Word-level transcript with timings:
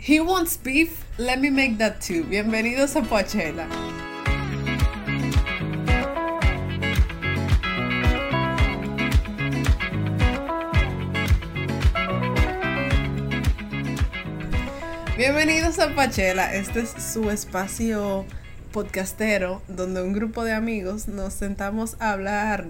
He 0.00 0.20
wants 0.20 0.56
beef, 0.56 1.04
let 1.18 1.40
me 1.40 1.50
make 1.50 1.76
that 1.78 2.00
too. 2.00 2.22
Bienvenidos 2.22 2.94
a 2.94 3.02
Poachella. 3.02 3.68
Bienvenidos 15.16 15.80
a 15.80 15.92
Pachela. 15.96 16.54
Este 16.54 16.80
es 16.82 16.90
su 16.90 17.28
espacio 17.30 18.24
podcastero 18.72 19.62
donde 19.66 20.00
un 20.00 20.12
grupo 20.12 20.44
de 20.44 20.52
amigos 20.52 21.08
nos 21.08 21.34
sentamos 21.34 21.96
a 21.98 22.12
hablar 22.12 22.68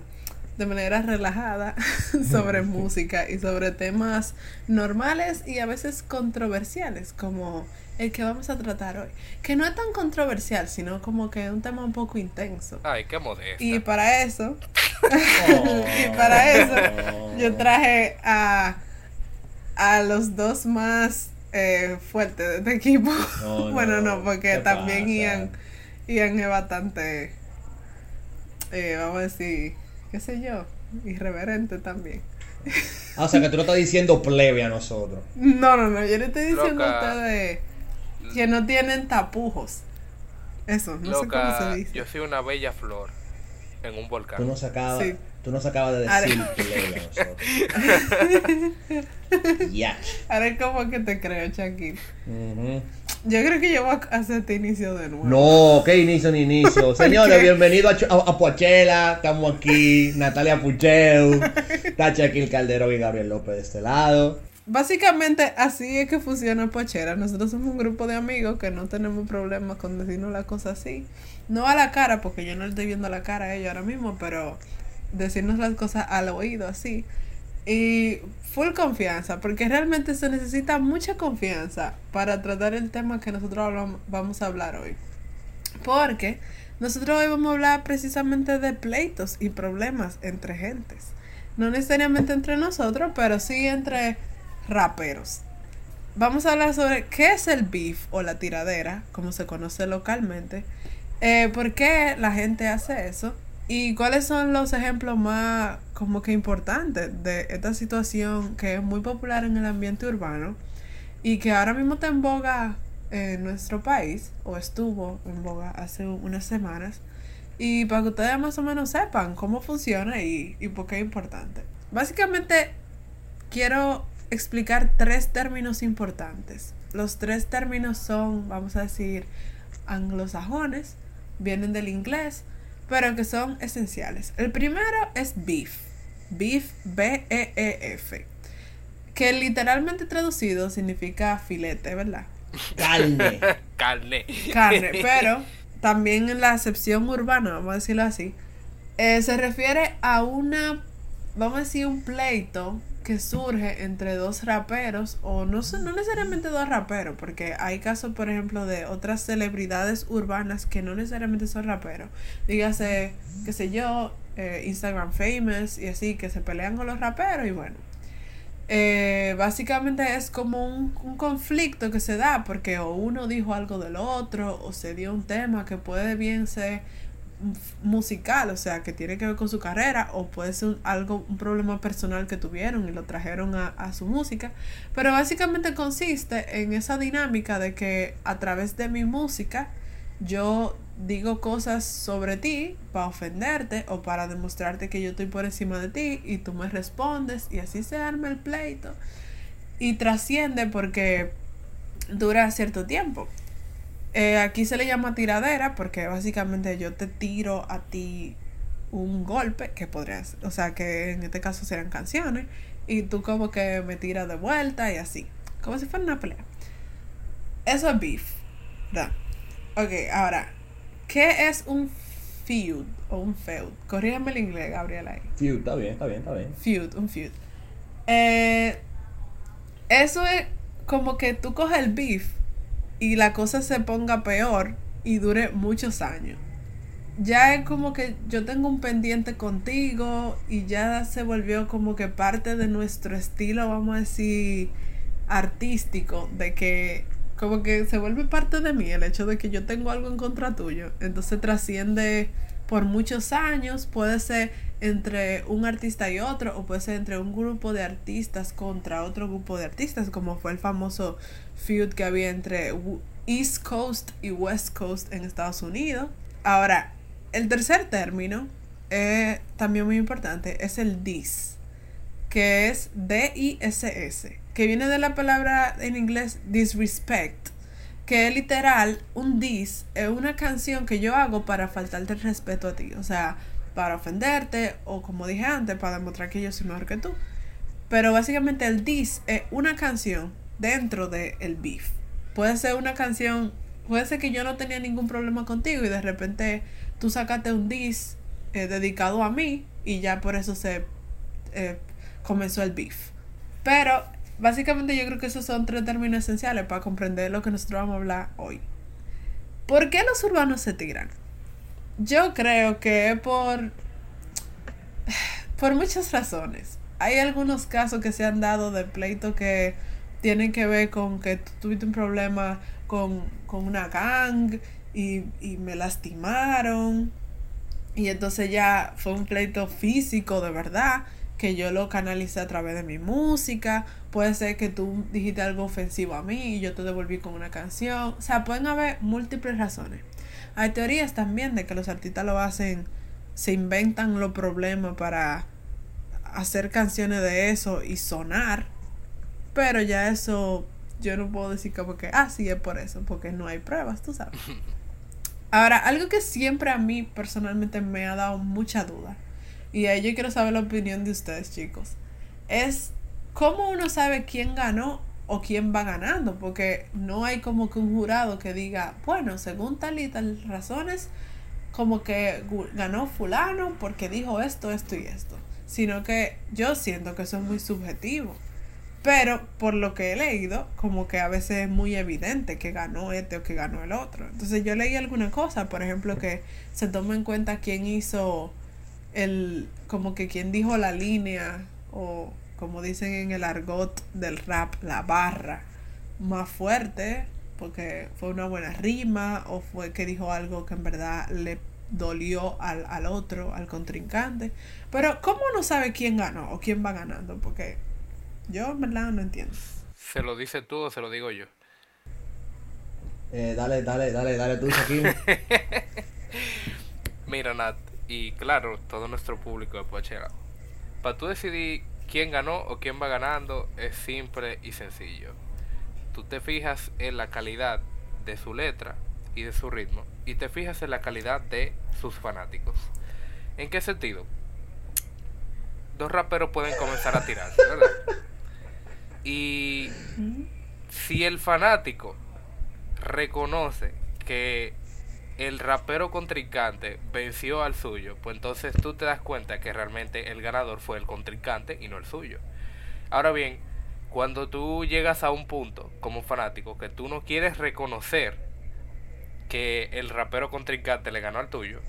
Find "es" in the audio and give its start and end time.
9.64-9.74, 11.46-11.50, 26.38-26.48, 65.98-66.08, 97.32-97.48, 108.76-108.82, 120.96-121.02, 135.14-135.34, 170.16-170.30, 217.90-218.00, 221.48-221.64, 230.26-230.46, 237.54-237.64, 270.64-270.78, 272.68-272.90, 278.28-278.34, 279.94-280.08, 289.28-289.42, 352.48-352.60, 362.48-362.90, 377.36-377.44, 381.58-381.68, 423.76-423.94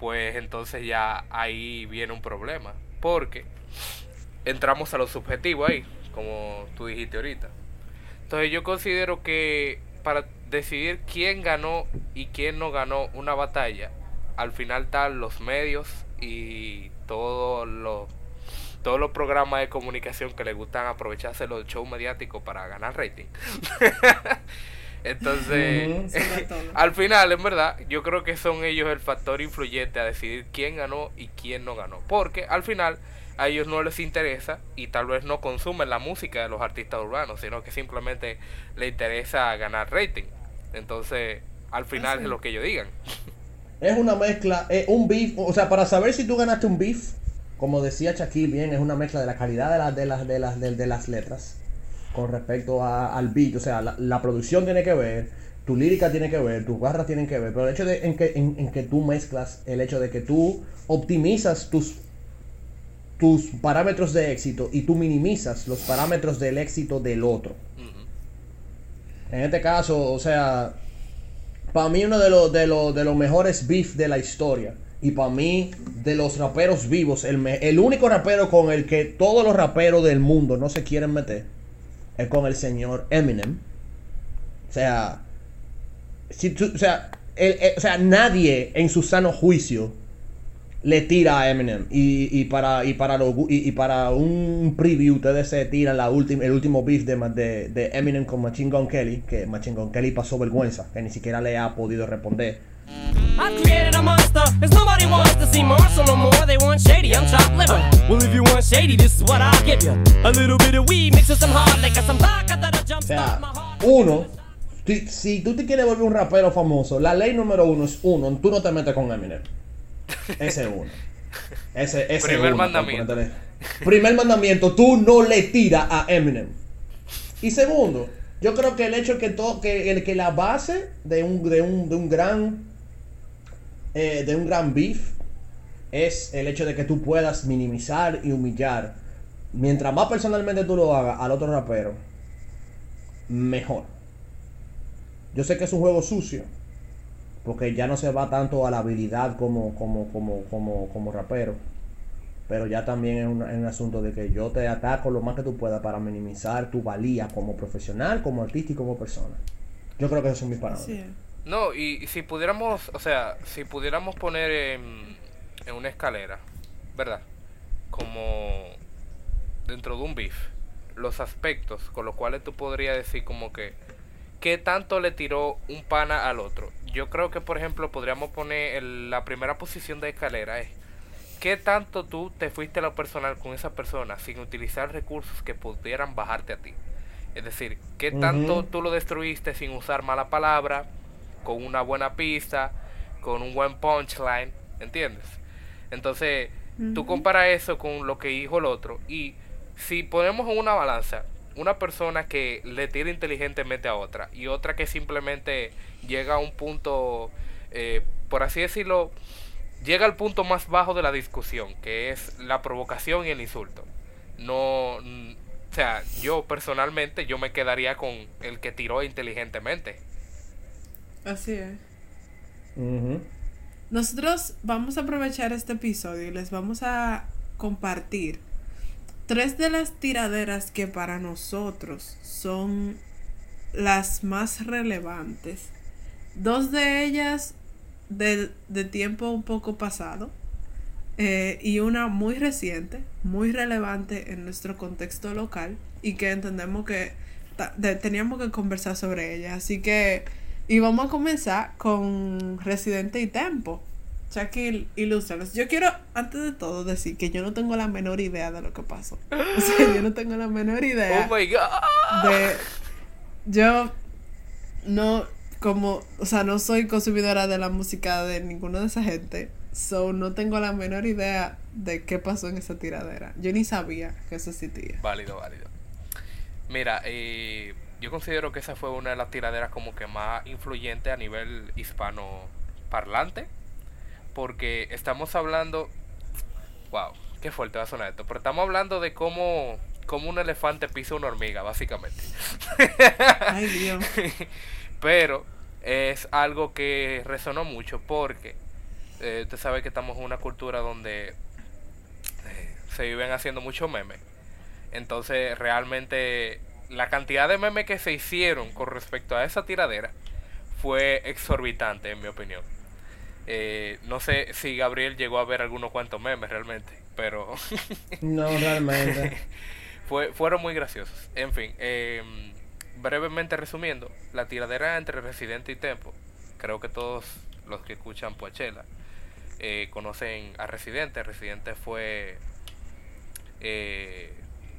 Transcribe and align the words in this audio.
pues 0.00 0.36
entonces 0.36 0.86
ya 0.86 1.24
ahí 1.28 1.84
viene 1.84 2.14
un 2.14 2.22
problema. 2.22 2.72
Porque 3.00 3.44
entramos 4.46 4.94
a 4.94 4.98
lo 4.98 5.06
subjetivo 5.06 5.66
ahí, 5.66 5.84
como 6.14 6.66
tú 6.76 6.86
dijiste 6.86 7.18
ahorita. 7.18 7.50
Entonces 8.22 8.50
yo 8.50 8.62
considero 8.62 9.22
que 9.22 9.80
para 10.02 10.24
decidir 10.50 11.00
quién 11.10 11.42
ganó 11.42 11.86
y 12.14 12.26
quién 12.26 12.58
no 12.58 12.70
ganó 12.70 13.06
una 13.14 13.34
batalla, 13.34 13.90
al 14.36 14.52
final 14.52 14.84
están 14.84 15.20
los 15.20 15.40
medios 15.40 15.88
y 16.20 16.90
todos 17.06 17.66
los 17.68 18.08
todos 18.82 18.98
los 18.98 19.10
programas 19.10 19.60
de 19.60 19.68
comunicación 19.68 20.32
que 20.32 20.42
les 20.42 20.54
gustan 20.54 20.86
aprovecharse 20.86 21.46
los 21.46 21.66
shows 21.66 21.88
mediáticos 21.88 22.42
para 22.42 22.66
ganar 22.66 22.96
rating. 22.96 23.26
Entonces, 25.04 26.14
al 26.74 26.94
final, 26.94 27.32
en 27.32 27.42
verdad, 27.42 27.78
yo 27.88 28.02
creo 28.02 28.24
que 28.24 28.36
son 28.36 28.64
ellos 28.64 28.88
el 28.88 29.00
factor 29.00 29.40
influyente 29.40 30.00
a 30.00 30.04
decidir 30.04 30.46
quién 30.52 30.76
ganó 30.76 31.10
y 31.16 31.28
quién 31.28 31.64
no 31.64 31.74
ganó. 31.74 32.00
Porque 32.08 32.44
al 32.44 32.62
final 32.62 32.98
a 33.38 33.48
ellos 33.48 33.66
no 33.66 33.82
les 33.82 33.98
interesa 34.00 34.60
y 34.76 34.88
tal 34.88 35.06
vez 35.06 35.24
no 35.24 35.40
consumen 35.40 35.88
la 35.88 35.98
música 35.98 36.42
de 36.42 36.48
los 36.48 36.60
artistas 36.60 37.00
urbanos, 37.00 37.40
sino 37.40 37.62
que 37.62 37.70
simplemente 37.70 38.38
les 38.76 38.90
interesa 38.90 39.56
ganar 39.56 39.90
rating. 39.90 40.24
Entonces, 40.72 41.42
al 41.70 41.84
final 41.84 42.20
es 42.20 42.26
lo 42.26 42.40
que 42.40 42.50
ellos 42.50 42.64
digan. 42.64 42.86
Es 43.80 43.96
una 43.96 44.14
mezcla, 44.14 44.66
es 44.68 44.86
un 44.88 45.08
beef, 45.08 45.38
o 45.38 45.52
sea, 45.52 45.68
para 45.68 45.86
saber 45.86 46.12
si 46.12 46.26
tú 46.26 46.36
ganaste 46.36 46.66
un 46.66 46.78
beef, 46.78 47.12
como 47.56 47.82
decía 47.82 48.12
Shaquille 48.12 48.52
bien, 48.52 48.72
es 48.72 48.80
una 48.80 48.94
mezcla 48.94 49.20
de 49.20 49.26
la 49.26 49.36
calidad 49.36 49.72
de, 49.72 49.78
las 49.78 49.96
de, 49.96 50.06
las, 50.06 50.26
de, 50.26 50.38
las, 50.38 50.60
de, 50.60 50.86
las 50.86 51.08
letras 51.08 51.56
con 52.14 52.30
respecto 52.30 52.84
al 52.84 53.28
beat, 53.28 53.54
o 53.56 53.60
sea, 53.60 53.80
la, 53.82 54.22
producción 54.22 54.64
tiene 54.64 54.82
que 54.82 54.94
ver, 54.94 55.28
tu 55.64 55.76
lírica 55.76 56.10
tiene 56.10 56.28
que 56.28 56.38
ver, 56.38 56.66
tus 56.66 56.78
barras 56.78 57.06
tienen 57.06 57.26
que 57.26 57.38
ver, 57.38 57.54
pero 57.54 57.68
el 57.68 57.74
hecho 57.74 57.84
de 57.84 58.04
en 58.04 58.16
que, 58.16 58.32
en 58.34 58.72
que 58.72 58.82
tú 58.82 59.04
mezclas, 59.04 59.62
el 59.66 59.80
hecho 59.80 60.00
de 60.00 60.10
que 60.10 60.20
tú 60.20 60.64
optimizas 60.88 61.70
tus 61.70 61.94
tus 63.20 63.48
parámetros 63.60 64.14
de 64.14 64.32
éxito 64.32 64.70
y 64.72 64.82
tú 64.82 64.94
minimizas 64.94 65.68
los 65.68 65.80
parámetros 65.80 66.40
del 66.40 66.56
éxito 66.56 67.00
del 67.00 67.22
otro. 67.22 67.54
En 69.32 69.40
este 69.40 69.60
caso, 69.60 70.12
o 70.12 70.18
sea, 70.18 70.74
para 71.72 71.88
mí 71.88 72.04
uno 72.04 72.18
de 72.18 72.30
los, 72.30 72.52
de, 72.52 72.66
los, 72.66 72.94
de 72.94 73.04
los 73.04 73.16
mejores 73.16 73.66
beef 73.66 73.94
de 73.94 74.08
la 74.08 74.18
historia. 74.18 74.74
Y 75.02 75.12
para 75.12 75.30
mí, 75.30 75.70
de 76.04 76.14
los 76.14 76.36
raperos 76.36 76.88
vivos, 76.88 77.24
el, 77.24 77.46
el 77.46 77.78
único 77.78 78.08
rapero 78.08 78.50
con 78.50 78.70
el 78.70 78.86
que 78.86 79.04
todos 79.04 79.44
los 79.44 79.56
raperos 79.56 80.04
del 80.04 80.20
mundo 80.20 80.56
no 80.56 80.68
se 80.68 80.82
quieren 80.84 81.12
meter 81.12 81.44
es 82.18 82.28
con 82.28 82.46
el 82.46 82.54
señor 82.54 83.06
Eminem. 83.10 83.58
O 84.68 84.72
sea, 84.72 85.22
si 86.28 86.54
o 86.54 86.78
sea, 86.78 87.10
o 87.76 87.80
sea, 87.80 87.98
nadie 87.98 88.72
en 88.74 88.88
su 88.88 89.02
sano 89.02 89.32
juicio 89.32 89.92
le 90.82 91.00
tira 91.02 91.40
a 91.40 91.50
Eminem. 91.50 91.86
Y, 91.90 92.28
y 92.40 92.44
para, 92.46 92.84
y, 92.84 92.94
para 92.94 93.18
lo- 93.18 93.34
y, 93.48 93.68
y 93.68 93.72
para 93.72 94.10
un 94.10 94.74
preview, 94.76 95.16
ustedes 95.16 95.48
se 95.48 95.64
tiran 95.66 95.96
la 95.96 96.10
última, 96.10 96.44
el 96.44 96.52
último 96.52 96.82
beef 96.82 97.04
de, 97.04 97.16
de, 97.16 97.68
de 97.68 97.90
Eminem 97.92 98.24
con 98.24 98.40
Machine 98.42 98.70
Gun 98.70 98.88
Kelly. 98.88 99.22
Que 99.28 99.46
Machine 99.46 99.76
Gun 99.76 99.92
Kelly 99.92 100.10
pasó 100.12 100.38
vergüenza, 100.38 100.86
que 100.92 101.02
ni 101.02 101.10
siquiera 101.10 101.40
le 101.40 101.58
ha 101.58 101.74
podido 101.74 102.06
responder. 102.06 102.58
I 103.38 103.62
created 103.62 103.94
a 103.94 104.02
monster, 104.02 104.42
cause 104.60 104.74
nobody 104.74 105.06
wants 105.06 105.34
to 105.36 105.46
see 105.46 105.62
Marshall 105.62 106.04
no 106.06 106.16
more. 106.16 106.44
They 106.46 106.56
want 106.58 106.80
shady, 106.80 107.14
I'm 107.14 107.24
chopped 107.26 107.56
liver. 107.56 107.80
Well, 108.08 108.22
if 108.22 108.34
you 108.34 108.42
want 108.42 108.64
shady, 108.64 108.96
this 108.96 109.16
is 109.16 109.22
what 109.22 109.40
I'll 109.40 109.64
give 109.64 109.82
you. 109.84 109.92
A 110.24 110.30
little 110.32 110.58
bit 110.58 110.74
of 110.74 110.88
weed 110.88 111.14
mixed 111.14 111.30
with 111.30 111.38
some 111.38 111.52
hard 111.52 111.80
liquor, 111.80 112.02
some 112.02 112.18
vodka 112.18 112.56
that'll 112.60 112.80
O 112.80 112.84
jumpstart 112.84 113.06
sea, 113.06 113.38
my 113.40 113.46
heart. 113.48 113.84
uno, 113.84 114.26
si, 114.84 115.06
si 115.06 115.40
tú 115.40 115.54
te 115.54 115.64
quieres 115.66 115.86
volver 115.86 116.02
un 116.04 116.12
rapero 116.12 116.50
famoso, 116.50 116.98
la 116.98 117.14
ley 117.14 117.32
número 117.32 117.64
uno 117.64 117.84
es 117.84 118.00
uno, 118.02 118.28
tú 118.42 118.50
no 118.50 118.60
te 118.60 118.72
metes 118.72 118.92
con 118.92 119.10
Eminem. 119.12 119.40
Ese 120.38 120.62
es 120.62 120.68
uno. 120.74 120.90
Ese, 121.74 122.06
ese 122.14 122.26
Primer 122.28 122.48
uno, 122.54 122.56
mandamiento. 122.56 123.06
por 123.14 123.16
ponértele- 123.24 123.84
Primer 123.84 124.14
mandamiento, 124.14 124.74
tú 124.74 124.96
no 124.96 125.22
le 125.22 125.42
tiras 125.44 125.86
a 125.90 126.06
Eminem. 126.08 126.48
Y 127.42 127.50
segundo, 127.50 128.08
yo 128.40 128.54
creo 128.54 128.74
que 128.76 128.86
el 128.86 128.94
hecho 128.94 129.18
que 129.18 129.30
todo, 129.30 129.60
que 129.60 129.90
el 129.90 130.02
que 130.04 130.14
la 130.14 130.30
base 130.30 130.88
de 131.04 131.22
un, 131.22 131.48
de 131.48 131.60
un, 131.62 131.88
de 131.88 131.94
un 131.94 132.08
gran 132.08 132.64
eh, 133.94 134.24
de 134.26 134.36
un 134.36 134.46
gran 134.46 134.72
beef 134.72 135.10
es 135.92 136.32
el 136.34 136.46
hecho 136.46 136.64
de 136.64 136.74
que 136.74 136.84
tú 136.84 137.02
puedas 137.02 137.44
minimizar 137.44 138.20
y 138.22 138.30
humillar. 138.32 138.94
Mientras 139.52 139.92
más 139.92 140.06
personalmente 140.08 140.64
tú 140.64 140.76
lo 140.76 140.94
hagas 140.94 141.18
al 141.20 141.32
otro 141.32 141.50
rapero, 141.52 141.94
mejor. 143.28 143.82
Yo 145.34 145.44
sé 145.44 145.56
que 145.58 145.64
es 145.64 145.72
un 145.72 145.80
juego 145.80 146.02
sucio, 146.02 146.44
porque 147.44 147.74
ya 147.74 147.86
no 147.86 147.96
se 147.96 148.12
va 148.12 148.28
tanto 148.28 148.66
a 148.66 148.70
la 148.70 148.78
habilidad 148.78 149.36
como, 149.36 149.74
como, 149.74 150.08
como, 150.12 150.44
como, 150.44 150.88
como 150.92 151.12
rapero. 151.12 151.54
Pero 152.48 152.66
ya 152.66 152.84
también 152.84 153.18
es 153.18 153.26
un, 153.26 153.42
es 153.42 153.56
un 153.56 153.66
asunto 153.66 154.02
de 154.02 154.12
que 154.12 154.32
yo 154.32 154.50
te 154.50 154.66
ataco 154.66 155.10
lo 155.10 155.20
más 155.20 155.36
que 155.36 155.42
tú 155.42 155.56
puedas 155.56 155.80
para 155.82 156.00
minimizar 156.00 156.70
tu 156.70 156.82
valía 156.82 157.28
como 157.28 157.56
profesional, 157.56 158.22
como 158.22 158.42
artista 158.42 158.72
y 158.72 158.76
como 158.76 158.98
persona. 158.98 159.36
Yo 159.98 160.08
creo 160.08 160.22
que 160.22 160.28
esos 160.28 160.40
son 160.40 160.50
mis. 160.50 160.58
Sí. 160.78 161.04
No, 161.44 161.72
y 161.72 162.06
si 162.08 162.22
pudiéramos, 162.22 162.90
o 162.92 162.98
sea, 162.98 163.36
si 163.44 163.64
pudiéramos 163.64 164.14
poner 164.16 164.50
en, 164.50 165.16
en 165.66 165.74
una 165.74 165.88
escalera, 165.88 166.38
¿verdad? 166.96 167.20
Como 167.90 168.64
dentro 169.66 169.96
de 169.96 170.02
un 170.02 170.14
beef, 170.14 170.34
los 170.96 171.20
aspectos 171.20 171.88
con 171.90 172.04
los 172.04 172.14
cuales 172.14 172.42
tú 172.44 172.52
podrías 172.52 172.96
decir 172.96 173.24
como 173.24 173.52
que 173.52 173.74
qué 174.40 174.58
tanto 174.58 175.00
le 175.00 175.10
tiró 175.10 175.58
un 175.68 175.82
pana 175.84 176.28
al 176.28 176.40
otro. 176.40 176.70
Yo 176.86 177.10
creo 177.10 177.30
que, 177.30 177.40
por 177.40 177.58
ejemplo, 177.58 177.90
podríamos 177.90 178.30
poner 178.30 178.82
la 178.82 179.24
primera 179.24 179.58
posición 179.58 180.00
de 180.00 180.08
escalera 180.08 180.58
es 180.58 180.68
qué 181.40 181.56
tanto 181.56 182.04
tú 182.04 182.30
te 182.38 182.50
fuiste 182.50 182.80
a 182.80 182.82
lo 182.82 182.94
personal 182.94 183.38
con 183.38 183.54
esa 183.54 183.70
persona 183.70 184.18
sin 184.18 184.38
utilizar 184.40 184.92
recursos 184.92 185.42
que 185.42 185.54
pudieran 185.54 186.14
bajarte 186.14 186.52
a 186.52 186.56
ti. 186.56 186.74
Es 187.34 187.44
decir, 187.44 187.78
qué 187.96 188.10
tanto 188.10 188.64
tú 188.64 188.82
lo 188.82 188.90
destruiste 188.90 189.54
sin 189.54 189.70
usar 189.70 190.02
mala 190.02 190.28
palabra, 190.28 190.86
con 191.44 191.64
una 191.64 191.80
buena 191.80 192.14
pista, 192.14 192.72
con 193.20 193.40
un 193.42 193.54
buen 193.54 193.76
punchline, 193.76 194.52
¿entiendes? 194.80 195.24
Entonces, 195.90 196.50
tú 196.94 197.06
comparas 197.06 197.48
eso 197.48 197.78
con 197.78 198.06
lo 198.06 198.18
que 198.18 198.28
dijo 198.28 198.58
el 198.58 198.64
otro 198.64 199.00
y 199.06 199.34
si 199.76 200.02
ponemos 200.02 200.48
en 200.48 200.58
una 200.58 200.72
balanza 200.72 201.24
una 201.60 201.78
persona 201.78 202.26
que 202.26 202.62
le 202.64 202.88
tira 202.88 203.10
inteligentemente 203.10 203.86
a 203.86 203.94
otra 203.94 204.30
y 204.32 204.46
otra 204.46 204.74
que 204.76 204.86
simplemente 204.86 205.72
llega 206.06 206.34
a 206.34 206.38
un 206.38 206.52
punto, 206.52 207.30
eh, 207.70 208.00
por 208.30 208.42
así 208.42 208.62
decirlo, 208.62 209.10
llega 209.84 210.06
al 210.06 210.16
punto 210.16 210.42
más 210.42 210.68
bajo 210.68 210.94
de 210.94 211.02
la 211.02 211.12
discusión, 211.12 211.74
que 211.82 212.10
es 212.10 212.38
la 212.38 212.62
provocación 212.62 213.26
y 213.26 213.28
el 213.28 213.42
insulto. 213.42 213.84
No, 214.38 214.96
o 214.96 215.74
sea, 215.74 216.02
yo 216.22 216.46
personalmente 216.46 217.26
yo 217.26 217.36
me 217.36 217.52
quedaría 217.52 217.96
con 217.96 218.10
el 218.40 218.58
que 218.60 218.72
tiró 218.72 219.02
inteligentemente. 219.02 220.00
Así 221.26 221.52
es. 221.52 221.74
Ujú. 222.76 223.20
Nosotros 223.90 224.54
vamos 224.62 224.96
a 224.96 225.02
aprovechar 225.02 225.52
este 225.52 225.74
episodio 225.74 226.28
y 226.28 226.30
les 226.30 226.50
vamos 226.50 226.82
a 226.82 227.26
compartir 227.58 228.40
tres 229.30 229.56
de 229.58 229.70
las 229.70 229.92
tiraderas 229.92 230.72
que 230.72 230.88
para 230.88 231.20
nosotros 231.20 232.16
son 232.20 232.96
las 233.72 234.24
más 234.24 234.66
relevantes. 234.66 235.68
Dos 236.34 236.72
de 236.72 237.04
ellas 237.04 237.54
de, 238.08 238.50
de 238.66 238.82
tiempo 238.82 239.30
un 239.30 239.44
poco 239.44 239.78
pasado 239.78 240.32
eh, 241.16 241.60
y 241.62 241.78
una 241.78 242.08
muy 242.08 242.34
reciente, 242.34 243.04
muy 243.22 243.52
relevante 243.52 244.32
en 244.32 244.42
nuestro 244.42 244.76
contexto 244.76 245.32
local 245.32 245.76
y 246.02 246.14
que 246.14 246.32
entendemos 246.32 246.84
que 246.84 247.12
teníamos 248.02 248.40
que 248.40 248.50
conversar 248.50 248.96
sobre 248.96 249.36
ella. 249.36 249.54
Así 249.54 249.80
que, 249.80 250.24
y 250.66 250.80
vamos 250.80 251.06
a 251.06 251.08
comenzar 251.08 251.76
con 251.76 252.58
Residente 252.58 253.20
y 253.20 253.28
Tempo. 253.28 253.80
Shaquille, 254.30 254.86
ilústranos. 254.96 255.52
Yo 255.54 255.66
quiero, 255.66 255.88
antes 256.14 256.40
de 256.42 256.52
todo, 256.52 256.84
decir 256.84 257.16
que 257.16 257.30
yo 257.30 257.42
no 257.42 257.52
tengo 257.52 257.74
la 257.76 257.88
menor 257.88 258.20
idea 258.20 258.50
de 258.52 258.62
lo 258.62 258.72
que 258.72 258.82
pasó. 258.82 259.18
O 259.30 259.60
sea, 259.60 259.94
yo 259.94 260.02
no 260.02 260.12
tengo 260.12 260.36
la 260.36 260.46
menor 260.46 260.84
idea 260.84 261.26
Oh 261.28 261.34
my 261.34 261.46
god. 261.46 262.30
de 262.30 262.56
yo 263.46 263.92
no 264.86 265.26
como 265.58 266.02
o 266.18 266.24
sea 266.26 266.44
no 266.44 266.58
soy 266.58 266.86
consumidora 266.86 267.46
de 267.46 267.58
la 267.58 267.68
música 267.68 268.22
de 268.24 268.40
ninguna 268.40 268.80
de 268.80 268.86
esa 268.86 269.02
gente 269.02 269.50
so 269.72 270.12
no 270.12 270.32
tengo 270.34 270.58
la 270.60 270.72
menor 270.72 271.04
idea 271.06 271.58
de 271.74 272.04
qué 272.04 272.18
pasó 272.18 272.48
en 272.48 272.56
esa 272.58 272.78
tiradera 272.78 273.34
yo 273.36 273.52
ni 273.52 273.64
sabía 273.64 274.14
que 274.28 274.36
eso 274.36 274.50
existía 274.50 274.98
Válido, 275.02 275.36
válido. 275.36 275.66
Mira, 276.68 277.02
eh, 277.04 277.74
yo 278.00 278.10
considero 278.10 278.52
que 278.52 278.60
esa 278.60 278.76
fue 278.76 278.90
una 278.90 279.10
de 279.10 279.16
las 279.16 279.30
tiraderas 279.30 279.70
como 279.70 279.94
que 279.94 280.06
más 280.06 280.46
influyente 280.46 281.10
a 281.10 281.16
nivel 281.16 281.72
hispano 281.76 282.46
parlante. 282.90 283.46
Porque 284.34 284.88
estamos 284.90 285.34
hablando. 285.34 285.88
Wow, 286.90 287.12
qué 287.40 287.50
fuerte 287.50 287.78
va 287.78 287.84
a 287.84 287.86
sonar 287.86 288.10
esto. 288.10 288.24
Pero 288.24 288.38
estamos 288.38 288.62
hablando 288.62 289.00
de 289.00 289.12
cómo, 289.12 289.78
cómo 290.06 290.30
un 290.30 290.38
elefante 290.38 290.88
pisa 290.88 291.14
una 291.14 291.28
hormiga, 291.28 291.62
básicamente. 291.62 292.22
ay 293.40 293.66
Dios 293.66 294.04
Pero 295.00 295.44
es 295.82 296.28
algo 296.30 296.74
que 296.74 297.22
resonó 297.24 297.64
mucho 297.64 298.00
porque 298.06 298.54
eh, 299.20 299.42
usted 299.44 299.56
sabe 299.56 299.82
que 299.82 299.88
estamos 299.88 300.16
en 300.18 300.24
una 300.24 300.38
cultura 300.38 300.80
donde 300.80 301.28
eh, 301.28 302.76
se 302.94 303.04
viven 303.04 303.32
haciendo 303.32 303.60
muchos 303.60 303.90
memes. 303.90 304.18
Entonces, 304.92 305.58
realmente, 305.58 306.60
la 306.88 307.08
cantidad 307.08 307.48
de 307.48 307.58
memes 307.58 307.86
que 307.86 307.98
se 307.98 308.12
hicieron 308.12 308.72
con 308.72 308.88
respecto 308.88 309.36
a 309.36 309.44
esa 309.44 309.64
tiradera 309.64 310.10
fue 310.82 311.22
exorbitante, 311.24 312.10
en 312.10 312.20
mi 312.20 312.28
opinión. 312.28 312.62
Eh, 313.52 313.98
no 314.04 314.20
sé 314.20 314.54
si 314.54 314.76
Gabriel 314.76 315.16
llegó 315.16 315.40
a 315.40 315.44
ver 315.44 315.60
algunos 315.60 315.90
cuantos 315.90 316.20
memes 316.20 316.50
realmente, 316.50 316.92
pero 317.16 317.52
No, 318.20 318.46
realmente. 318.46 319.36
fue, 320.08 320.32
fueron 320.32 320.62
muy 320.62 320.72
graciosos. 320.72 321.28
En 321.34 321.52
fin, 321.52 321.74
eh, 321.78 322.22
brevemente 322.98 323.56
resumiendo, 323.56 324.10
la 324.32 324.46
tiradera 324.46 324.96
entre 324.96 325.20
Residente 325.20 325.72
y 325.72 325.76
Tempo, 325.76 326.14
creo 326.58 326.78
que 326.78 326.88
todos 326.88 327.24
los 327.66 327.80
que 327.82 327.94
escuchan 327.94 328.34
Poachella 328.34 328.84
eh, 329.58 329.88
conocen 329.90 330.52
a 330.58 330.66
Residente. 330.66 331.22
Residente 331.22 331.74
fue 331.74 332.38
eh, 333.60 334.32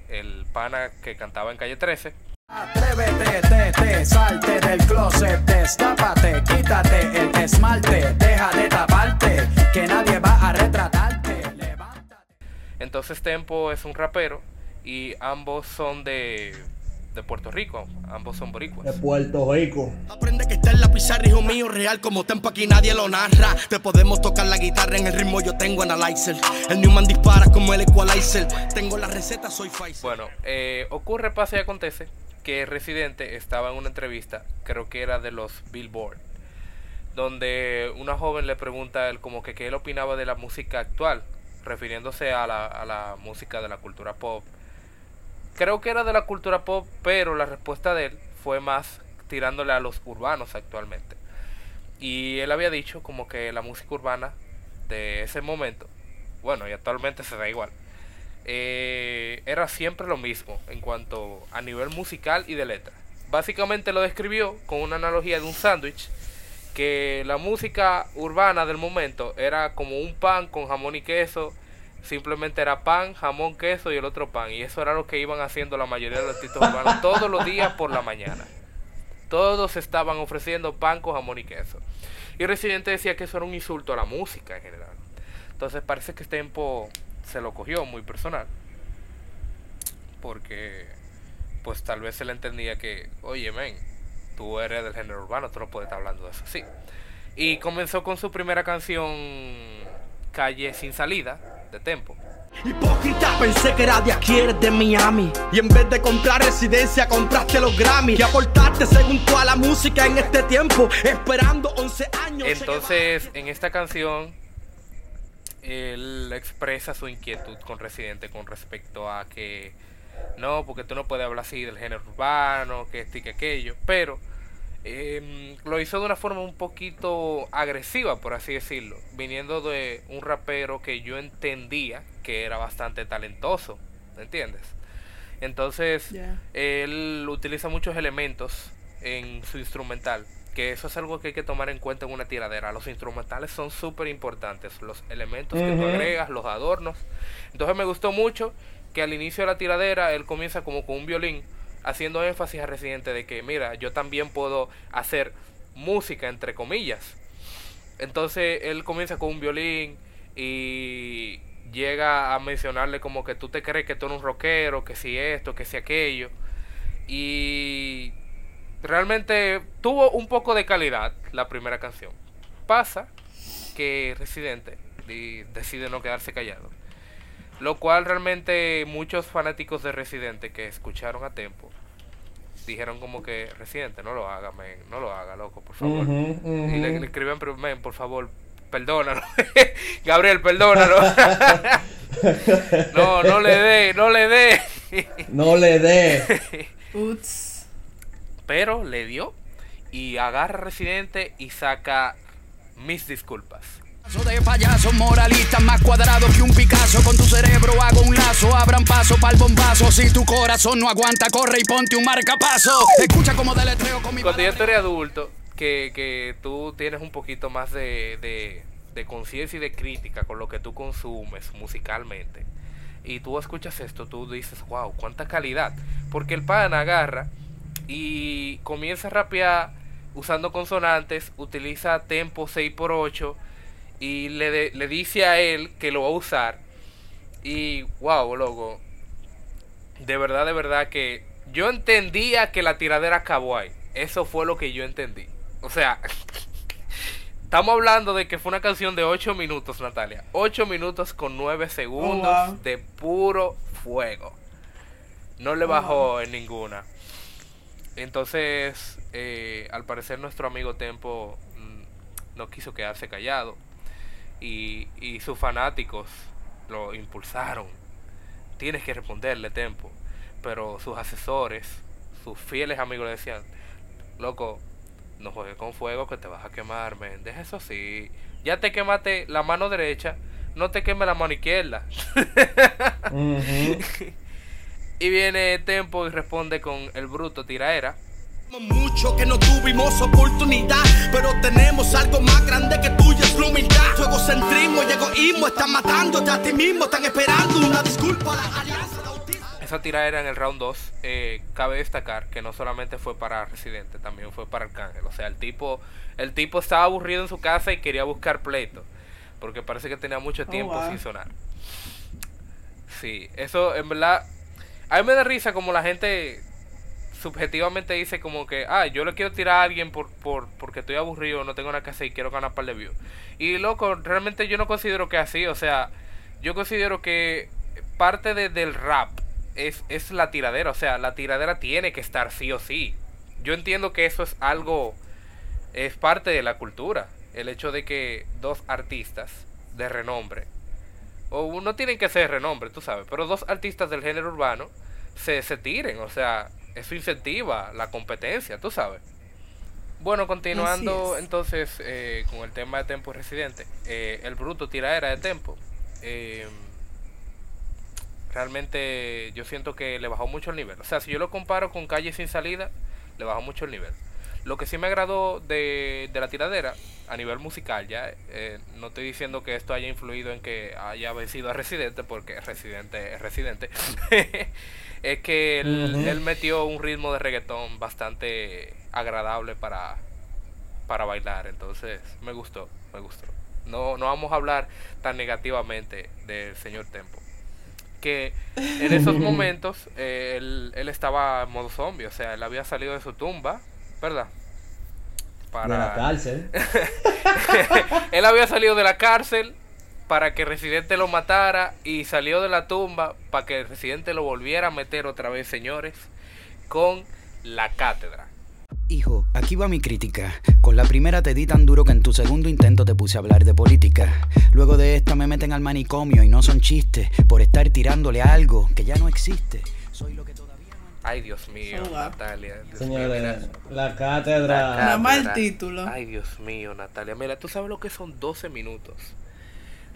el 0.09 0.45
pana 0.51 0.91
que 1.03 1.15
cantaba 1.15 1.51
en 1.51 1.57
Calle 1.57 1.75
13. 1.75 2.13
Atrévete, 2.49 3.47
te, 3.47 3.71
te, 3.71 4.05
salte 4.05 4.59
del 4.59 4.79
closet, 4.85 5.39
destápate, 5.41 6.43
quítate 6.43 6.99
el 6.99 7.33
esmalte, 7.35 7.90
Entonces 13.01 13.23
Tempo 13.23 13.71
es 13.71 13.83
un 13.83 13.95
rapero 13.95 14.43
y 14.85 15.15
ambos 15.19 15.65
son 15.65 16.03
de, 16.03 16.53
de 17.15 17.23
Puerto 17.23 17.49
Rico, 17.49 17.87
ambos 18.07 18.37
son 18.37 18.49
De 18.49 18.53
boricuas. 18.53 18.95
Puerto 18.97 19.51
Rico. 19.51 19.91
Aprende 20.07 20.45
que 20.47 20.53
está 20.53 20.69
en 20.69 20.81
la 20.81 20.91
pizarra, 20.91 21.27
hijo 21.27 21.41
mío, 21.41 21.67
real 21.67 21.99
como 21.99 22.25
tempo 22.25 22.49
aquí 22.49 22.67
nadie 22.67 22.93
lo 22.93 23.09
narra. 23.09 23.55
Te 23.69 23.79
podemos 23.79 24.21
tocar 24.21 24.45
la 24.45 24.59
guitarra 24.59 24.97
en 24.97 25.07
el 25.07 25.13
ritmo, 25.13 25.41
yo 25.41 25.57
tengo 25.57 25.81
analyzer. 25.81 26.35
El 26.69 26.79
Newman 26.79 27.05
dispara 27.05 27.47
como 27.51 27.73
el 27.73 27.81
equalizer. 27.81 28.47
Tengo 28.71 28.99
la 28.99 29.07
receta, 29.07 29.49
soy 29.49 29.69
Pfizer. 29.69 30.03
Bueno, 30.03 30.27
eh, 30.43 30.85
ocurre, 30.91 31.31
pasa 31.31 31.57
y 31.57 31.61
acontece 31.61 32.07
que 32.43 32.67
Residente 32.67 33.35
estaba 33.35 33.71
en 33.71 33.77
una 33.77 33.87
entrevista, 33.87 34.45
creo 34.63 34.89
que 34.89 35.01
era 35.01 35.17
de 35.17 35.31
los 35.31 35.51
Billboard, 35.71 36.19
donde 37.15 37.91
una 37.97 38.15
joven 38.15 38.45
le 38.45 38.55
pregunta 38.55 38.99
a 38.99 39.09
él 39.09 39.19
como 39.19 39.41
que 39.41 39.55
qué 39.55 39.65
él 39.65 39.73
opinaba 39.73 40.15
de 40.17 40.27
la 40.27 40.35
música 40.35 40.81
actual, 40.81 41.23
refiriéndose 41.63 42.31
a 42.31 42.47
la, 42.47 42.65
a 42.65 42.85
la 42.85 43.15
música 43.19 43.61
de 43.61 43.69
la 43.69 43.77
cultura 43.77 44.13
pop. 44.13 44.43
Creo 45.55 45.81
que 45.81 45.89
era 45.89 46.03
de 46.03 46.13
la 46.13 46.25
cultura 46.25 46.65
pop, 46.65 46.87
pero 47.03 47.35
la 47.35 47.45
respuesta 47.45 47.93
de 47.93 48.07
él 48.07 48.19
fue 48.43 48.59
más 48.59 49.01
tirándole 49.27 49.73
a 49.73 49.79
los 49.79 50.01
urbanos 50.05 50.55
actualmente. 50.55 51.15
Y 51.99 52.39
él 52.39 52.51
había 52.51 52.69
dicho 52.69 53.03
como 53.03 53.27
que 53.27 53.51
la 53.51 53.61
música 53.61 53.93
urbana 53.93 54.33
de 54.89 55.23
ese 55.23 55.41
momento, 55.41 55.87
bueno, 56.41 56.67
y 56.67 56.71
actualmente 56.71 57.23
se 57.23 57.37
da 57.37 57.47
igual, 57.47 57.69
eh, 58.45 59.43
era 59.45 59.67
siempre 59.67 60.07
lo 60.07 60.17
mismo 60.17 60.59
en 60.67 60.81
cuanto 60.81 61.45
a 61.51 61.61
nivel 61.61 61.89
musical 61.89 62.43
y 62.47 62.55
de 62.55 62.65
letra. 62.65 62.93
Básicamente 63.29 63.93
lo 63.93 64.01
describió 64.01 64.57
con 64.65 64.81
una 64.81 64.97
analogía 64.97 65.39
de 65.39 65.45
un 65.45 65.53
sándwich, 65.53 66.09
que 66.73 67.23
la 67.25 67.37
música 67.37 68.07
urbana 68.15 68.65
del 68.65 68.77
momento 68.77 69.33
era 69.37 69.73
como 69.75 69.99
un 69.99 70.13
pan 70.15 70.47
con 70.47 70.67
jamón 70.67 70.95
y 70.95 71.01
queso, 71.01 71.53
simplemente 72.03 72.61
era 72.61 72.83
pan, 72.83 73.13
jamón, 73.13 73.55
queso 73.55 73.91
y 73.91 73.97
el 73.97 74.05
otro 74.05 74.29
pan, 74.29 74.51
y 74.51 74.61
eso 74.61 74.81
era 74.81 74.93
lo 74.93 75.07
que 75.07 75.19
iban 75.19 75.41
haciendo 75.41 75.77
la 75.77 75.85
mayoría 75.85 76.19
de 76.19 76.27
los 76.27 76.35
artistas 76.35 76.69
urbanos 76.69 77.01
todos 77.01 77.29
los 77.29 77.45
días 77.45 77.73
por 77.73 77.91
la 77.91 78.01
mañana. 78.01 78.45
Todos 79.29 79.77
estaban 79.77 80.17
ofreciendo 80.17 80.75
pan 80.75 81.01
con 81.01 81.13
jamón 81.13 81.37
y 81.37 81.43
queso. 81.43 81.79
Y 82.37 82.45
Residente 82.45 82.91
decía 82.91 83.15
que 83.15 83.25
eso 83.25 83.37
era 83.37 83.45
un 83.45 83.53
insulto 83.53 83.93
a 83.93 83.95
la 83.95 84.05
música 84.05 84.57
en 84.57 84.63
general. 84.63 84.89
Entonces 85.51 85.81
parece 85.83 86.13
que 86.13 86.23
este 86.23 86.37
tiempo 86.37 86.89
se 87.25 87.39
lo 87.39 87.53
cogió 87.53 87.85
muy 87.85 88.01
personal. 88.01 88.47
Porque, 90.21 90.85
pues 91.63 91.83
tal 91.83 92.01
vez 92.01 92.15
se 92.15 92.25
le 92.25 92.31
entendía 92.31 92.77
que, 92.77 93.09
oye, 93.21 93.51
men, 93.51 93.77
tú 94.35 94.59
eres 94.59 94.83
del 94.83 94.93
género 94.93 95.23
urbano, 95.23 95.49
tú 95.49 95.59
no 95.59 95.67
puedes 95.67 95.87
estar 95.87 95.99
hablando 95.99 96.25
de 96.25 96.31
eso 96.31 96.43
así. 96.43 96.63
Y 97.35 97.57
comenzó 97.57 98.03
con 98.03 98.17
su 98.17 98.31
primera 98.31 98.63
canción, 98.63 99.11
Calle 100.31 100.73
sin 100.73 100.93
salida, 100.93 101.39
de 101.71 101.79
Tempo. 101.79 102.15
Hipócrita, 102.65 103.39
pensé 103.39 103.73
que 103.73 103.83
era 103.83 104.01
de 104.01 104.11
aquí, 104.11 104.37
eres 104.37 104.59
de 104.59 104.69
Miami. 104.69 105.31
Y 105.51 105.59
en 105.59 105.67
vez 105.69 105.89
de 105.89 106.01
comprar 106.01 106.43
residencia, 106.43 107.07
compraste 107.07 107.59
los 107.59 107.75
Grammy. 107.77 108.15
Y 108.15 108.21
aportaste 108.21 108.85
según 108.85 109.23
tú 109.25 109.35
a 109.37 109.45
la 109.45 109.55
música 109.55 110.05
en 110.05 110.17
este 110.17 110.43
tiempo, 110.43 110.89
esperando 111.03 111.69
11 111.69 112.09
años. 112.25 112.47
Entonces, 112.47 113.29
en 113.33 113.47
esta 113.47 113.71
canción, 113.71 114.33
él 115.61 116.31
expresa 116.33 116.93
su 116.93 117.07
inquietud 117.07 117.57
con 117.65 117.79
Residente 117.79 118.29
con 118.29 118.45
respecto 118.45 119.09
a 119.09 119.25
que 119.25 119.73
no, 120.37 120.65
porque 120.65 120.83
tú 120.83 120.95
no 120.95 121.05
puedes 121.05 121.25
hablar 121.25 121.45
así 121.45 121.63
del 121.63 121.77
género 121.77 122.01
urbano, 122.07 122.87
que 122.91 123.01
este 123.01 123.19
y 123.19 123.21
que 123.21 123.29
aquello. 123.31 123.75
Pero 123.85 124.19
eh, 124.83 125.57
lo 125.65 125.79
hizo 125.79 125.99
de 125.99 126.05
una 126.05 126.15
forma 126.15 126.41
un 126.41 126.55
poquito 126.55 127.47
agresiva, 127.51 128.19
por 128.19 128.33
así 128.33 128.53
decirlo, 128.53 128.97
viniendo 129.13 129.61
de 129.61 130.03
un 130.09 130.21
rapero 130.21 130.81
que 130.81 131.01
yo 131.01 131.17
entendía 131.17 132.03
que 132.23 132.43
era 132.45 132.57
bastante 132.57 133.05
talentoso, 133.05 133.77
¿me 134.15 134.23
entiendes? 134.23 134.61
Entonces, 135.39 136.09
Yeah. 136.11 136.39
él 136.53 137.25
utiliza 137.29 137.67
muchos 137.69 137.95
elementos 137.95 138.71
en 139.01 139.43
su 139.43 139.57
instrumental, 139.57 140.25
que 140.53 140.71
eso 140.71 140.87
es 140.87 140.97
algo 140.97 141.19
que 141.19 141.29
hay 141.29 141.33
que 141.33 141.43
tomar 141.43 141.69
en 141.69 141.79
cuenta 141.79 142.05
en 142.05 142.11
una 142.11 142.25
tiradera. 142.25 142.71
Los 142.71 142.85
instrumentales 142.87 143.49
son 143.51 143.71
súper 143.71 144.07
importantes, 144.07 144.81
los 144.81 145.03
elementos 145.09 145.59
que 145.59 145.75
tú 145.75 145.83
agregas, 145.85 146.29
los 146.29 146.45
adornos. 146.45 146.97
Entonces 147.53 147.75
me 147.75 147.85
gustó 147.85 148.11
mucho 148.11 148.53
que 148.93 149.01
al 149.01 149.13
inicio 149.13 149.43
de 149.43 149.47
la 149.47 149.57
tiradera 149.57 150.13
él 150.13 150.25
comienza 150.25 150.63
como 150.63 150.85
con 150.85 150.97
un 150.97 151.05
violín, 151.05 151.43
haciendo 151.83 152.23
énfasis 152.23 152.61
a 152.61 152.65
Residente 152.65 153.13
de 153.13 153.25
que, 153.25 153.41
mira, 153.43 153.75
yo 153.75 153.91
también 153.91 154.29
puedo 154.29 154.69
hacer 154.91 155.33
música, 155.75 156.29
entre 156.29 156.53
comillas. 156.53 157.15
Entonces 157.99 158.61
él 158.63 158.83
comienza 158.83 159.17
con 159.17 159.29
un 159.29 159.39
violín 159.39 159.97
y 160.35 161.39
llega 161.71 162.33
a 162.33 162.39
mencionarle 162.39 162.99
como 162.99 163.23
que 163.23 163.35
tú 163.35 163.49
te 163.49 163.61
crees 163.61 163.85
que 163.85 163.95
tú 163.95 164.07
eres 164.07 164.17
un 164.17 164.23
rockero, 164.23 164.83
que 164.83 164.95
si 164.95 165.17
esto, 165.17 165.55
que 165.55 165.65
si 165.65 165.77
aquello. 165.77 166.29
Y 167.07 168.13
realmente 168.81 169.61
tuvo 169.81 170.11
un 170.11 170.27
poco 170.27 170.53
de 170.55 170.65
calidad 170.65 171.13
la 171.31 171.47
primera 171.47 171.79
canción. 171.79 172.11
Pasa 172.67 173.07
que 173.75 174.15
Residente 174.17 174.77
decide 175.53 175.89
no 175.89 176.01
quedarse 176.01 176.33
callado. 176.33 176.69
Lo 177.61 177.77
cual 177.77 178.05
realmente 178.05 178.83
muchos 178.87 179.27
fanáticos 179.27 179.83
de 179.83 179.91
Residente 179.91 180.51
que 180.51 180.67
escucharon 180.67 181.23
a 181.23 181.29
Tempo 181.29 181.69
dijeron 182.65 182.99
como 182.99 183.23
que 183.23 183.49
Residente 183.57 184.03
no 184.03 184.13
lo 184.13 184.27
haga, 184.27 184.51
men, 184.51 184.77
no 184.89 184.99
lo 184.99 185.11
haga, 185.13 185.35
loco, 185.35 185.61
por 185.61 185.75
favor. 185.75 186.07
Y 186.07 186.79
le, 186.79 186.99
le 186.99 187.05
escribían, 187.05 187.39
pero 187.39 187.55
men, 187.57 187.81
por 187.81 187.93
favor, 187.93 188.29
perdónalo. 188.69 189.21
Gabriel, 190.05 190.41
perdónalo. 190.41 191.01
no, 192.95 193.23
no 193.23 193.39
le 193.39 193.55
dé, 193.55 193.93
no 193.93 194.09
le 194.09 194.27
dé. 194.27 194.61
No 195.29 195.55
le 195.55 195.79
dé. 195.79 196.67
Uts. 196.93 197.65
pero 198.45 198.83
le 198.83 199.05
dio 199.05 199.33
y 199.91 200.17
agarra 200.17 200.59
a 200.59 200.61
Residente 200.63 201.33
y 201.37 201.51
saca 201.51 202.15
mis 202.75 203.07
disculpas. 203.07 203.80
De 204.01 204.41
payaso 204.41 204.91
moralista 204.93 205.59
más 205.59 205.81
cuadrado 205.81 206.27
que 206.33 206.41
un 206.41 206.53
Picasso. 206.53 207.03
Con 207.03 207.17
tu 207.17 207.23
cerebro 207.23 207.81
hago 207.81 208.01
un 208.01 208.15
lazo, 208.15 208.55
abran 208.55 208.83
paso 208.85 209.15
para 209.19 209.33
el 209.33 209.39
bombazo. 209.39 209.91
Si 209.91 210.11
tu 210.11 210.25
corazón 210.25 210.79
no 210.79 210.89
aguanta, 210.89 211.29
corre 211.29 211.59
y 211.59 211.63
ponte 211.63 211.95
un 211.95 212.03
marcapaso. 212.03 212.71
Escucha 212.97 213.33
como 213.35 213.53
deletreo 213.55 214.01
con 214.01 214.15
mi 214.15 214.21
Cuando 214.21 214.41
tú 214.53 214.63
eres 214.63 214.77
adulto, 214.77 215.31
que, 215.55 215.91
que 215.93 216.35
tú 216.41 216.73
tienes 216.77 217.01
un 217.01 217.11
poquito 217.11 217.49
más 217.49 217.71
de, 217.71 218.17
de, 218.21 218.63
de 218.95 219.05
conciencia 219.05 219.57
y 219.57 219.59
de 219.59 219.73
crítica 219.73 220.23
con 220.23 220.39
lo 220.39 220.47
que 220.47 220.59
tú 220.59 220.73
consumes 220.73 221.53
musicalmente, 221.53 222.45
y 223.03 223.19
tú 223.19 223.37
escuchas 223.39 223.79
esto, 223.79 224.07
tú 224.07 224.29
dices, 224.29 224.59
wow, 224.67 224.93
cuánta 224.95 225.27
calidad. 225.27 225.73
Porque 226.11 226.33
el 226.33 226.43
pan 226.43 226.73
agarra 226.73 227.27
y 227.87 228.57
comienza 228.59 229.07
a 229.07 229.11
rapear 229.11 229.73
usando 230.15 230.51
consonantes, 230.51 231.31
utiliza 231.37 231.99
tempo 231.99 232.47
6x8 232.47 233.35
y 234.01 234.27
le, 234.27 234.51
de- 234.51 234.71
le 234.73 234.89
dice 234.89 235.25
a 235.25 235.39
él 235.39 235.71
que 235.79 235.91
lo 235.91 236.01
va 236.01 236.07
a 236.09 236.11
usar. 236.11 236.59
Y 237.43 237.83
wow, 238.01 238.35
loco, 238.35 238.81
de 239.99 240.17
verdad, 240.17 240.45
de 240.45 240.53
verdad 240.53 240.89
que 240.89 241.23
yo 241.53 241.69
entendía 241.69 242.51
que 242.51 242.61
la 242.63 242.77
tiradera 242.77 243.15
acabó 243.17 243.55
ahí. 243.55 243.71
Eso 243.93 244.25
fue 244.25 244.45
lo 244.45 244.57
que 244.57 244.73
yo 244.73 244.83
entendí. 244.83 245.27
O 245.61 245.69
sea, 245.69 245.99
estamos 247.43 247.73
hablando 247.73 248.13
de 248.13 248.27
que 248.27 248.37
fue 248.39 248.49
una 248.49 248.61
canción 248.61 248.95
de 248.95 249.03
8 249.03 249.33
minutos, 249.35 249.79
Natalia. 249.81 250.23
8 250.33 250.65
minutos 250.65 251.13
con 251.13 251.37
9 251.37 251.69
segundos 251.69 252.27
Oh, 252.29 252.45
wow. 252.47 252.59
de 252.63 252.77
puro 252.77 253.55
fuego. 253.83 254.33
No 255.39 255.55
le 255.55 255.65
bajó 255.65 256.21
en 256.21 256.31
ninguna. 256.31 256.83
Entonces, 257.95 258.99
eh, 259.13 259.67
al 259.71 259.83
parecer 259.85 260.19
nuestro 260.19 260.47
amigo 260.47 260.75
Tempo 260.75 261.37
mm, 261.57 262.37
no 262.37 262.49
quiso 262.49 262.73
quedarse 262.73 263.09
callado. 263.09 263.57
Y, 264.41 264.89
y 264.99 265.21
sus 265.21 265.39
fanáticos 265.39 266.09
lo 266.67 266.93
impulsaron. 266.93 267.67
Tienes 268.57 268.83
que 268.83 268.93
responderle 268.93 269.49
Tempo. 269.49 269.91
Pero 270.43 270.79
sus 270.79 270.97
asesores, 270.97 271.67
sus 272.23 272.37
fieles 272.37 272.79
amigos 272.79 273.05
le 273.05 273.11
decían, 273.11 273.43
loco, 274.19 274.59
no 275.19 275.31
juegues 275.31 275.55
con 275.55 275.73
fuego 275.73 276.07
que 276.07 276.17
te 276.17 276.27
vas 276.27 276.43
a 276.43 276.49
quemar, 276.49 276.99
men. 276.99 277.23
Deja 277.23 277.41
eso 277.41 277.57
así. 277.57 278.11
Ya 278.43 278.59
te 278.59 278.71
quemaste 278.71 279.25
la 279.27 279.43
mano 279.43 279.69
derecha, 279.69 280.17
no 280.55 280.71
te 280.71 280.83
queme 280.83 281.05
la 281.05 281.13
mano 281.13 281.33
izquierda. 281.33 281.85
Y 285.01 285.09
viene 285.09 285.57
Tempo 285.57 286.05
y 286.05 286.11
responde 286.11 286.61
con 286.61 286.91
el 286.93 287.07
bruto 287.07 287.43
tiraera. 287.43 287.95
Mucho 288.59 289.15
que 289.15 289.25
no 289.25 289.39
tuvimos 289.39 290.01
oportunidad, 290.01 290.83
pero 291.11 291.29
tenemos 291.41 291.95
algo 291.95 292.19
más 292.19 292.45
grande 292.45 292.81
que 292.81 292.89
tuyo, 292.91 293.23
es 293.23 293.39
la 293.39 293.47
humildad. 293.47 293.95
Tu 293.95 294.03
egocentrismo 294.03 294.83
y 294.83 294.91
egoísmo 294.91 295.47
están 295.47 295.71
matándote 295.71 296.29
a 296.29 296.41
ti 296.41 296.51
mismo, 296.51 296.85
están 296.85 297.05
esperando 297.05 297.65
una 297.65 297.81
disculpa 297.81 298.33
a 298.33 298.35
la 298.35 298.61
alianza. 298.61 299.01
Esa 299.61 299.81
tiraera 299.81 300.19
en 300.19 300.27
el 300.27 300.35
round 300.35 300.59
2, 300.59 300.93
eh, 301.03 301.43
cabe 301.53 301.77
destacar 301.77 302.27
que 302.27 302.41
no 302.41 302.51
solamente 302.51 302.97
fue 302.97 303.15
para 303.15 303.45
Residente, 303.45 303.99
también 303.99 304.33
fue 304.33 304.45
para 304.45 304.65
Arcángel. 304.65 305.05
O 305.05 305.13
sea, 305.13 305.27
el 305.27 305.35
tipo, 305.35 305.79
el 306.17 306.33
tipo 306.33 306.59
estaba 306.59 306.83
aburrido 306.83 307.21
en 307.21 307.29
su 307.29 307.39
casa 307.39 307.71
y 307.71 307.79
quería 307.79 308.03
buscar 308.03 308.41
pleito. 308.41 308.83
Porque 309.39 309.63
parece 309.63 309.87
que 309.87 309.95
tenía 309.95 310.19
mucho 310.19 310.45
tiempo 310.45 310.73
wow. 310.73 310.89
sin 310.89 310.99
sonar. 310.99 311.29
Sí, 312.99 313.29
eso 313.37 313.73
en 313.75 313.87
verdad. 313.87 314.25
A 314.89 314.97
mí 314.97 315.03
me 315.05 315.13
da 315.13 315.23
risa 315.23 315.53
como 315.53 315.71
la 315.71 315.83
gente 315.83 316.43
subjetivamente 317.21 317.93
dice 317.93 318.19
como 318.19 318.47
que, 318.47 318.65
ah, 318.67 318.87
yo 318.87 319.05
le 319.05 319.13
quiero 319.13 319.31
tirar 319.31 319.55
a 319.57 319.63
alguien 319.63 319.91
por, 319.91 320.11
por, 320.11 320.47
porque 320.57 320.81
estoy 320.81 320.95
aburrido, 320.95 321.43
no 321.43 321.55
tengo 321.55 321.71
nada 321.71 321.83
que 321.83 321.91
hacer 321.91 322.07
y 322.07 322.11
quiero 322.11 322.31
ganar 322.31 322.53
par 322.53 322.65
de 322.65 322.73
views. 322.73 322.95
Y 323.37 323.57
loco, 323.57 323.95
realmente 323.95 324.47
yo 324.47 324.57
no 324.57 324.67
considero 324.67 325.09
que 325.09 325.17
así, 325.17 325.45
o 325.47 325.55
sea, 325.55 325.89
yo 326.41 326.53
considero 326.55 327.01
que 327.01 327.49
parte 327.97 328.33
de- 328.33 328.49
del 328.49 328.73
rap 328.73 329.09
es, 329.55 329.83
es 329.89 330.11
la 330.11 330.31
tiradera, 330.31 330.71
o 330.71 330.75
sea, 330.75 330.97
la 330.97 331.15
tiradera 331.15 331.59
tiene 331.59 331.93
que 331.93 332.01
estar 332.01 332.31
sí 332.31 332.51
o 332.51 332.59
sí. 332.59 332.95
Yo 333.43 333.53
entiendo 333.53 333.93
que 333.93 334.05
eso 334.05 334.23
es 334.23 334.35
algo, 334.39 334.95
es 335.73 335.95
parte 335.97 336.29
de 336.31 336.43
la 336.43 336.57
cultura, 336.57 337.07
el 337.33 337.49
hecho 337.49 337.71
de 337.71 337.85
que 337.85 338.25
dos 338.41 338.63
artistas 338.67 339.45
de 339.75 339.87
renombre, 339.89 340.45
o 341.29 341.61
no 341.61 341.75
tienen 341.75 341.97
que 341.97 342.09
ser 342.09 342.29
renombre, 342.29 342.69
tú 342.69 342.81
sabes, 342.81 343.07
pero 343.09 343.25
dos 343.25 343.45
artistas 343.47 343.89
del 343.89 344.01
género 344.03 344.29
urbano 344.29 344.69
se, 345.15 345.41
se 345.41 345.57
tiren, 345.57 345.99
o 345.99 346.09
sea, 346.09 346.49
eso 346.75 346.95
incentiva 346.95 347.71
la 347.73 347.89
competencia, 347.91 348.59
tú 348.59 348.71
sabes. 348.71 349.01
Bueno, 349.99 350.27
continuando 350.27 351.17
entonces 351.17 351.77
eh, 351.79 352.25
con 352.29 352.39
el 352.39 352.51
tema 352.53 352.79
de 352.79 352.85
Tempo 352.85 353.11
y 353.11 353.13
Residente, 353.15 353.67
eh, 353.85 354.19
el 354.23 354.35
bruto 354.35 354.69
tiradera 354.69 355.09
de 355.09 355.17
Tempo. 355.17 355.57
eh, 356.01 356.47
realmente 358.33 359.31
yo 359.35 359.43
siento 359.45 359.75
que 359.75 359.99
le 359.99 360.07
bajó 360.07 360.27
mucho 360.27 360.51
el 360.51 360.55
nivel. 360.55 360.79
O 360.79 360.83
sea, 360.83 361.01
si 361.01 361.11
yo 361.11 361.19
lo 361.19 361.29
comparo 361.29 361.71
con 361.71 361.87
Calle 361.87 362.13
Sin 362.13 362.27
Salida, 362.27 362.71
le 363.17 363.25
bajó 363.25 363.41
mucho 363.41 363.65
el 363.65 363.71
nivel. 363.71 363.93
Lo 364.43 364.57
que 364.57 364.65
sí 364.65 364.77
me 364.77 364.87
agradó 364.87 365.39
de, 365.39 366.09
de 366.11 366.19
la 366.19 366.27
tiradera, 366.29 366.73
a 367.07 367.17
nivel 367.17 367.37
musical, 367.39 367.87
ya, 367.87 368.11
eh, 368.29 368.59
no 368.75 368.87
estoy 368.87 369.03
diciendo 369.03 369.43
que 369.43 369.55
esto 369.55 369.73
haya 369.73 369.87
influido 369.87 370.31
en 370.31 370.39
que 370.41 370.75
haya 370.79 371.13
vencido 371.13 371.49
a 371.49 371.53
Residente, 371.53 372.03
porque 372.03 372.39
Residente 372.41 373.13
es 373.13 373.21
Residente, 373.21 373.69
es 375.03 375.19
que 375.19 375.61
él, 375.61 376.21
metió 376.23 376.65
un 376.65 376.81
ritmo 376.81 377.13
de 377.13 377.19
reggaetón 377.19 377.79
bastante 377.79 378.73
agradable 378.91 379.55
para, 379.55 379.97
para 380.87 381.05
bailar, 381.05 381.47
entonces 381.47 382.01
me 382.21 382.33
gustó, 382.33 382.69
me 382.93 382.99
gustó. 382.99 383.25
No, 383.65 383.97
no 383.97 384.07
vamos 384.07 384.31
a 384.31 384.35
hablar 384.35 384.67
tan 385.01 385.17
negativamente 385.17 386.09
del 386.25 386.55
señor 386.55 386.85
Tempo. 386.87 387.19
Que 387.99 388.33
en 388.55 388.93
esos 388.93 389.15
momentos 389.19 389.87
eh, 389.97 390.35
él, 390.37 390.73
él 390.75 390.89
estaba 390.89 391.43
en 391.43 391.51
modo 391.51 391.69
zombie, 391.69 392.07
o 392.07 392.11
sea, 392.11 392.33
él 392.33 392.43
había 392.43 392.63
salido 392.63 392.93
de 392.93 393.01
su 393.01 393.13
tumba, 393.13 393.61
¿verdad? 394.01 394.27
De 395.51 395.67
la 395.67 395.93
cárcel. 395.95 396.49
él 398.11 398.23
había 398.25 398.47
salido 398.47 398.73
de 398.73 398.83
la 398.83 398.97
cárcel 398.97 399.53
para 400.11 400.33
que 400.33 400.43
Residente 400.43 400.97
lo 400.97 401.07
matara 401.07 401.73
y 401.85 402.03
salió 402.03 402.41
de 402.41 402.49
la 402.49 402.67
tumba 402.67 403.15
para 403.29 403.45
que 403.45 403.61
el 403.61 403.69
Residente 403.69 404.13
lo 404.13 404.23
volviera 404.23 404.67
a 404.67 404.69
meter 404.69 405.07
otra 405.07 405.29
vez, 405.29 405.47
señores, 405.47 405.93
con 406.67 407.03
la 407.45 407.71
cátedra. 407.71 408.27
Hijo, 408.89 409.25
aquí 409.33 409.55
va 409.55 409.69
mi 409.69 409.79
crítica. 409.79 410.33
Con 410.59 410.75
la 410.75 410.83
primera 410.83 411.21
te 411.21 411.33
di 411.33 411.47
tan 411.47 411.65
duro 411.65 411.85
que 411.85 411.93
en 411.93 412.03
tu 412.03 412.11
segundo 412.11 412.49
intento 412.49 412.83
te 412.83 412.93
puse 412.93 413.17
a 413.17 413.19
hablar 413.19 413.45
de 413.45 413.53
política. 413.53 414.27
Luego 414.51 414.75
de 414.75 414.97
esta 414.97 415.15
me 415.15 415.27
meten 415.27 415.53
al 415.53 415.61
manicomio 415.61 416.23
y 416.23 416.27
no 416.27 416.41
son 416.41 416.59
chistes 416.59 417.07
por 417.29 417.41
estar 417.41 417.69
tirándole 417.69 418.21
a 418.21 418.33
algo 418.33 418.69
que 418.75 418.83
ya 418.83 418.97
no 418.97 419.07
existe. 419.07 419.61
Soy 419.93 420.13
lo 420.13 420.25
que 420.25 420.33
todavía 420.33 420.75
no 420.75 421.07
Ay, 421.07 421.21
Dios 421.21 421.47
mío. 421.47 421.83
Natalia. 421.89 422.55
Dios 422.63 422.81
mío, 422.81 422.99
mira. 422.99 423.39
Señores, 423.39 423.49
la 423.69 423.95
cátedra. 423.95 424.75
Nada 424.75 424.97
más 424.97 425.19
el 425.19 425.31
título. 425.31 425.87
Ay, 425.87 426.03
Dios 426.03 426.37
mío, 426.41 426.73
Natalia. 426.73 427.15
Mira, 427.15 427.39
tú 427.39 427.47
sabes 427.47 427.69
lo 427.69 427.79
que 427.79 427.89
son 427.89 428.19
12 428.19 428.49
minutos. 428.49 428.97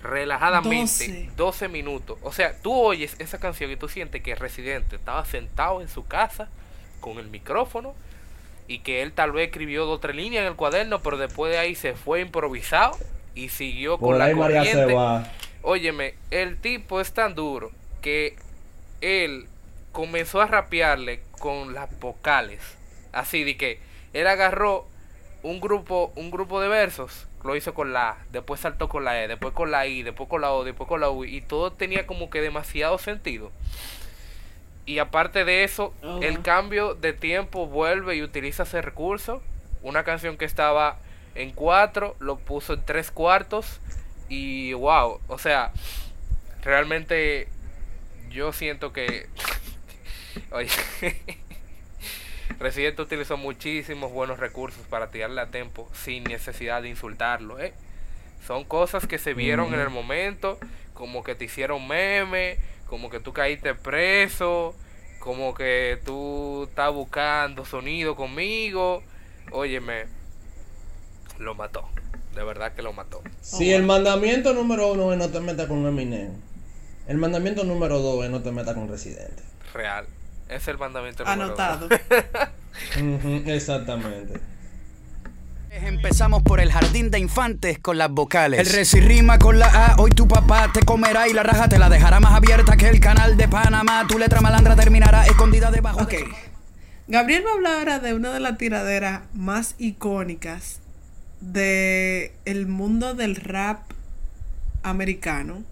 Relajadamente, 0.10 1.08
12. 1.08 1.30
12. 1.36 1.68
minutos. 1.70 2.18
O 2.22 2.32
sea, 2.32 2.60
tú 2.62 2.74
oyes 2.74 3.16
esa 3.20 3.40
canción 3.40 3.72
y 3.72 3.76
tú 3.76 3.90
sientes 3.90 4.22
que 4.22 4.32
el 4.32 4.38
residente 4.38 4.96
estaba 4.96 5.26
sentado 5.26 5.82
en 5.82 5.90
su 5.90 6.06
casa 6.06 6.50
con 7.00 7.18
el 7.20 7.28
micrófono 7.28 7.94
y 8.68 8.80
que 8.80 9.02
él 9.02 9.12
tal 9.12 9.32
vez 9.32 9.48
escribió 9.48 9.86
dos 9.86 9.98
o 9.98 10.00
tres 10.00 10.16
líneas 10.16 10.42
en 10.42 10.48
el 10.48 10.56
cuaderno, 10.56 11.02
pero 11.02 11.18
después 11.18 11.52
de 11.52 11.60
ahí 11.60 11.76
se 11.76 11.94
fue 11.94 12.22
improvisado 12.22 12.98
y 13.36 13.50
siguió 13.50 13.98
con 13.98 14.18
la 14.18 14.34
María 14.36 14.64
corriente. 14.64 14.98
Óyeme, 15.62 16.16
el 16.32 16.58
tipo 16.58 17.02
es 17.02 17.12
tan 17.14 17.36
duro 17.36 17.72
que 18.02 18.36
él 19.02 19.48
comenzó 19.92 20.42
a 20.42 20.48
rapearle 20.48 21.22
con 21.40 21.74
las 21.74 21.90
vocales. 22.00 22.62
Así 23.12 23.44
de 23.44 23.58
que 23.58 23.80
él 24.14 24.28
agarró 24.28 24.88
un 25.42 25.60
grupo, 25.60 26.12
un 26.16 26.32
grupo 26.32 26.60
de 26.62 26.68
versos, 26.68 27.28
lo 27.46 27.56
hizo 27.56 27.74
con 27.74 27.94
la 27.94 28.10
A, 28.10 28.18
después 28.32 28.60
saltó 28.60 28.90
con 28.90 29.06
la 29.06 29.24
E, 29.24 29.28
después 29.28 29.54
con 29.54 29.72
la 29.72 29.86
I, 29.88 30.04
después 30.04 30.28
con 30.28 30.42
la 30.42 30.52
O, 30.52 30.64
después 30.64 30.88
con 30.88 31.00
la 31.00 31.10
U, 31.10 31.24
y 31.26 31.42
todo 31.42 31.72
tenía 31.72 32.08
como 32.08 32.30
que 32.30 32.42
demasiado 32.42 32.98
sentido. 32.98 33.52
Y 34.86 35.00
aparte 35.00 35.46
de 35.46 35.64
eso, 35.64 35.94
Oh, 36.04 36.20
el 36.22 36.42
cambio 36.42 36.94
de 36.94 37.14
tiempo 37.14 37.68
vuelve 37.68 38.16
y 38.16 38.24
utiliza 38.24 38.64
ese 38.64 38.82
recurso. 38.82 39.42
Una 39.82 40.04
canción 40.04 40.38
que 40.38 40.46
estaba 40.46 40.98
en 41.34 41.52
cuatro, 41.52 42.16
lo 42.20 42.38
puso 42.38 42.74
en 42.74 42.84
tres 42.84 43.12
cuartos. 43.12 43.80
Y 44.30 44.74
wow, 44.74 45.20
o 45.28 45.38
sea, 45.38 45.72
realmente 46.64 47.48
yo 48.30 48.54
siento 48.54 48.94
que. 48.94 49.28
Oye, 50.52 50.70
Residente 52.60 53.02
utilizó 53.02 53.38
muchísimos 53.38 54.12
buenos 54.12 54.40
recursos 54.40 54.86
para 54.88 55.12
tirarle 55.12 55.42
a 55.42 55.48
tiempo 55.48 55.90
sin 55.94 56.24
necesidad 56.24 56.82
de 56.82 56.90
insultarlo, 56.90 57.60
¿eh? 57.60 57.74
Son 58.46 58.64
cosas 58.64 59.08
que 59.08 59.18
se 59.18 59.34
vieron 59.34 59.74
en 59.74 59.80
el 59.80 59.90
momento, 59.90 60.60
como 60.94 61.24
que 61.24 61.36
te 61.36 61.46
hicieron 61.46 61.88
meme, 61.88 62.58
como 62.88 63.10
que 63.10 63.20
tú 63.20 63.34
caíste 63.34 63.74
preso, 63.74 64.76
como 65.20 65.56
que 65.56 66.00
tú 66.06 66.66
estás 66.70 66.94
buscando 66.94 67.66
sonido 67.66 68.16
conmigo. 68.16 69.02
Óyeme, 69.52 70.06
lo 71.40 71.56
mató. 71.56 71.90
De 72.36 72.44
verdad 72.44 72.74
que 72.74 72.82
lo 72.82 72.94
mató. 72.94 73.22
Si 73.42 73.72
el 73.72 73.84
mandamiento 73.84 74.54
número 74.54 74.92
uno 74.92 75.12
es 75.12 75.18
no 75.18 75.30
te 75.30 75.40
metas 75.40 75.68
con 75.68 75.86
Eminem, 75.88 76.34
el 77.08 77.18
mandamiento 77.18 77.64
número 77.64 78.00
dos 78.00 78.26
es 78.26 78.30
no 78.30 78.42
te 78.42 78.52
metas 78.52 78.76
con 78.76 78.88
Residente. 78.88 79.42
Real. 79.74 80.06
Es 80.50 80.68
el 80.68 80.78
mandamiento. 80.78 81.26
Anotado. 81.28 81.90
Exactamente. 83.46 84.40
Empezamos 85.72 86.42
por 86.44 86.62
el 86.62 86.72
jardín 86.72 87.12
de 87.12 87.20
infantes 87.20 87.80
con 87.80 87.98
las 87.98 88.10
vocales. 88.10 88.60
El 88.60 88.74
reci 88.74 89.02
rima 89.02 89.38
con 89.40 89.60
la 89.60 89.68
A, 89.68 89.96
hoy 89.98 90.12
tu 90.12 90.28
papá 90.28 90.72
te 90.74 90.82
comerá 90.84 91.28
y 91.28 91.34
la 91.34 91.44
raja 91.44 91.68
te 91.68 91.78
la 91.78 91.90
dejará 91.90 92.22
más 92.22 92.34
abierta 92.34 92.78
que 92.78 92.88
el 92.88 93.02
canal 93.02 93.36
de 93.36 93.48
Panamá. 93.50 94.06
Tu 94.08 94.18
letra 94.18 94.40
malandra 94.40 94.76
terminará 94.76 95.26
escondida 95.26 95.72
debajo 95.72 96.02
Ok. 96.04 96.12
de... 96.12 96.26
Gabriel 97.08 97.44
va 97.46 97.52
a 97.52 97.54
hablar 97.56 97.78
ahora 97.78 98.00
de 98.00 98.14
una 98.14 98.34
de 98.34 98.40
las 98.40 98.58
tiraderas 98.58 99.24
más 99.34 99.76
icónicas 99.78 100.80
de 101.42 102.34
el 102.46 102.68
mundo 102.68 103.14
del 103.14 103.36
rap 103.36 103.82
americano 104.82 105.64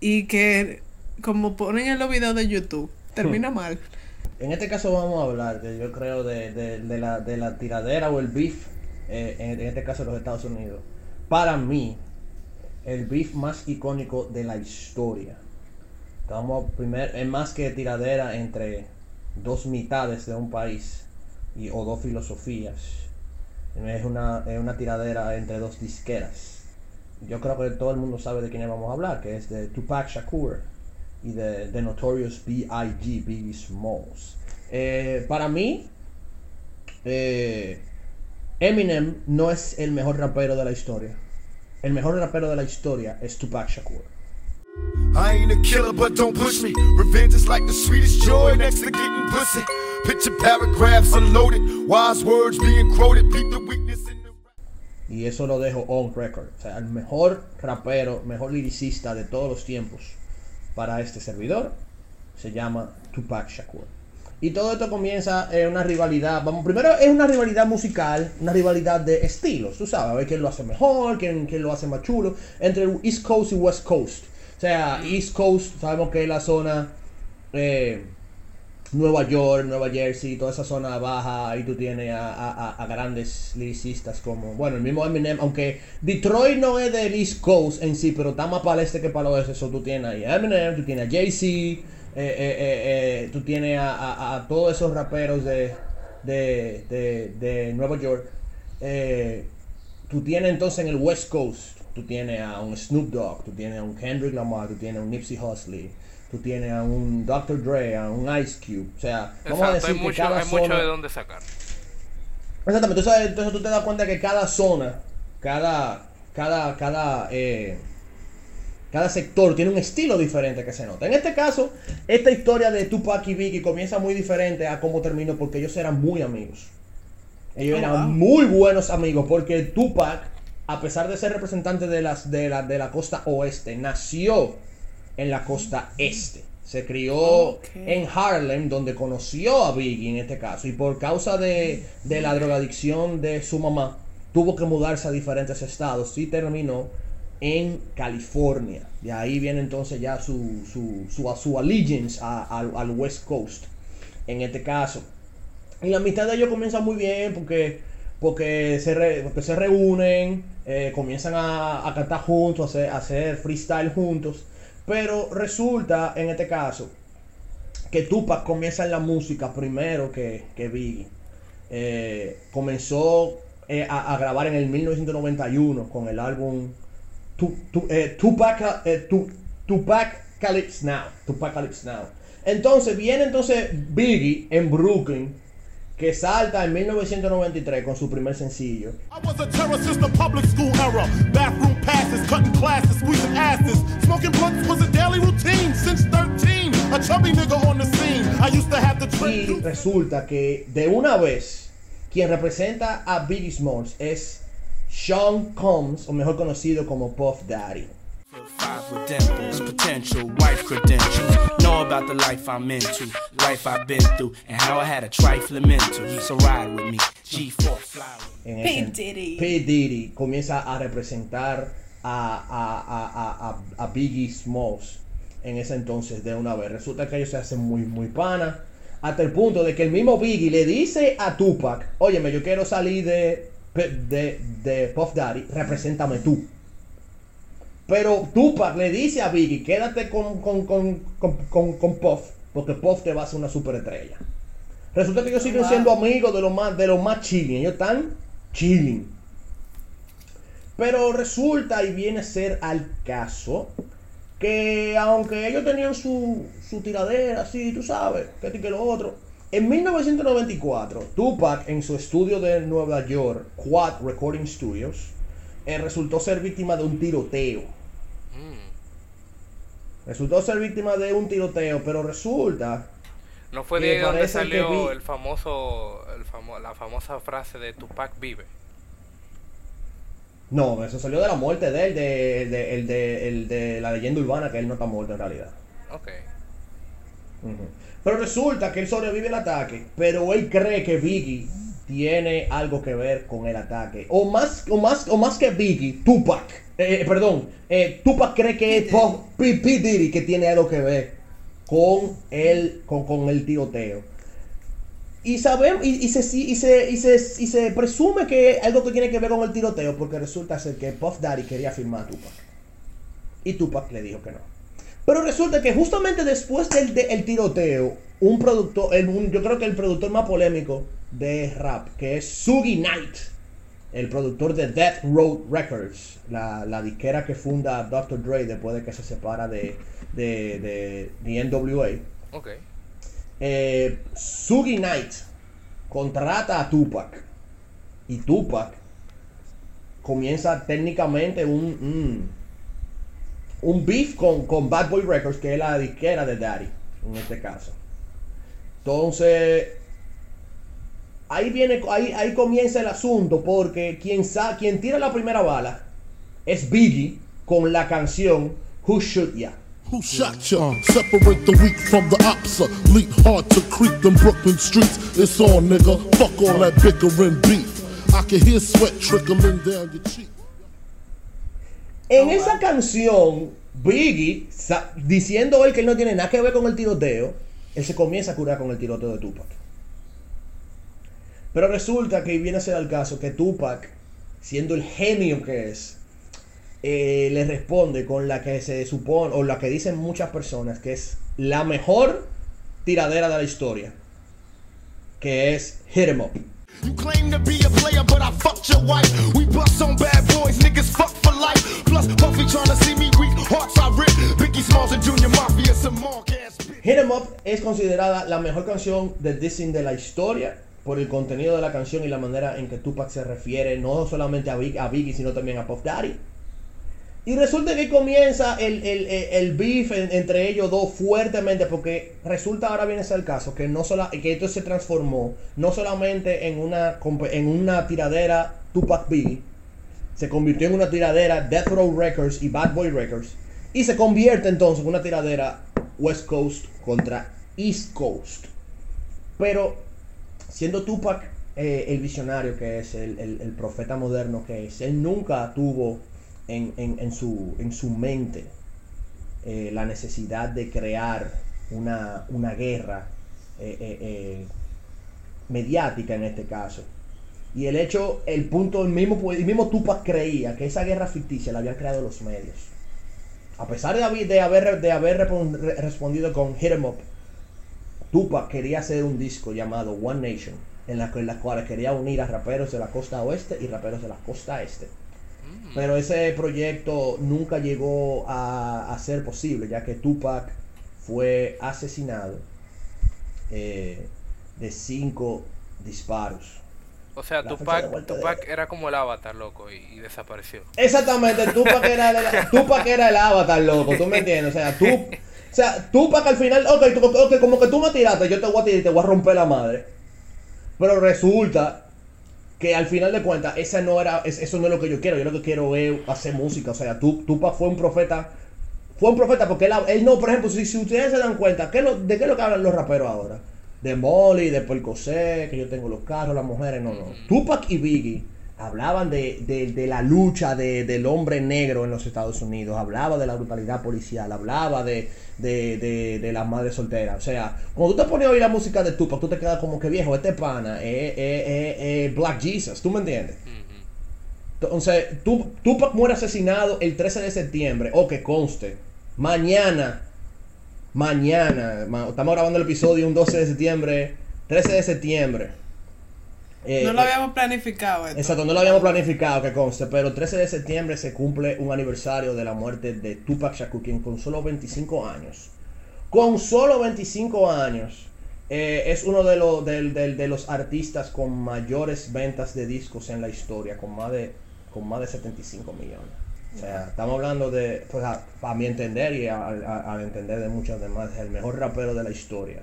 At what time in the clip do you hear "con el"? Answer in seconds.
175.88-176.20, 293.26-293.56, 301.66-302.82, 303.06-303.44, 309.30-309.52, 376.52-376.74, 378.58-378.78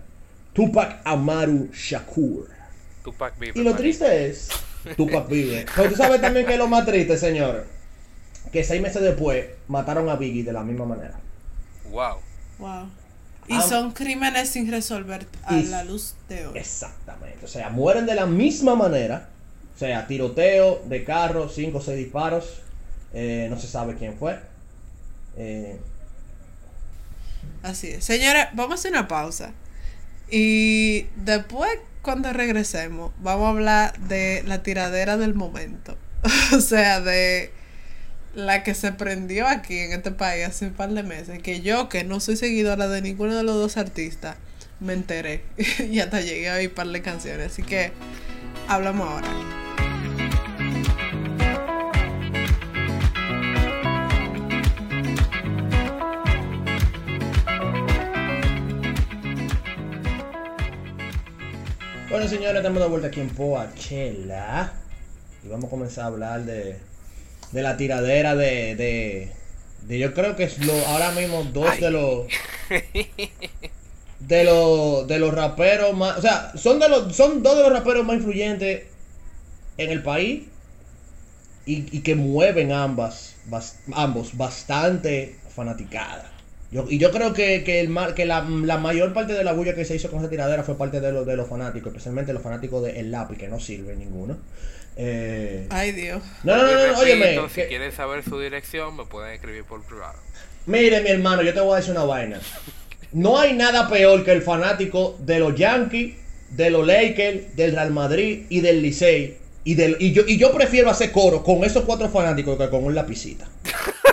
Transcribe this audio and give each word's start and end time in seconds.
Tupac 0.53 1.01
Amaru 1.03 1.69
Shakur. 1.73 2.47
Tupac 3.03 3.37
vive. 3.39 3.59
Y 3.59 3.63
lo 3.63 3.75
triste 3.75 4.27
es, 4.27 4.49
Tupac 4.97 5.27
vive. 5.27 5.65
Pero 5.75 5.89
tú 5.89 5.95
sabes 5.95 6.21
también 6.21 6.45
que 6.45 6.53
es 6.53 6.57
lo 6.59 6.67
más 6.67 6.85
triste, 6.85 7.17
señor. 7.17 7.65
Que 8.51 8.63
seis 8.63 8.81
meses 8.81 9.01
después 9.01 9.45
mataron 9.67 10.09
a 10.09 10.15
Biggie 10.15 10.43
de 10.43 10.53
la 10.53 10.63
misma 10.63 10.85
manera. 10.85 11.19
Wow. 11.89 12.17
Wow. 12.59 12.89
Y 13.47 13.55
Ah. 13.55 13.61
son 13.61 13.91
crímenes 13.91 14.49
sin 14.49 14.69
resolver 14.71 15.25
a 15.43 15.57
Y- 15.57 15.63
la 15.65 15.83
luz 15.83 16.15
de 16.29 16.47
hoy. 16.47 16.57
Exactamente. 16.57 17.43
O 17.43 17.47
sea, 17.47 17.69
mueren 17.69 18.05
de 18.05 18.15
la 18.15 18.25
misma 18.25 18.75
manera. 18.75 19.29
O 19.75 19.79
sea, 19.79 20.07
tiroteo 20.07 20.81
de 20.85 21.03
carro, 21.03 21.49
cinco 21.49 21.79
o 21.79 21.81
seis 21.81 21.97
disparos. 21.97 22.61
Eh, 23.13 23.47
no 23.49 23.59
se 23.59 23.67
sabe 23.67 23.95
quién 23.95 24.17
fue. 24.17 24.39
Eh, 25.35 25.77
Así 27.63 27.89
es. 27.89 28.03
Señores, 28.05 28.47
vamos 28.53 28.71
a 28.71 28.75
hacer 28.75 28.91
una 28.91 29.07
pausa. 29.07 29.51
Y 30.29 31.03
después, 31.15 31.69
cuando 32.03 32.31
regresemos, 32.33 33.11
vamos 33.19 33.45
a 33.45 33.49
hablar 33.49 33.99
de 34.01 34.43
la 34.45 34.61
tiradera 34.61 35.17
del 35.17 35.33
momento. 35.33 35.97
o 36.55 36.59
sea, 36.59 37.01
de 37.01 37.51
la 38.35 38.63
que 38.63 38.75
se 38.75 38.91
prendió 38.91 39.47
aquí 39.47 39.79
en 39.79 39.93
este 39.93 40.11
país 40.11 40.45
hace 40.45 40.67
un 40.67 40.73
par 40.73 40.89
de 40.89 41.01
meses. 41.01 41.41
Que 41.41 41.61
yo, 41.61 41.89
que 41.89 42.03
no 42.03 42.19
soy 42.19 42.35
seguidora 42.35 42.87
de 42.89 43.01
ninguno 43.01 43.35
de 43.35 43.43
los 43.43 43.55
dos 43.55 43.77
artistas, 43.77 44.35
me 44.79 44.93
enteré. 44.93 45.43
y 45.89 45.99
hasta 45.99 46.21
llegué 46.21 46.49
a 46.49 46.55
oír 46.55 46.69
un 46.69 46.75
par 46.75 46.87
de 46.87 47.01
canciones. 47.01 47.53
Así 47.53 47.63
que 47.63 47.91
hablamos 48.67 49.09
ahora. 49.09 49.62
Bueno, 62.13 62.27
señores, 62.27 62.57
estamos 62.57 62.79
de 62.79 62.89
vuelta 62.89 63.07
aquí 63.07 63.21
en 63.21 63.29
Poachella. 63.31 64.71
Y 65.43 65.47
vamos 65.47 65.65
a 65.65 65.69
comenzar 65.71 66.03
a 66.03 66.07
hablar 66.07 66.45
de, 66.45 66.77
de 67.51 67.61
la 67.63 67.75
tiradera 67.75 68.35
de, 68.35 68.75
de, 68.75 69.31
de 69.87 69.97
yo 69.99 70.13
creo 70.13 70.35
que 70.35 70.43
es 70.43 70.59
lo, 70.63 70.73
ahora 70.89 71.11
mismo 71.13 71.43
dos 71.45 71.79
de 71.79 71.89
los 71.89 72.27
de 74.19 74.43
los 74.43 75.07
de 75.07 75.19
los 75.19 75.33
raperos 75.33 75.97
más, 75.97 76.17
o 76.17 76.21
sea, 76.21 76.53
son 76.55 76.79
de 76.79 76.87
los 76.87 77.15
son 77.15 77.41
dos 77.41 77.57
de 77.57 77.63
los 77.63 77.73
raperos 77.73 78.05
más 78.05 78.17
influyentes 78.17 78.83
en 79.77 79.89
el 79.89 80.03
país 80.03 80.43
y, 81.65 81.97
y 81.97 82.01
que 82.01 82.15
mueven 82.15 82.71
ambas 82.71 83.37
bas- 83.49 83.77
ambos 83.93 84.37
bastante 84.37 85.39
fanaticada. 85.49 86.32
Yo, 86.73 86.85
y 86.89 86.97
yo 86.97 87.11
creo 87.11 87.33
que, 87.33 87.63
que, 87.63 87.79
el, 87.81 87.95
que 88.15 88.25
la, 88.25 88.41
la 88.41 88.77
mayor 88.77 89.13
parte 89.13 89.33
de 89.33 89.43
la 89.43 89.53
bulla 89.53 89.75
que 89.75 89.85
se 89.85 89.95
hizo 89.95 90.09
con 90.09 90.19
esa 90.19 90.29
tiradera 90.29 90.63
fue 90.63 90.75
parte 90.77 90.99
de, 90.99 91.11
los 91.11 91.25
de 91.25 91.35
los 91.35 91.47
fanáticos, 91.47 91.89
especialmente 91.91 92.33
los 92.33 92.41
fanáticos 92.41 92.83
de 92.83 92.99
El 92.99 93.11
Lápiz, 93.11 93.37
que 93.37 93.47
no 93.47 93.59
sirve 93.59 93.95
ninguno. 93.95 94.37
Eh, 94.97 95.67
Ay, 95.69 95.91
Dios. 95.91 96.21
no, 96.43 96.55
no, 96.57 96.63
no, 96.63 96.71
no, 96.71 96.77
Repito, 96.79 96.99
óyeme. 96.99 97.39
Si 97.49 97.55
que- 97.61 97.67
quieren 97.67 97.91
saber 97.91 98.23
su 98.23 98.39
dirección, 98.39 98.97
me 98.97 99.05
pueden 99.05 99.33
escribir 99.33 99.63
por 99.65 99.83
privado. 99.83 100.17
Mire, 100.65 101.01
mi 101.01 101.09
hermano, 101.09 101.41
yo 101.43 101.53
te 101.53 101.59
voy 101.61 101.73
a 101.73 101.75
decir 101.77 101.91
una 101.91 102.05
vaina. 102.05 102.39
No 103.11 103.39
hay 103.39 103.53
nada 103.53 103.87
peor 103.87 104.23
que 104.25 104.31
el 104.31 104.41
fanático 104.41 105.15
de 105.19 105.39
los 105.39 105.55
Yankees, 105.55 106.15
de 106.49 106.69
los 106.71 106.85
Lakers, 106.87 107.55
del 107.55 107.73
Real 107.73 107.91
Madrid 107.91 108.45
y 108.49 108.61
del 108.61 108.81
Licey. 108.81 109.37
Y, 109.63 109.75
del, 109.75 109.95
y, 109.99 110.11
yo, 110.11 110.23
y 110.27 110.37
yo 110.37 110.51
prefiero 110.51 110.89
hacer 110.89 111.11
coro 111.11 111.43
con 111.43 111.63
esos 111.63 111.83
cuatro 111.85 112.09
fanáticos 112.09 112.57
que 112.57 112.69
con 112.69 112.83
un 112.83 112.95
lapicita. 112.95 113.47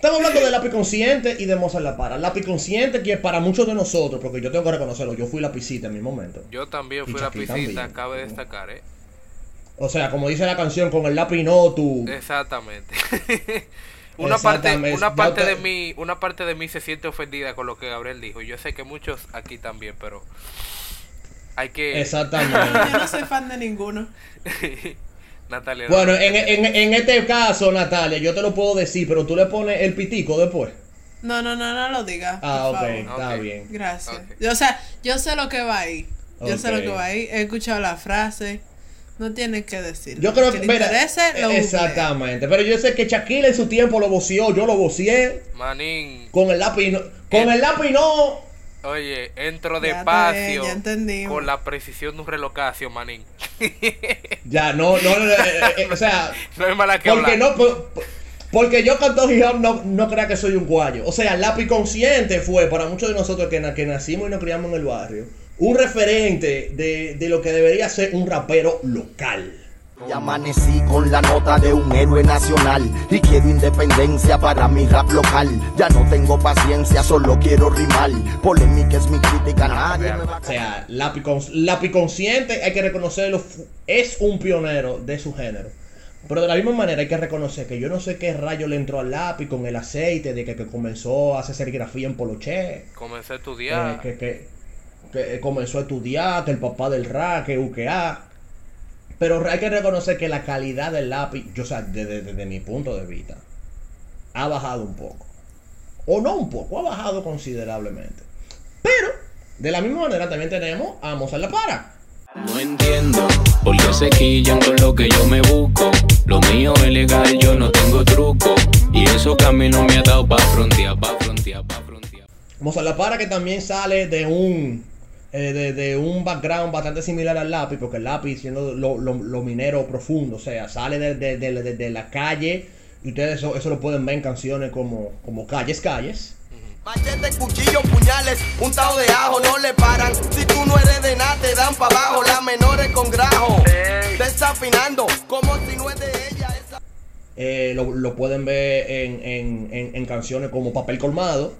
Estamos 0.00 0.16
hablando 0.16 0.40
de 0.46 0.50
lápiz 0.50 0.70
consciente 0.70 1.36
y 1.38 1.44
de 1.44 1.56
Mozart 1.56 1.84
La 1.84 1.94
Para. 1.94 2.16
Lápiz 2.16 2.46
consciente 2.46 3.02
que 3.02 3.18
para 3.18 3.38
muchos 3.38 3.66
de 3.66 3.74
nosotros, 3.74 4.18
porque 4.22 4.40
yo 4.40 4.50
tengo 4.50 4.64
que 4.64 4.70
reconocerlo, 4.70 5.12
yo 5.12 5.26
fui 5.26 5.42
lapicita 5.42 5.88
en 5.88 5.92
mi 5.92 6.00
momento. 6.00 6.42
Yo 6.50 6.68
también 6.68 7.04
fui 7.04 7.20
la 7.20 7.26
Shaquille 7.26 7.46
piscita, 7.46 7.82
también. 7.82 7.92
cabe 7.92 8.22
destacar, 8.22 8.70
¿eh? 8.70 8.80
O 9.76 9.90
sea, 9.90 10.10
como 10.10 10.30
dice 10.30 10.46
la 10.46 10.56
canción, 10.56 10.88
con 10.88 11.04
el 11.04 11.14
lápiz 11.14 11.42
no, 11.42 11.74
tú. 11.74 12.06
Exactamente. 12.08 12.94
una 14.16 14.38
parte, 14.38 14.74
una 14.74 15.10
de 15.10 15.56
mí, 15.56 15.92
una 15.98 16.18
parte 16.18 16.46
de 16.46 16.54
mí 16.54 16.66
se 16.68 16.80
siente 16.80 17.06
ofendida 17.06 17.54
con 17.54 17.66
lo 17.66 17.76
que 17.76 17.90
Gabriel 17.90 18.22
dijo. 18.22 18.40
Yo 18.40 18.56
sé 18.56 18.72
que 18.72 18.84
muchos 18.84 19.26
aquí 19.34 19.58
también, 19.58 19.96
pero 20.00 20.22
Hay 21.56 21.68
que... 21.68 22.00
Exactamente. 22.00 22.58
Yo 22.90 22.98
no 23.00 23.06
soy 23.06 23.24
fan 23.24 23.50
de 23.50 23.58
ninguno. 23.58 24.08
Natalia. 25.50 25.88
no. 25.88 25.94
Bueno, 25.96 26.14
en, 26.14 26.36
en, 26.36 26.64
en 26.76 26.94
este 26.94 27.26
caso, 27.26 27.70
Natalia, 27.72 28.18
yo 28.18 28.34
te 28.34 28.42
lo 28.42 28.54
puedo 28.54 28.74
decir, 28.74 29.06
pero 29.08 29.26
tú 29.26 29.36
le 29.36 29.46
pones 29.46 29.82
el 29.82 29.94
pitico 29.94 30.38
después. 30.38 30.70
No, 31.22 31.42
no, 31.42 31.54
no, 31.56 31.74
no 31.74 31.88
lo 31.90 32.04
digas. 32.04 32.38
Ah, 32.42 32.68
por 32.70 32.76
ok, 32.76 32.80
favor. 33.04 33.20
está 33.20 33.34
bien. 33.36 33.66
Gracias. 33.70 34.16
Yo, 34.38 34.52
o 34.52 34.54
sea, 34.54 34.80
yo 35.02 35.18
sé 35.18 35.36
lo 35.36 35.48
que 35.48 35.60
va 35.62 35.80
ahí. 35.80 36.06
Yo 36.40 36.56
sé 36.56 36.70
lo 36.72 36.80
que 36.80 36.88
va 36.88 37.04
ahí. 37.04 37.28
He 37.30 37.42
escuchado 37.42 37.80
la 37.80 37.96
frase. 37.96 38.60
No 39.18 39.34
tienes 39.34 39.66
que 39.66 39.82
decir. 39.82 40.18
Yo 40.18 40.32
creo 40.32 40.50
que, 40.50 40.60
mira, 40.60 40.86
interese, 40.86 41.20
lo 41.42 41.50
exactamente, 41.50 42.48
pero 42.48 42.62
yo 42.62 42.78
sé 42.78 42.94
que 42.94 43.06
Shaquille 43.06 43.48
en 43.48 43.54
su 43.54 43.66
tiempo 43.66 44.00
lo 44.00 44.08
voció, 44.08 44.54
yo 44.56 44.64
lo 44.64 44.76
vocié 44.78 45.42
Manín, 45.56 46.28
con 46.30 46.50
el 46.50 46.58
lápiz, 46.58 46.90
no- 46.90 47.00
con 47.30 47.50
Eh. 47.50 47.54
el 47.54 47.60
lápiz 47.60 47.90
no, 47.90 48.40
oye, 48.82 49.32
entro 49.36 49.80
despacio 49.80 50.64
con 51.28 51.46
la 51.46 51.60
precisión 51.60 52.14
de 52.16 52.22
un 52.22 52.26
relocacio, 52.26 52.90
manín. 52.90 53.22
ya, 54.44 54.72
no, 54.72 54.96
no, 54.98 55.18
no, 55.18 55.30
eh, 55.32 55.36
eh, 55.78 55.88
o 55.90 55.96
sea, 55.96 56.32
No 56.56 56.66
hay 56.66 56.74
mala 56.74 56.98
que 56.98 57.10
porque 57.10 57.32
hablar. 57.32 57.50
no, 57.50 57.56
por- 57.56 57.88
por- 57.90 58.04
porque 58.52 58.82
yo 58.82 58.98
canto 58.98 59.30
hip 59.30 59.44
hop 59.44 59.60
no, 59.60 59.82
no 59.84 60.08
crea 60.08 60.26
que 60.26 60.36
soy 60.36 60.56
un 60.56 60.66
guayo, 60.66 61.04
o 61.06 61.12
sea, 61.12 61.34
el 61.34 61.40
lápiz 61.40 61.66
consciente 61.68 62.40
fue 62.40 62.66
para 62.66 62.86
muchos 62.86 63.08
de 63.10 63.14
nosotros 63.14 63.48
que, 63.48 63.60
na- 63.60 63.74
que 63.74 63.86
nacimos 63.86 64.26
y 64.26 64.30
nos 64.30 64.40
criamos 64.40 64.70
en 64.72 64.78
el 64.78 64.84
barrio, 64.84 65.26
un 65.58 65.76
referente 65.78 66.70
de, 66.74 67.14
de 67.14 67.28
lo 67.28 67.42
que 67.42 67.52
debería 67.52 67.88
ser 67.88 68.10
un 68.14 68.26
rapero 68.26 68.80
local. 68.82 69.56
Y 70.08 70.12
amanecí 70.12 70.80
con 70.88 71.10
la 71.10 71.20
nota 71.20 71.58
de 71.58 71.72
un 71.72 71.92
héroe 71.94 72.22
nacional 72.22 72.82
y 73.10 73.20
quiero 73.20 73.48
independencia 73.50 74.38
para 74.38 74.66
mi 74.66 74.86
rap 74.86 75.10
local. 75.12 75.48
Ya 75.76 75.88
no 75.90 76.08
tengo 76.08 76.38
paciencia, 76.38 77.02
solo 77.02 77.38
quiero 77.38 77.68
rimar. 77.70 78.10
Polémica 78.42 78.96
es 78.96 79.08
mi 79.10 79.18
crítica, 79.18 79.68
nadie 79.68 80.12
me 80.14 80.24
va 80.24 80.36
a 80.36 80.40
O 80.40 80.44
sea, 80.44 80.84
lápiz, 80.88 81.22
cons- 81.22 81.50
lápiz 81.52 81.90
consciente, 81.90 82.62
hay 82.64 82.72
que 82.72 82.82
reconocerlo, 82.82 83.42
es 83.86 84.16
un 84.20 84.38
pionero 84.38 84.98
de 84.98 85.18
su 85.18 85.34
género. 85.34 85.68
Pero 86.26 86.40
de 86.42 86.48
la 86.48 86.54
misma 86.56 86.72
manera 86.72 87.00
hay 87.02 87.08
que 87.08 87.16
reconocer 87.16 87.66
que 87.66 87.78
yo 87.78 87.88
no 87.88 88.00
sé 88.00 88.16
qué 88.16 88.32
rayo 88.34 88.66
le 88.68 88.76
entró 88.76 89.00
al 89.00 89.10
lápiz 89.10 89.48
con 89.48 89.66
el 89.66 89.76
aceite 89.76 90.34
de 90.34 90.44
que, 90.44 90.56
que 90.56 90.66
comenzó 90.66 91.36
a 91.36 91.40
hacer 91.40 91.54
serigrafía 91.54 92.06
en 92.06 92.16
Poloché, 92.16 92.86
Comencé 92.94 93.32
a 93.32 93.36
eh, 93.36 93.38
estudiar. 93.38 94.00
que, 94.00 94.16
que- 94.16 94.48
que 95.12 95.40
comenzó 95.40 95.78
a 95.78 95.82
estudiar, 95.82 96.44
que 96.44 96.52
el 96.52 96.58
papá 96.58 96.88
del 96.88 97.04
rap, 97.04 97.44
que 97.46 97.58
UQA. 97.58 98.26
Pero 99.20 99.46
hay 99.50 99.58
que 99.58 99.68
reconocer 99.68 100.16
que 100.16 100.30
la 100.30 100.44
calidad 100.44 100.92
del 100.92 101.10
lápiz, 101.10 101.44
yo, 101.54 101.64
o 101.64 101.66
sea, 101.66 101.82
desde, 101.82 102.22
desde 102.22 102.46
mi 102.46 102.58
punto 102.58 102.96
de 102.96 103.04
vista, 103.04 103.36
ha 104.32 104.48
bajado 104.48 104.82
un 104.82 104.94
poco. 104.94 105.26
O 106.06 106.22
no 106.22 106.36
un 106.36 106.48
poco, 106.48 106.78
ha 106.78 106.82
bajado 106.90 107.22
considerablemente. 107.22 108.22
Pero, 108.80 109.08
de 109.58 109.70
la 109.70 109.82
misma 109.82 110.08
manera, 110.08 110.26
también 110.30 110.48
tenemos 110.48 110.96
a 111.02 111.16
Mozart 111.16 111.42
La 111.42 111.50
Para. 111.50 111.92
No 112.34 112.58
entiendo 112.58 113.28
por 113.62 113.76
qué 113.76 113.92
se 113.92 114.08
quillan 114.08 114.58
con 114.58 114.76
lo 114.76 114.94
que 114.94 115.06
yo 115.10 115.26
me 115.26 115.42
busco. 115.42 115.90
Lo 116.24 116.40
mío 116.40 116.72
es 116.76 116.88
legal, 116.88 117.38
yo 117.38 117.54
no 117.54 117.70
tengo 117.70 118.02
truco. 118.06 118.54
Y 118.90 119.04
eso 119.04 119.36
que 119.36 119.44
a 119.44 119.52
mí 119.52 119.68
no 119.68 119.84
me 119.84 119.98
ha 119.98 120.02
dado 120.02 120.26
pa' 120.26 120.38
frontear, 120.38 120.98
pa' 120.98 121.18
frontear, 121.20 121.62
pa' 121.66 121.82
frontear. 121.86 122.26
Mozart 122.60 122.86
La 122.86 122.96
Para 122.96 123.18
que 123.18 123.26
también 123.26 123.60
sale 123.60 124.06
de 124.06 124.24
un 124.24 124.89
eh, 125.32 125.52
de, 125.52 125.72
de 125.72 125.96
un 125.96 126.24
background 126.24 126.72
bastante 126.72 127.02
similar 127.02 127.36
al 127.38 127.50
lápiz, 127.50 127.76
porque 127.78 127.98
el 127.98 128.04
lápiz 128.04 128.40
siendo 128.40 128.72
lo, 128.74 128.98
lo- 128.98 129.14
lo 129.14 129.42
minero 129.42 129.86
profundo, 129.86 130.36
o 130.36 130.40
sea, 130.40 130.68
sale 130.68 130.98
de, 130.98 131.14
de- 131.14 131.36
de- 131.38 131.62
de- 131.62 131.76
de 131.76 131.90
la 131.90 132.10
calle, 132.10 132.66
y 133.04 133.08
ustedes 133.10 133.36
eso, 133.38 133.56
eso 133.56 133.70
lo 133.70 133.80
pueden 133.80 134.04
ver 134.04 134.16
en 134.16 134.22
canciones 134.22 134.70
como, 134.72 135.12
como 135.24 135.46
Calles, 135.46 135.80
Calles. 135.80 136.34
Machete, 136.84 137.30
cuchillo, 137.38 137.80
puñales, 137.82 138.38
un 138.60 138.72
tao 138.72 138.96
de 138.96 139.06
ajo, 139.06 139.38
no 139.40 139.58
le 139.58 139.72
paran. 139.74 140.12
Si 140.14 140.44
tú 140.46 140.64
no 140.66 140.76
eres 140.78 141.00
de 141.02 141.14
nada, 141.14 141.36
te 141.40 141.54
dan 141.54 141.74
pa' 141.74 141.86
abajo. 141.86 142.22
Las 142.24 142.42
menores 142.42 142.88
con 142.92 143.10
grajo, 143.10 143.62
desafinando, 144.18 145.06
como 145.28 145.54
si 145.68 145.76
no 145.76 145.90
es 145.90 146.00
de 146.00 146.06
ella. 146.30 146.48
Esa... 146.66 146.80
Eh, 147.36 147.72
lo, 147.74 147.94
lo 147.94 148.16
pueden 148.16 148.44
ver 148.44 148.90
en, 148.90 149.22
en- 149.22 149.68
en- 149.72 149.94
en 149.96 150.06
canciones 150.06 150.50
como 150.50 150.72
Papel 150.72 150.98
Colmado, 150.98 151.54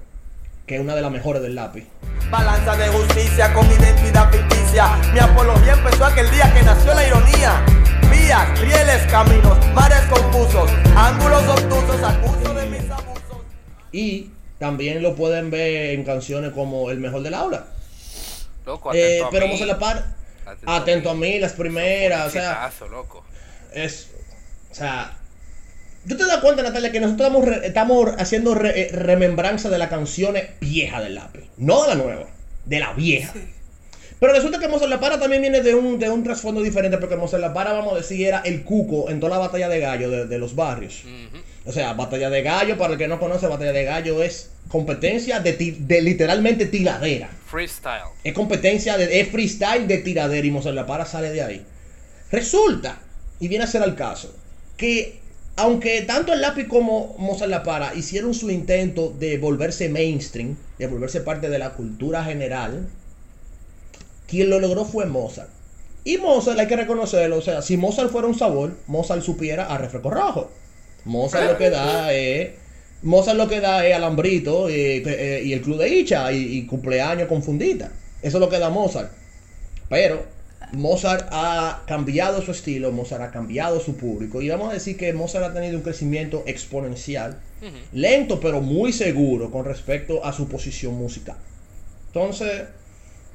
que 0.71 0.77
es 0.77 0.81
una 0.81 0.95
de 0.95 1.03
las 1.03 1.11
mejores 1.11 1.43
del 1.43 1.57
lápiz. 1.57 1.85
Balanza 2.31 2.77
de 2.77 2.87
justicia 2.91 3.53
con 3.53 3.67
identidad 3.67 4.31
ficticia. 4.31 4.97
Mi 5.13 5.19
apología 5.19 5.73
empezó 5.73 6.05
aquel 6.05 6.31
día 6.31 6.55
que 6.55 6.63
nació 6.63 6.95
la 6.95 7.05
ironía. 7.09 7.65
Vías, 8.09 8.61
rieles, 8.61 9.03
caminos, 9.11 9.59
mares 9.75 9.99
confusos, 10.03 10.71
ángulos 10.97 11.43
obtusos, 11.49 12.01
acuso 12.05 12.55
de 12.55 12.67
mis 12.67 12.89
abusos. 12.89 13.39
Y 13.91 14.31
también 14.61 15.03
lo 15.03 15.17
pueden 15.17 15.51
ver 15.51 15.91
en 15.91 16.05
canciones 16.05 16.53
como 16.53 16.89
El 16.93 17.01
Mejor 17.01 17.25
del 17.25 17.35
Aula. 17.35 17.65
Loco, 18.65 18.95
Eh, 18.95 19.17
atento 19.17 19.27
a 19.27 19.31
pero 19.31 19.47
mí. 19.47 19.53
Mozart 19.55 19.71
La 19.73 19.79
Para, 19.81 20.17
Atento 20.47 20.71
atento 20.71 21.11
a 21.11 21.15
mí, 21.15 21.39
las 21.41 21.53
primeras, 21.55 22.29
o 22.29 22.31
sea, 22.31 22.71
loco. 22.89 23.25
es, 23.75 24.09
o 24.71 24.75
sea, 24.77 25.17
¿tú 26.09 26.17
te 26.17 26.25
das 26.27 26.39
cuenta, 26.39 26.63
Natalia, 26.63 26.93
que 26.93 27.01
nosotros 27.01 27.29
estamos, 27.29 27.45
re- 27.49 27.67
estamos 27.67 28.11
haciendo 28.19 28.55
re- 28.55 28.81
eh, 28.83 28.89
remembranza 28.93 29.69
de 29.69 29.79
las 29.79 29.89
canciones 29.89 30.45
viejas 30.61 31.03
del 31.03 31.15
lápiz, 31.15 31.43
no 31.57 31.83
de 31.83 31.89
la 31.89 31.95
nueva, 31.95 32.27
de 32.67 32.81
la 32.81 32.93
vieja? 32.93 33.33
Sí. 33.33 33.41
Pero 34.19 34.35
resulta 34.35 34.59
que 34.59 34.69
Mozart 34.69 34.91
La 34.91 35.01
Para 35.01 35.19
también 35.19 35.41
viene 35.41 35.63
de 35.63 35.75
un, 35.75 35.99
de 35.99 36.11
un 36.11 36.23
trasfondo 36.23 36.61
diferente, 36.63 36.99
porque 36.99 37.17
Mozart 37.17 37.41
La 37.41 37.55
Para, 37.55 37.73
vamos 37.73 37.95
a 37.95 37.97
decir, 37.97 38.27
era 38.27 38.41
el 38.41 38.65
cuco 38.65 39.09
en 39.09 39.19
toda 39.19 39.31
la 39.31 39.39
batalla 39.39 39.69
de 39.71 39.81
gallo 39.81 40.11
de, 40.11 40.27
de 40.27 40.39
los 40.39 40.55
barrios. 40.55 41.05
O 41.65 41.73
sea, 41.73 41.95
batalla 41.95 42.29
de 42.29 42.43
gallo, 42.43 42.77
para 42.77 42.93
el 42.93 42.99
que 42.99 43.09
no 43.09 43.19
conoce, 43.19 43.47
batalla 43.47 43.73
de 43.73 43.85
gallo 43.85 44.23
es 44.23 44.51
competencia 44.69 45.41
de, 45.41 45.55
ti- 45.55 45.77
de 45.81 46.03
literalmente 46.03 46.67
tiradera. 46.67 47.31
Freestyle. 47.47 48.03
Es 48.23 48.35
competencia 48.35 48.99
de 48.99 49.21
es 49.21 49.29
freestyle 49.31 49.87
de 49.89 49.99
tiradera 49.99 50.47
y 50.47 50.51
Mozart 50.51 50.75
La 50.77 50.85
Para 50.87 51.07
sale 51.07 51.31
de 51.31 51.43
ahí. 51.43 51.65
Resulta, 52.31 52.99
y 53.41 53.49
viene 53.49 53.65
a 53.65 53.69
ser 53.69 53.83
al 53.83 53.95
caso, 53.97 54.35
que 54.77 55.19
aunque 55.57 56.03
tanto 56.03 56.33
el 56.33 56.41
lápiz 56.41 56.67
como 56.67 57.15
Mozart 57.19 57.51
La 57.51 57.63
Para 57.63 57.95
hicieron 57.95 58.35
su 58.35 58.51
intento 58.51 59.15
de 59.19 59.39
volverse 59.39 59.89
mainstream, 59.89 60.57
de 60.79 60.87
volverse 60.87 61.21
parte 61.21 61.49
de 61.49 61.59
la 61.59 61.75
cultura 61.75 62.25
general, 62.25 62.89
quien 64.27 64.51
lo 64.51 64.61
logró 64.61 64.85
fue 64.85 65.07
Mozart. 65.07 65.51
Y 66.05 66.17
Mozart 66.17 66.59
hay 66.59 66.67
que 66.67 66.77
reconocerlo, 66.77 67.37
o 67.37 67.43
sea, 67.43 67.61
si 67.61 67.77
Mozart 67.77 68.11
fuera 68.11 68.27
un 68.27 68.39
sabor, 68.39 68.75
Mozart 68.87 69.23
supiera 69.23 69.67
a 69.67 69.77
refresco 69.77 70.11
rojo. 70.11 70.51
Mozart 71.05 71.51
lo 71.51 71.59
que 71.59 71.71
da 71.71 72.13
es 72.13 72.51
Mozart 73.03 73.37
lo 73.37 73.49
que 73.49 73.61
da 73.61 73.87
es 73.87 73.95
alambrito 73.95 74.69
eh, 74.69 75.03
eh, 75.05 75.43
y 75.45 75.53
el 75.53 75.63
club 75.63 75.79
de 75.79 75.89
Icha 75.89 76.33
y, 76.33 76.59
y 76.59 76.67
cumpleaños 76.67 77.29
con 77.29 77.43
fundita. 77.43 77.91
Eso 78.23 78.37
es 78.37 78.41
lo 78.41 78.49
que 78.49 78.59
da 78.59 78.71
Mozart. 78.71 79.11
Pero 79.89 80.25
Mozart 80.73 81.29
ha 81.33 81.83
cambiado 81.87 82.43
su 82.43 82.51
estilo, 82.51 82.93
Mozart 82.93 83.23
ha 83.23 83.31
cambiado 83.31 83.81
su 83.81 83.97
público. 83.97 84.41
Y 84.41 84.49
vamos 84.49 84.71
a 84.71 84.75
decir 84.75 84.97
que 84.97 85.13
Mozart 85.13 85.45
ha 85.45 85.53
tenido 85.53 85.77
un 85.77 85.83
crecimiento 85.83 86.43
exponencial, 86.47 87.39
lento 87.93 88.41
pero 88.41 88.61
muy 88.61 88.93
seguro 88.93 89.51
con 89.51 89.65
respecto 89.65 90.25
a 90.25 90.33
su 90.33 90.49
posición 90.49 90.95
musical. 90.95 91.37
Entonces, 92.09 92.65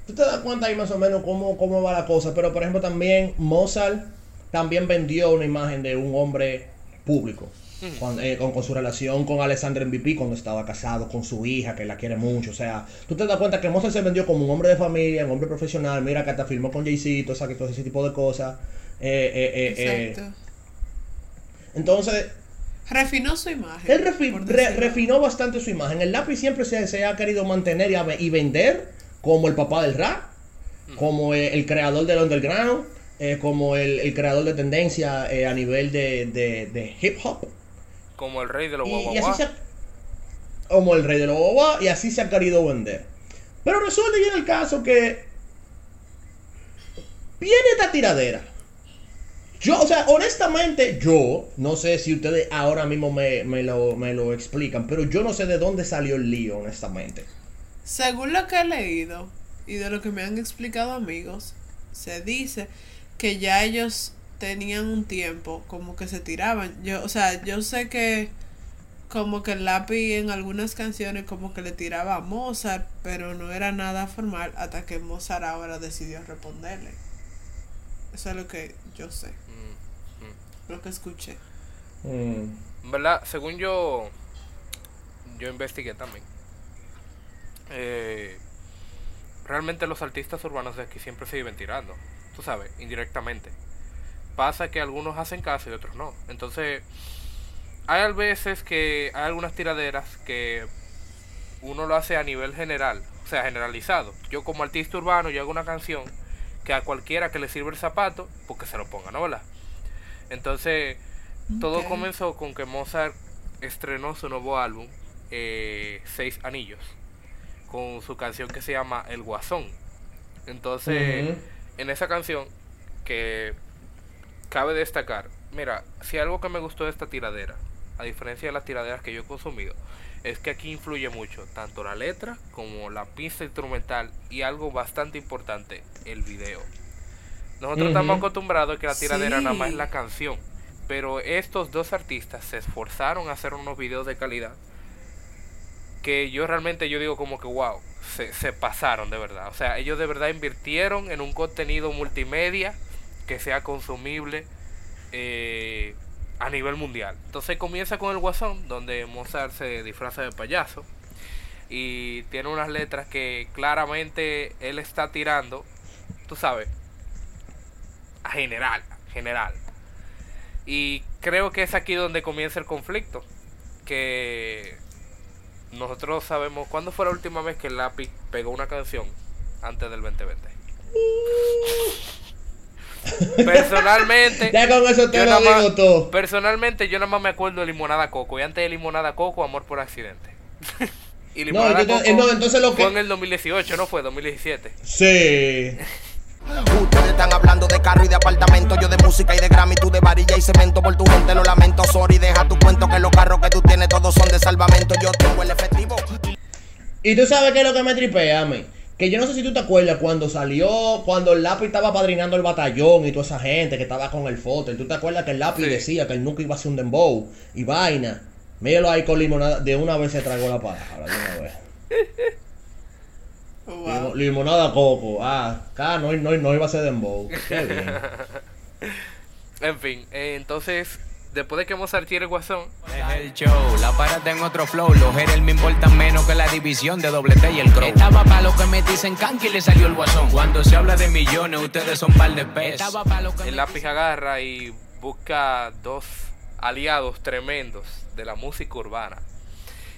tú 0.07 0.13
te 0.13 0.21
das 0.21 0.39
cuenta 0.39 0.67
ahí 0.67 0.75
más 0.75 0.91
o 0.91 0.97
menos 0.97 1.23
cómo, 1.23 1.57
cómo 1.57 1.81
va 1.81 1.93
la 1.93 2.05
cosa. 2.05 2.33
Pero 2.33 2.53
por 2.53 2.61
ejemplo 2.61 2.81
también 2.81 3.33
Mozart 3.37 4.05
también 4.51 4.87
vendió 4.87 5.33
una 5.33 5.45
imagen 5.45 5.83
de 5.83 5.95
un 5.95 6.15
hombre 6.15 6.67
público. 7.05 7.47
Eh, 7.81 8.37
con, 8.37 8.51
con 8.53 8.63
su 8.63 8.73
relación 8.73 9.25
con 9.25 9.41
Alexander 9.41 9.85
MVP 9.85 10.15
cuando 10.15 10.35
estaba 10.35 10.65
casado 10.65 11.07
con 11.09 11.23
su 11.23 11.45
hija 11.45 11.75
que 11.75 11.83
la 11.85 11.97
quiere 11.97 12.15
mucho 12.15 12.51
o 12.51 12.53
sea 12.53 12.85
tú 13.07 13.15
te 13.15 13.27
das 13.27 13.37
cuenta 13.37 13.59
que 13.59 13.69
Mozart 13.69 13.91
se 13.93 14.01
vendió 14.01 14.25
como 14.25 14.45
un 14.45 14.49
hombre 14.51 14.69
de 14.69 14.77
familia 14.77 15.25
un 15.25 15.31
hombre 15.31 15.47
profesional 15.47 16.01
mira 16.01 16.23
que 16.23 16.31
hasta 16.31 16.45
firmó 16.45 16.71
con 16.71 16.85
Jay-Z 16.85 17.25
todo, 17.33 17.55
todo 17.55 17.69
ese 17.69 17.83
tipo 17.83 18.07
de 18.07 18.13
cosas 18.13 18.55
Eh, 19.01 19.51
eh, 19.77 20.13
Exacto. 20.13 20.37
entonces 21.75 22.27
Refinó 22.89 23.35
su 23.35 23.49
imagen. 23.49 23.91
él 23.91 24.03
refi- 24.05 24.45
re- 24.45 24.69
refinó 24.75 25.19
bastante 25.19 25.59
su 25.59 25.71
imagen. 25.71 26.01
El 26.03 26.11
lápiz 26.11 26.37
siempre 26.37 26.65
se, 26.65 26.85
se 26.85 27.03
ha 27.03 27.15
querido 27.15 27.43
mantener 27.43 27.89
y, 27.91 27.95
y 28.23 28.29
vender 28.29 28.89
como 29.21 29.47
el 29.47 29.55
papá 29.55 29.81
del 29.81 29.95
rap, 29.95 30.21
como 30.95 31.33
el 31.33 31.65
creador 31.65 32.05
del 32.05 32.19
underground, 32.19 32.85
eh, 33.19 33.39
como 33.41 33.75
el, 33.75 33.99
el 34.01 34.13
creador 34.13 34.43
de 34.43 34.53
tendencia 34.53 35.31
eh, 35.33 35.47
a 35.47 35.53
nivel 35.55 35.91
de, 35.91 36.27
de- 36.27 36.67
de 36.67 36.93
hip 37.01 37.17
hop. 37.23 37.47
Como 38.15 38.41
el 38.41 38.49
rey 38.49 38.67
de 38.69 38.77
los 38.77 38.87
Y, 38.87 39.09
y 39.13 39.17
así 39.17 39.33
guaguaguá. 39.33 39.33
se 39.33 39.43
ha- 39.43 39.57
como 40.67 40.95
el 40.95 41.03
rey 41.03 41.19
de 41.19 41.27
los 41.27 41.37
guaguá, 41.37 41.77
y 41.81 41.87
así 41.87 42.11
se 42.11 42.21
ha 42.21 42.29
querido 42.29 42.65
vender. 42.65 43.05
Pero 43.63 43.79
resulta 43.79 44.17
viene 44.17 44.35
el 44.37 44.45
caso 44.45 44.83
que 44.83 45.25
viene 47.39 47.55
esta 47.73 47.91
tiradera. 47.91 48.41
Yo, 49.61 49.79
o 49.81 49.87
sea, 49.87 50.05
honestamente, 50.07 50.99
yo 51.01 51.49
no 51.57 51.75
sé 51.75 51.97
si 51.99 52.13
ustedes 52.13 52.47
ahora 52.51 52.85
mismo 52.85 53.11
me, 53.11 53.43
me 53.43 53.63
lo, 53.63 53.95
me 53.95 54.13
lo 54.13 54.33
explican, 54.33 54.85
pero 54.87 55.03
yo 55.05 55.23
no 55.23 55.33
sé 55.33 55.45
de 55.45 55.57
dónde 55.57 55.85
salió 55.85 56.15
el 56.17 56.29
lío, 56.29 56.59
honestamente. 56.59 57.25
Según 57.83 58.33
lo 58.33 58.47
que 58.47 58.59
he 58.61 58.65
leído 58.65 59.29
y 59.67 59.75
de 59.75 59.89
lo 59.89 60.01
que 60.01 60.11
me 60.11 60.23
han 60.23 60.37
explicado 60.37 60.91
amigos, 60.93 61.53
se 61.91 62.21
dice 62.21 62.67
que 63.17 63.37
ya 63.39 63.63
ellos 63.63 64.13
tenían 64.45 64.87
un 64.87 65.05
tiempo 65.05 65.63
como 65.67 65.95
que 65.95 66.07
se 66.07 66.19
tiraban. 66.19 66.83
Yo, 66.83 67.03
o 67.03 67.09
sea, 67.09 67.43
yo 67.43 67.61
sé 67.61 67.89
que 67.89 68.31
como 69.09 69.43
que 69.43 69.53
el 69.53 69.65
lápiz 69.65 70.15
en 70.15 70.29
algunas 70.31 70.75
canciones 70.75 71.25
como 71.25 71.53
que 71.53 71.61
le 71.61 71.71
tiraba 71.73 72.15
a 72.17 72.21
Mozart, 72.21 72.89
pero 73.03 73.35
no 73.35 73.51
era 73.51 73.71
nada 73.71 74.07
formal 74.07 74.53
hasta 74.57 74.85
que 74.85 74.99
Mozart 74.99 75.43
ahora 75.45 75.79
decidió 75.79 76.23
responderle. 76.23 76.99
Eso 78.13 78.29
es 78.31 78.35
lo 78.35 78.47
que 78.47 78.79
yo 78.95 79.11
sé, 79.11 79.39
Mm, 79.47 79.75
lo 80.67 80.81
que 80.81 80.89
escuché. 80.89 81.39
Mm. 82.03 82.55
¿Verdad? 82.83 83.23
Según 83.25 83.57
yo, 83.57 84.09
yo 85.37 85.49
investigué 85.49 85.93
también. 85.95 86.25
eh, 87.69 88.41
realmente 89.45 89.87
los 89.87 90.01
artistas 90.01 90.43
urbanos 90.45 90.75
de 90.75 90.83
aquí 90.83 90.99
siempre 90.99 91.25
se 91.27 91.37
viven 91.37 91.55
tirando. 91.55 91.99
Tú 92.33 92.41
sabes, 92.43 92.71
indirectamente. 92.79 93.55
Pasa 94.35 94.69
que 94.69 94.81
algunos 94.81 95.17
hacen 95.17 95.41
caso 95.41 95.69
y 95.69 95.73
otros 95.73 95.95
no. 95.95 96.13
Entonces, 96.27 96.83
hay 97.87 98.11
veces 98.13 98.63
que 98.63 99.11
hay 99.13 99.23
algunas 99.23 99.53
tiraderas 99.53 100.17
que 100.25 100.65
uno 101.61 101.85
lo 101.85 101.95
hace 101.95 102.17
a 102.17 102.23
nivel 102.23 102.53
general, 102.53 103.03
o 103.23 103.27
sea, 103.27 103.43
generalizado. 103.43 104.13
Yo 104.29 104.43
como 104.43 104.63
artista 104.63 104.97
urbano, 104.97 105.29
yo 105.29 105.41
hago 105.41 105.51
una 105.51 105.65
canción 105.65 106.03
que 106.63 106.73
a 106.73 106.81
cualquiera 106.81 107.31
que 107.31 107.39
le 107.39 107.47
sirva 107.47 107.69
el 107.69 107.77
zapato, 107.77 108.27
porque 108.47 108.65
se 108.65 108.77
lo 108.77 108.87
ponga, 108.87 109.11
¿no? 109.11 109.21
¿Verdad? 109.21 109.41
Entonces, 110.29 110.97
todo 111.61 111.85
comenzó 111.85 112.35
con 112.35 112.55
que 112.55 112.65
Mozart 112.65 113.15
estrenó 113.61 114.15
su 114.15 114.29
nuevo 114.29 114.57
álbum, 114.57 114.87
eh, 115.31 116.01
Seis 116.05 116.39
Anillos, 116.43 116.83
con 117.67 118.01
su 118.01 118.17
canción 118.17 118.49
que 118.49 118.61
se 118.61 118.71
llama 118.71 119.05
El 119.07 119.21
Guasón. 119.21 119.67
Entonces, 120.47 121.37
en 121.77 121.89
esa 121.89 122.07
canción, 122.07 122.47
que 123.05 123.53
cabe 124.49 124.73
destacar, 124.73 125.29
mira, 125.51 125.83
si 126.01 126.17
algo 126.17 126.41
que 126.41 126.49
me 126.49 126.59
gustó 126.59 126.85
de 126.85 126.91
esta 126.91 127.07
tiradera, 127.07 127.55
a 127.97 128.03
diferencia 128.03 128.47
de 128.47 128.53
las 128.53 128.65
tiraderas 128.65 129.01
que 129.01 129.13
yo 129.13 129.21
he 129.21 129.25
consumido, 129.25 129.73
es 130.23 130.39
que 130.39 130.49
aquí 130.49 130.71
influye 130.71 131.09
mucho 131.09 131.45
tanto 131.53 131.83
la 131.83 131.95
letra 131.95 132.37
como 132.51 132.89
la 132.89 133.05
pista 133.05 133.43
instrumental 133.43 134.11
y 134.29 134.41
algo 134.41 134.71
bastante 134.71 135.17
importante, 135.17 135.83
el 136.05 136.23
video. 136.23 136.61
Nosotros 137.61 137.89
estamos 137.89 138.17
acostumbrados 138.17 138.75
a 138.75 138.79
que 138.79 138.87
la 138.87 138.95
tiradera 138.95 139.39
nada 139.39 139.55
más 139.55 139.69
es 139.69 139.75
la 139.75 139.89
canción, 139.89 140.37
pero 140.87 141.19
estos 141.19 141.71
dos 141.71 141.93
artistas 141.93 142.43
se 142.43 142.57
esforzaron 142.57 143.29
a 143.29 143.33
hacer 143.33 143.53
unos 143.53 143.77
videos 143.77 144.05
de 144.05 144.17
calidad 144.17 144.53
que 146.05 146.29
yo 146.29 146.45
realmente 146.45 146.87
yo 146.87 146.99
digo 146.99 147.17
como 147.17 147.39
que 147.39 147.47
wow, 147.47 147.81
se, 148.15 148.31
se 148.31 148.53
pasaron 148.53 149.09
de 149.09 149.17
verdad. 149.17 149.47
O 149.47 149.55
sea, 149.55 149.79
ellos 149.79 149.97
de 149.97 150.05
verdad 150.05 150.27
invirtieron 150.27 151.09
en 151.09 151.19
un 151.19 151.33
contenido 151.33 151.91
multimedia 151.91 152.75
que 153.27 153.39
sea 153.39 153.63
consumible 153.63 154.45
eh, 155.11 155.95
a 156.39 156.49
nivel 156.49 156.75
mundial. 156.75 157.15
Entonces 157.25 157.57
comienza 157.57 157.97
con 157.97 158.11
el 158.11 158.19
Guasón, 158.19 158.67
donde 158.67 159.05
Mozart 159.05 159.53
se 159.53 159.83
disfraza 159.83 160.21
de 160.21 160.31
payaso 160.31 160.83
y 161.69 162.23
tiene 162.23 162.49
unas 162.49 162.69
letras 162.69 163.07
que 163.07 163.47
claramente 163.53 164.55
él 164.59 164.79
está 164.79 165.11
tirando, 165.11 165.65
tú 166.27 166.35
sabes, 166.35 166.67
a 168.23 168.31
general, 168.31 168.83
general. 169.13 169.53
Y 170.65 171.03
creo 171.21 171.51
que 171.51 171.63
es 171.63 171.73
aquí 171.73 171.95
donde 171.95 172.21
comienza 172.21 172.59
el 172.59 172.65
conflicto, 172.65 173.23
que 173.85 174.77
nosotros 175.71 176.23
sabemos 176.23 176.67
cuándo 176.67 176.91
fue 176.91 177.05
la 177.05 177.11
última 177.11 177.41
vez 177.41 177.57
que 177.57 177.67
el 177.67 177.77
lápiz 177.77 178.09
pegó 178.31 178.51
una 178.51 178.67
canción 178.67 179.07
antes 179.61 179.89
del 179.89 180.01
2020. 180.01 180.49
Personalmente, 183.43 184.49
Ya 184.53 184.67
con 184.67 184.87
eso 184.87 185.09
te 185.09 185.17
yo 185.17 185.25
lo 185.25 185.39
más- 185.41 185.57
digo 185.63 185.75
todo. 185.75 186.11
Personalmente, 186.11 186.87
yo 186.87 186.99
nada 186.99 187.09
más 187.09 187.21
me 187.21 187.29
acuerdo 187.29 187.61
de 187.61 187.67
Limonada 187.67 188.09
Coco. 188.09 188.39
Y 188.39 188.41
antes 188.43 188.63
de 188.63 188.69
Limonada 188.69 189.15
Coco, 189.15 189.43
Amor 189.43 189.63
por 189.63 189.79
Accidente. 189.79 190.29
y 191.35 191.39
No, 191.39 191.45
Limonada 191.45 191.79
te- 191.79 191.87
Coco 191.87 192.03
no, 192.17 192.31
entonces 192.31 192.61
lo 192.61 192.75
que- 192.75 192.83
fue 192.83 192.91
en 192.91 192.97
el 192.97 193.07
2018, 193.07 193.77
¿no 193.77 193.87
fue? 193.87 194.01
2017. 194.01 194.71
Sí. 194.83 195.77
Ustedes 196.79 197.05
están 197.07 197.33
hablando 197.33 197.65
de 197.65 197.81
carro 197.81 198.05
y 198.05 198.07
de 198.07 198.13
apartamento, 198.15 198.75
yo 198.79 198.87
de 198.87 198.97
música 199.03 199.33
y 199.35 199.39
de 199.39 199.47
Grammy, 199.47 199.73
tú 199.75 199.89
de 199.89 199.99
varilla 199.99 200.37
y 200.37 200.41
cemento. 200.41 200.79
Por 200.81 200.95
tu 200.95 201.03
gente 201.05 201.33
lo 201.33 201.43
lamento, 201.43 201.83
sorry, 201.85 202.19
deja 202.19 202.47
tu 202.47 202.57
cuento 202.59 202.87
que 202.87 202.99
los 202.99 203.09
carros 203.11 203.39
que 203.41 203.49
tú 203.49 203.61
tienes 203.63 203.89
todos 203.89 204.13
son 204.13 204.27
de 204.27 204.37
salvamento. 204.37 204.93
Yo 205.01 205.11
tengo 205.13 205.41
el 205.41 205.49
efectivo. 205.49 205.95
Y 207.01 207.15
tú 207.15 207.25
sabes 207.25 207.51
qué 207.51 207.61
es 207.61 207.65
lo 207.67 207.73
que 207.73 207.81
me 207.83 207.95
tripea 207.95 208.41
a 208.41 208.45
mí. 208.45 208.63
Que 208.97 209.09
yo 209.09 209.19
no 209.19 209.27
sé 209.27 209.33
si 209.33 209.43
tú 209.43 209.51
te 209.53 209.59
acuerdas 209.59 209.97
cuando 209.97 210.29
salió, 210.29 211.01
cuando 211.05 211.33
el 211.33 211.43
lápiz 211.43 211.65
estaba 211.65 211.91
padrinando 211.91 212.37
el 212.37 212.41
batallón 212.43 213.05
y 213.05 213.11
toda 213.11 213.25
esa 213.25 213.39
gente 213.39 213.75
que 213.77 213.83
estaba 213.83 214.09
con 214.09 214.27
el 214.27 214.37
foto. 214.37 214.75
¿Tú 214.77 214.87
te 214.87 214.93
acuerdas 214.93 215.25
que 215.25 215.31
el 215.31 215.39
lápiz 215.39 215.63
Sí. 215.65 215.69
decía 215.69 216.07
que 216.07 216.13
él 216.13 216.23
nunca 216.23 216.41
iba 216.41 216.55
a 216.55 216.57
hacer 216.57 216.69
un 216.69 216.77
dembow 216.77 217.27
y 217.53 217.63
vaina? 217.65 218.21
Míralo 218.61 218.89
ahí 218.89 219.03
con 219.03 219.19
limonada. 219.19 219.59
De 219.59 219.75
una 219.75 219.97
vez 219.97 220.13
se 220.13 220.21
tragó 220.21 220.47
la 220.47 220.61
palabra, 220.61 221.05
de 221.05 221.39
una 221.39 221.41
vez. 221.41 221.53
Wow. 223.67 223.87
Limo- 223.87 224.15
limonada 224.15 224.71
coco. 224.73 225.17
Ah, 225.23 225.59
acá 225.73 225.97
no, 225.97 226.13
no, 226.13 226.31
no 226.37 226.53
iba 226.53 226.65
a 226.67 226.69
ser 226.69 226.83
dembow. 226.83 227.27
Qué 227.49 227.65
bien. 227.65 227.85
En 229.61 229.79
fin, 229.79 230.05
eh, 230.11 230.35
entonces, 230.35 230.99
después 231.35 231.59
de 231.59 231.65
que 231.65 231.75
Mozart 231.75 232.07
tire 232.07 232.23
el 232.23 232.29
guasón, 232.29 232.63
Es 232.87 233.15
el 233.17 233.33
show, 233.33 233.77
la 233.81 233.91
parada 233.91 234.31
en 234.31 234.41
otro 234.41 234.65
flow. 234.65 234.93
Los 234.95 235.13
Jerez 235.13 235.41
me 235.41 235.51
importan 235.51 235.95
menos 235.97 236.25
que 236.25 236.33
la 236.33 236.47
división 236.47 237.01
de 237.01 237.09
doble 237.09 237.35
T 237.35 237.51
y 237.51 237.59
el 237.59 237.71
crow. 237.71 237.87
Estaba 237.87 238.23
pa' 238.23 238.41
lo 238.41 238.55
que 238.55 238.65
me 238.65 238.81
dicen 238.81 239.15
canque 239.15 239.49
y 239.49 239.51
le 239.51 239.61
salió 239.61 239.85
el 239.87 239.93
guasón. 239.93 240.31
Cuando 240.31 240.63
se 240.63 240.75
habla 240.77 240.95
de 240.95 241.09
millones, 241.09 241.59
ustedes 241.59 241.99
son 241.99 242.13
par 242.13 242.33
de 242.33 242.45
pesos. 242.45 242.87
Estaba 242.87 243.03
pa' 243.03 243.21
lo 243.21 243.35
que 243.35 243.49
el 243.49 243.57
lápiz 243.57 243.83
agarra 243.83 244.39
y 244.39 244.73
busca 245.01 245.71
dos 245.83 246.05
aliados 246.57 247.21
tremendos 247.21 247.85
de 248.15 248.23
la 248.23 248.35
música 248.35 248.73
urbana. 248.77 249.21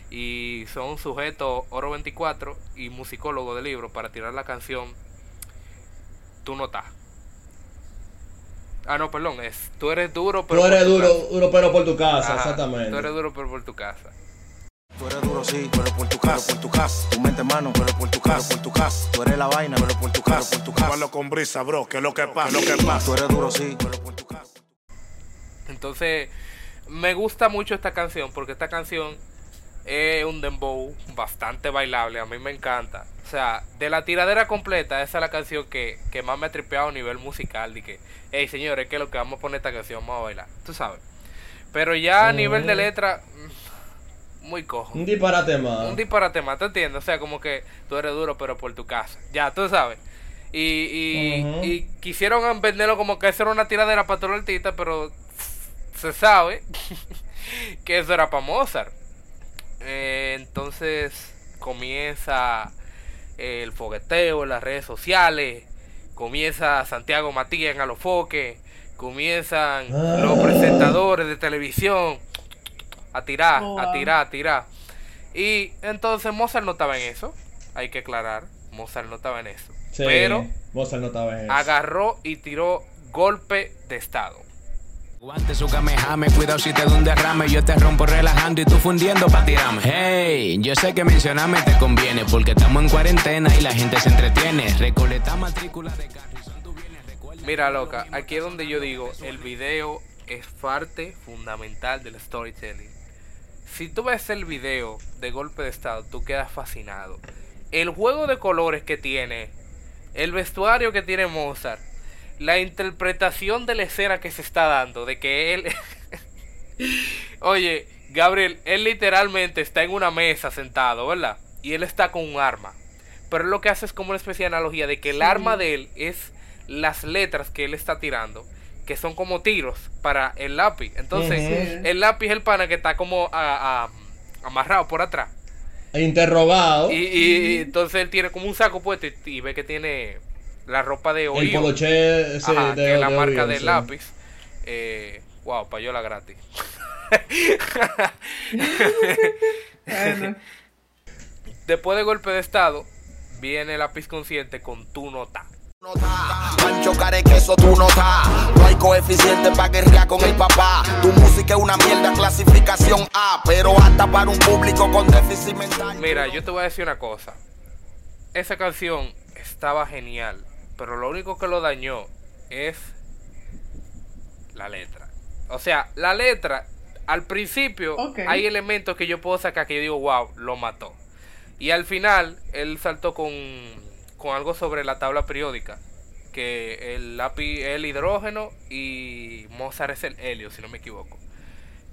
Y 0.10 0.66
son 0.74 0.98
sujetos 0.98 1.66
Oro 1.70 1.92
24 1.92 2.58
y 2.76 2.90
musicólogo 2.90 3.56
de 3.56 3.62
libro 3.62 3.94
para 3.94 4.10
tirar 4.12 4.34
la 4.34 4.44
canción 4.44 4.88
Tú 6.44 6.56
no 6.56 6.66
estás. 6.66 6.97
Ah, 8.88 8.98
no, 8.98 9.12
perdón, 9.12 9.42
es 9.42 9.70
Tú 9.80 9.92
eres 9.92 10.14
duro, 10.14 10.48
pero 10.48 10.62
Tú 10.62 10.68
eres 10.68 10.80
por 10.84 10.88
tu 10.88 10.94
duro, 10.94 11.08
casa. 11.08 11.30
duro, 11.34 11.52
pero 11.52 11.72
por 11.72 11.86
tu 11.86 11.98
casa, 11.98 12.20
Ajá, 12.34 12.36
exactamente. 12.36 12.90
Tú 12.92 12.98
eres 12.98 13.12
duro, 13.12 13.34
pero 13.34 13.50
por 13.50 13.64
tu 13.64 13.74
casa. 13.76 14.10
Tú 14.98 15.08
eres 15.08 15.22
duro, 15.22 15.44
sí, 15.44 15.70
pero 15.72 15.96
por 15.96 16.08
tu 16.10 16.18
casa, 16.20 16.54
por 16.54 16.62
tu 16.62 16.70
casa. 16.72 17.10
Tu 17.10 17.20
mente 17.22 17.44
mano, 17.44 17.72
pero 17.74 17.98
por 17.98 18.10
tu 18.10 18.20
casa, 18.22 18.50
por 18.56 18.62
tu 18.64 18.72
casa. 18.72 19.12
Tú 19.12 19.22
eres 19.24 19.38
la 19.38 19.48
vaina, 19.48 19.76
pero 19.78 20.00
por 20.00 20.12
tu 20.12 20.22
casa, 20.22 20.56
por 20.58 20.66
tu 20.66 20.74
casa. 20.74 20.94
Hablo 20.94 21.12
con 21.12 21.30
brisa, 21.30 21.62
bro, 21.64 21.86
que 21.86 21.98
es 21.98 22.04
lo 22.04 22.14
que 22.14 22.28
pasa, 22.28 22.52
lo 22.52 22.62
que 22.62 22.84
pasa. 22.84 23.06
Tú 23.06 23.14
eres 23.14 23.28
duro, 23.28 23.52
sí, 23.52 23.76
pero 23.78 23.92
por 24.02 24.16
tu 24.16 24.26
casa. 24.26 24.54
Entonces, 25.68 26.30
me 26.88 27.14
gusta 27.14 27.50
mucho 27.50 27.76
esta 27.76 27.92
canción 27.94 28.32
porque 28.32 28.54
esta 28.54 28.70
canción 28.70 29.18
es 29.88 30.26
un 30.26 30.42
dembow 30.42 30.94
bastante 31.16 31.70
bailable, 31.70 32.20
a 32.20 32.26
mí 32.26 32.38
me 32.38 32.52
encanta. 32.52 33.06
O 33.26 33.30
sea, 33.30 33.64
de 33.80 33.90
la 33.90 34.06
tiradera 34.06 34.48
completa, 34.48 35.02
esa 35.02 35.18
es 35.18 35.22
la 35.22 35.30
canción 35.30 35.66
que, 35.66 35.98
que 36.12 36.22
más 36.22 36.38
me 36.38 36.48
ha 36.48 36.52
tripeado 36.52 36.90
a 36.90 36.92
nivel 36.92 37.18
musical. 37.18 37.74
De 37.74 37.82
que, 37.82 38.00
hey 38.32 38.48
señores, 38.48 38.88
que 38.88 39.00
lo 39.00 39.10
que 39.10 39.18
vamos 39.18 39.40
a 39.40 39.42
poner 39.42 39.58
esta 39.58 39.74
canción, 39.74 40.02
vamos 40.02 40.20
a 40.20 40.24
bailar, 40.24 40.48
tú 40.66 40.74
sabes. 40.74 41.02
Pero 41.74 41.96
ya 41.96 42.28
a 42.28 42.34
nivel 42.34 42.66
de 42.68 42.76
letra, 42.76 43.22
mm, 44.42 44.48
muy 44.50 44.64
cojo. 44.64 44.98
Un 44.98 45.06
disparate 45.06 45.58
más. 45.58 45.90
Un 45.90 45.96
disparate 45.96 46.42
más, 46.42 46.60
¿te 46.60 46.66
entiendes? 46.66 47.04
O 47.04 47.06
sea, 47.06 47.20
como 47.20 47.40
que 47.40 47.64
tú 47.90 47.98
eres 47.98 48.12
duro, 48.12 48.38
pero 48.38 48.58
por 48.58 48.74
tu 48.74 48.86
casa. 48.86 49.20
Ya, 49.32 49.52
tú 49.54 49.68
sabes. 49.70 50.00
Y, 50.54 50.60
y, 50.62 51.66
y 51.66 51.88
quisieron 52.00 52.62
venderlo 52.62 52.98
como 52.98 53.20
que 53.20 53.28
eso 53.28 53.44
era 53.44 53.52
una 53.52 53.68
tiradera 53.68 54.08
para 54.08 54.20
todo 54.20 54.34
el 54.34 54.40
artista, 54.40 54.76
pero 54.76 55.12
se 55.96 56.14
sabe 56.14 56.64
que 57.86 58.00
eso 58.00 58.14
era 58.14 58.30
para 58.30 58.46
Mozart. 58.46 58.94
Entonces 60.58 61.14
comienza 61.60 62.72
el 63.38 63.72
fogueteo 63.74 64.42
en 64.42 64.50
las 64.50 64.64
redes 64.64 64.86
sociales, 64.86 65.66
comienza 66.16 66.84
Santiago 66.84 67.32
Matías 67.32 67.76
en 67.76 67.82
Alofoque, 67.82 68.58
comienzan 68.96 69.88
los 70.20 70.40
presentadores 70.40 71.28
de 71.28 71.38
televisión 71.38 72.18
a 73.14 73.24
tirar, 73.24 73.62
Oh, 73.62 73.80
a 73.80 73.92
tirar, 73.94 74.26
a 74.26 74.30
tirar. 74.32 74.66
Y 75.36 75.74
entonces 75.84 76.34
Mozart 76.34 76.66
no 76.66 76.72
estaba 76.72 76.98
en 76.98 77.04
eso, 77.04 77.36
hay 77.76 77.90
que 77.90 78.00
aclarar, 78.00 78.46
Mozart 78.72 79.08
no 79.10 79.18
estaba 79.18 79.40
en 79.42 79.48
eso. 79.48 79.72
Sí, 79.92 80.06
Pero 80.08 80.48
Mozart 80.74 81.02
no 81.02 81.08
estaba 81.10 81.34
en 81.38 81.46
eso. 81.46 81.54
agarró 81.54 82.18
y 82.24 82.38
tiró 82.38 82.84
golpe 83.12 83.74
de 83.90 83.98
estado. 83.98 84.47
Guante 85.20 85.56
su 85.56 85.68
kamehame, 85.68 86.28
cuidado 86.30 86.60
si 86.60 86.72
te 86.74 86.86
da 86.86 86.94
un 86.94 87.48
Yo 87.48 87.66
te 87.66 87.76
rompo 87.76 88.06
relajando 88.06 88.62
y 88.62 88.66
tú 88.66 88.78
fundiendo 88.78 89.28
pa' 89.28 89.44
tirarme 89.44 89.82
Hey, 89.84 90.58
yo 90.60 90.76
sé 90.76 90.94
que 90.94 91.04
mencionarme 91.04 91.60
te 91.64 91.76
conviene 91.80 92.24
Porque 92.26 92.52
estamos 92.52 92.84
en 92.84 92.90
cuarentena 92.90 93.50
y 93.56 93.62
la 93.62 93.74
gente 93.74 94.00
se 94.00 94.10
entretiene 94.10 94.72
Recoleta 94.78 95.36
matrícula 95.36 95.92
de 95.96 96.08
Carrizón, 96.08 96.62
tú 96.62 96.74
vienes, 96.74 97.04
recuerda 97.08 97.42
Mira, 97.48 97.72
loca, 97.72 98.06
aquí 98.12 98.36
es 98.36 98.44
donde 98.44 98.68
yo 98.68 98.80
digo, 98.80 99.12
el 99.24 99.40
video 99.40 100.02
es 100.28 100.46
parte 100.62 101.16
fundamental 101.26 102.04
del 102.04 102.20
storytelling. 102.20 102.92
Si 103.66 103.90
tú 103.90 104.04
ves 104.04 104.30
el 104.30 104.46
video 104.46 104.98
de 105.20 105.32
golpe 105.32 105.64
de 105.64 105.70
estado, 105.70 106.04
tú 106.04 106.24
quedas 106.24 106.52
fascinado. 106.52 107.20
El 107.72 107.90
juego 107.90 108.28
de 108.28 108.38
colores 108.38 108.84
que 108.84 108.98
tiene, 108.98 109.50
el 110.14 110.32
vestuario 110.32 110.92
que 110.92 111.02
tiene 111.02 111.28
Mozart, 111.28 111.82
la 112.40 112.60
interpretación 112.60 113.66
de 113.66 113.76
la 113.76 113.84
escena 113.84 114.20
que 114.20 114.32
se 114.32 114.42
está 114.42 114.66
dando, 114.66 115.06
de 115.06 115.20
que 115.20 115.54
él... 115.54 115.66
Oye, 117.42 117.88
Gabriel, 118.10 118.60
él 118.66 118.84
literalmente 118.84 119.62
está 119.62 119.84
en 119.84 119.92
una 119.92 120.12
mesa 120.12 120.52
sentado, 120.52 121.08
¿verdad? 121.08 121.38
Y 121.62 121.74
él 121.74 121.84
está 121.84 122.12
con 122.12 122.24
un 122.24 122.40
arma. 122.40 122.74
Pero 123.30 123.44
él 123.44 123.50
lo 123.50 123.62
que 123.62 123.70
hace 123.70 123.86
es 123.86 123.94
como 123.94 124.10
una 124.12 124.18
especie 124.18 124.44
de 124.44 124.56
analogía 124.56 124.88
de 124.88 125.00
que 125.00 125.10
el 125.12 125.22
arma 125.22 125.58
de 125.58 125.74
él 125.74 125.90
es 125.96 126.32
las 126.68 127.04
letras 127.04 127.50
que 127.50 127.66
él 127.66 127.74
está 127.74 128.00
tirando, 128.00 128.46
que 128.86 128.96
son 128.98 129.16
como 129.16 129.42
tiros 129.42 129.78
para 130.02 130.34
el 130.38 130.58
lápiz. 130.58 130.94
Entonces, 130.96 131.40
el 131.86 132.00
lápiz 132.00 132.28
es 132.28 132.32
el 132.34 132.42
pana 132.42 132.68
que 132.68 132.76
está 132.76 132.96
como 132.96 133.30
a- 133.34 133.86
a- 133.86 133.90
amarrado 134.48 134.88
por 134.88 135.02
atrás. 135.02 135.30
Interrogado. 135.94 136.92
Y, 136.92 136.96
y- 136.96 137.48
y 137.56 137.58
entonces 137.60 138.02
él 138.02 138.10
tiene 138.10 138.30
como 138.30 138.46
un 138.48 138.56
saco 138.56 138.82
puesto 138.82 139.08
y, 139.08 139.14
y 139.26 139.42
ve 139.42 139.54
que 139.54 139.64
tiene 139.64 140.18
la 140.68 140.82
ropa 140.84 141.14
de 141.14 141.24
El 141.24 141.30
Oío. 141.30 141.62
poloché 141.62 142.38
ese 142.38 142.52
Ajá, 142.52 142.70
de- 142.70 142.76
que 142.76 142.94
es 142.96 143.00
la 143.00 143.10
de 143.10 143.16
marca 143.16 143.32
Oío, 143.42 143.48
del 143.48 143.60
sí. 143.60 143.66
lápiz. 143.66 144.02
Eh, 144.66 145.22
wow, 145.44 145.68
payola 145.70 146.02
gratis. 146.02 146.38
Bueno. 149.86 150.36
Después 151.66 151.98
de 151.98 152.04
golpe 152.04 152.30
de 152.32 152.40
estado, 152.40 152.86
viene 153.40 153.74
el 153.74 153.80
lápiz 153.80 154.08
consciente 154.08 154.62
con 154.62 154.86
tu 154.94 155.10
nota. 155.12 155.46
Pancho 156.58 156.92
Carequeso 156.98 157.56
tú 157.56 157.76
no. 157.78 157.88
No 158.56 158.66
hay 158.66 158.76
coeficiente 158.76 159.52
para 159.52 159.70
guerrear 159.70 160.08
con 160.08 160.22
el 160.24 160.36
papá. 160.36 160.84
Tu 161.02 161.10
música 161.14 161.54
es 161.54 161.60
una 161.60 161.78
mierda, 161.78 162.12
clasificación 162.14 163.08
A. 163.14 163.42
Pero 163.46 163.78
hasta 163.80 164.08
para 164.08 164.30
un 164.30 164.40
público 164.40 164.92
con 164.92 165.08
déficit 165.08 165.56
mental. 165.56 165.98
Mira, 166.00 166.28
yo 166.28 166.44
te 166.44 166.52
voy 166.52 166.62
a 166.62 166.64
decir 166.64 166.84
una 166.84 167.00
cosa. 167.00 167.34
Esa 168.34 168.58
canción 168.58 169.14
estaba 169.36 169.86
genial, 169.88 170.44
pero 170.78 170.98
lo 170.98 171.10
único 171.10 171.38
que 171.38 171.48
lo 171.48 171.62
dañó 171.62 172.06
es 172.50 172.78
la 174.54 174.70
letra. 174.70 175.10
O 175.50 175.60
sea, 175.60 175.90
la 175.96 176.14
letra, 176.14 176.68
al 177.06 177.26
principio 177.26 177.96
hay 178.28 178.46
elementos 178.46 178.96
que 178.98 179.08
yo 179.08 179.22
puedo 179.22 179.38
sacar 179.38 179.68
que 179.68 179.76
yo 179.76 179.82
digo, 179.82 180.00
wow, 180.00 180.30
lo 180.36 180.56
mató. 180.56 180.94
Y 181.60 181.72
al 181.72 181.86
final, 181.86 182.38
él 182.54 182.78
saltó 182.78 183.14
con, 183.14 183.32
con 184.18 184.36
algo 184.36 184.54
sobre 184.54 184.84
la 184.84 185.00
tabla 185.00 185.26
periódica. 185.26 185.80
Que 186.32 186.96
el 186.96 187.18
lápiz 187.18 187.62
es 187.62 187.70
el 187.70 187.86
hidrógeno 187.86 188.52
y 188.70 189.48
Mozart 189.50 189.94
es 189.94 190.04
el 190.04 190.20
helio, 190.20 190.52
si 190.52 190.62
no 190.62 190.68
me 190.68 190.78
equivoco. 190.78 191.18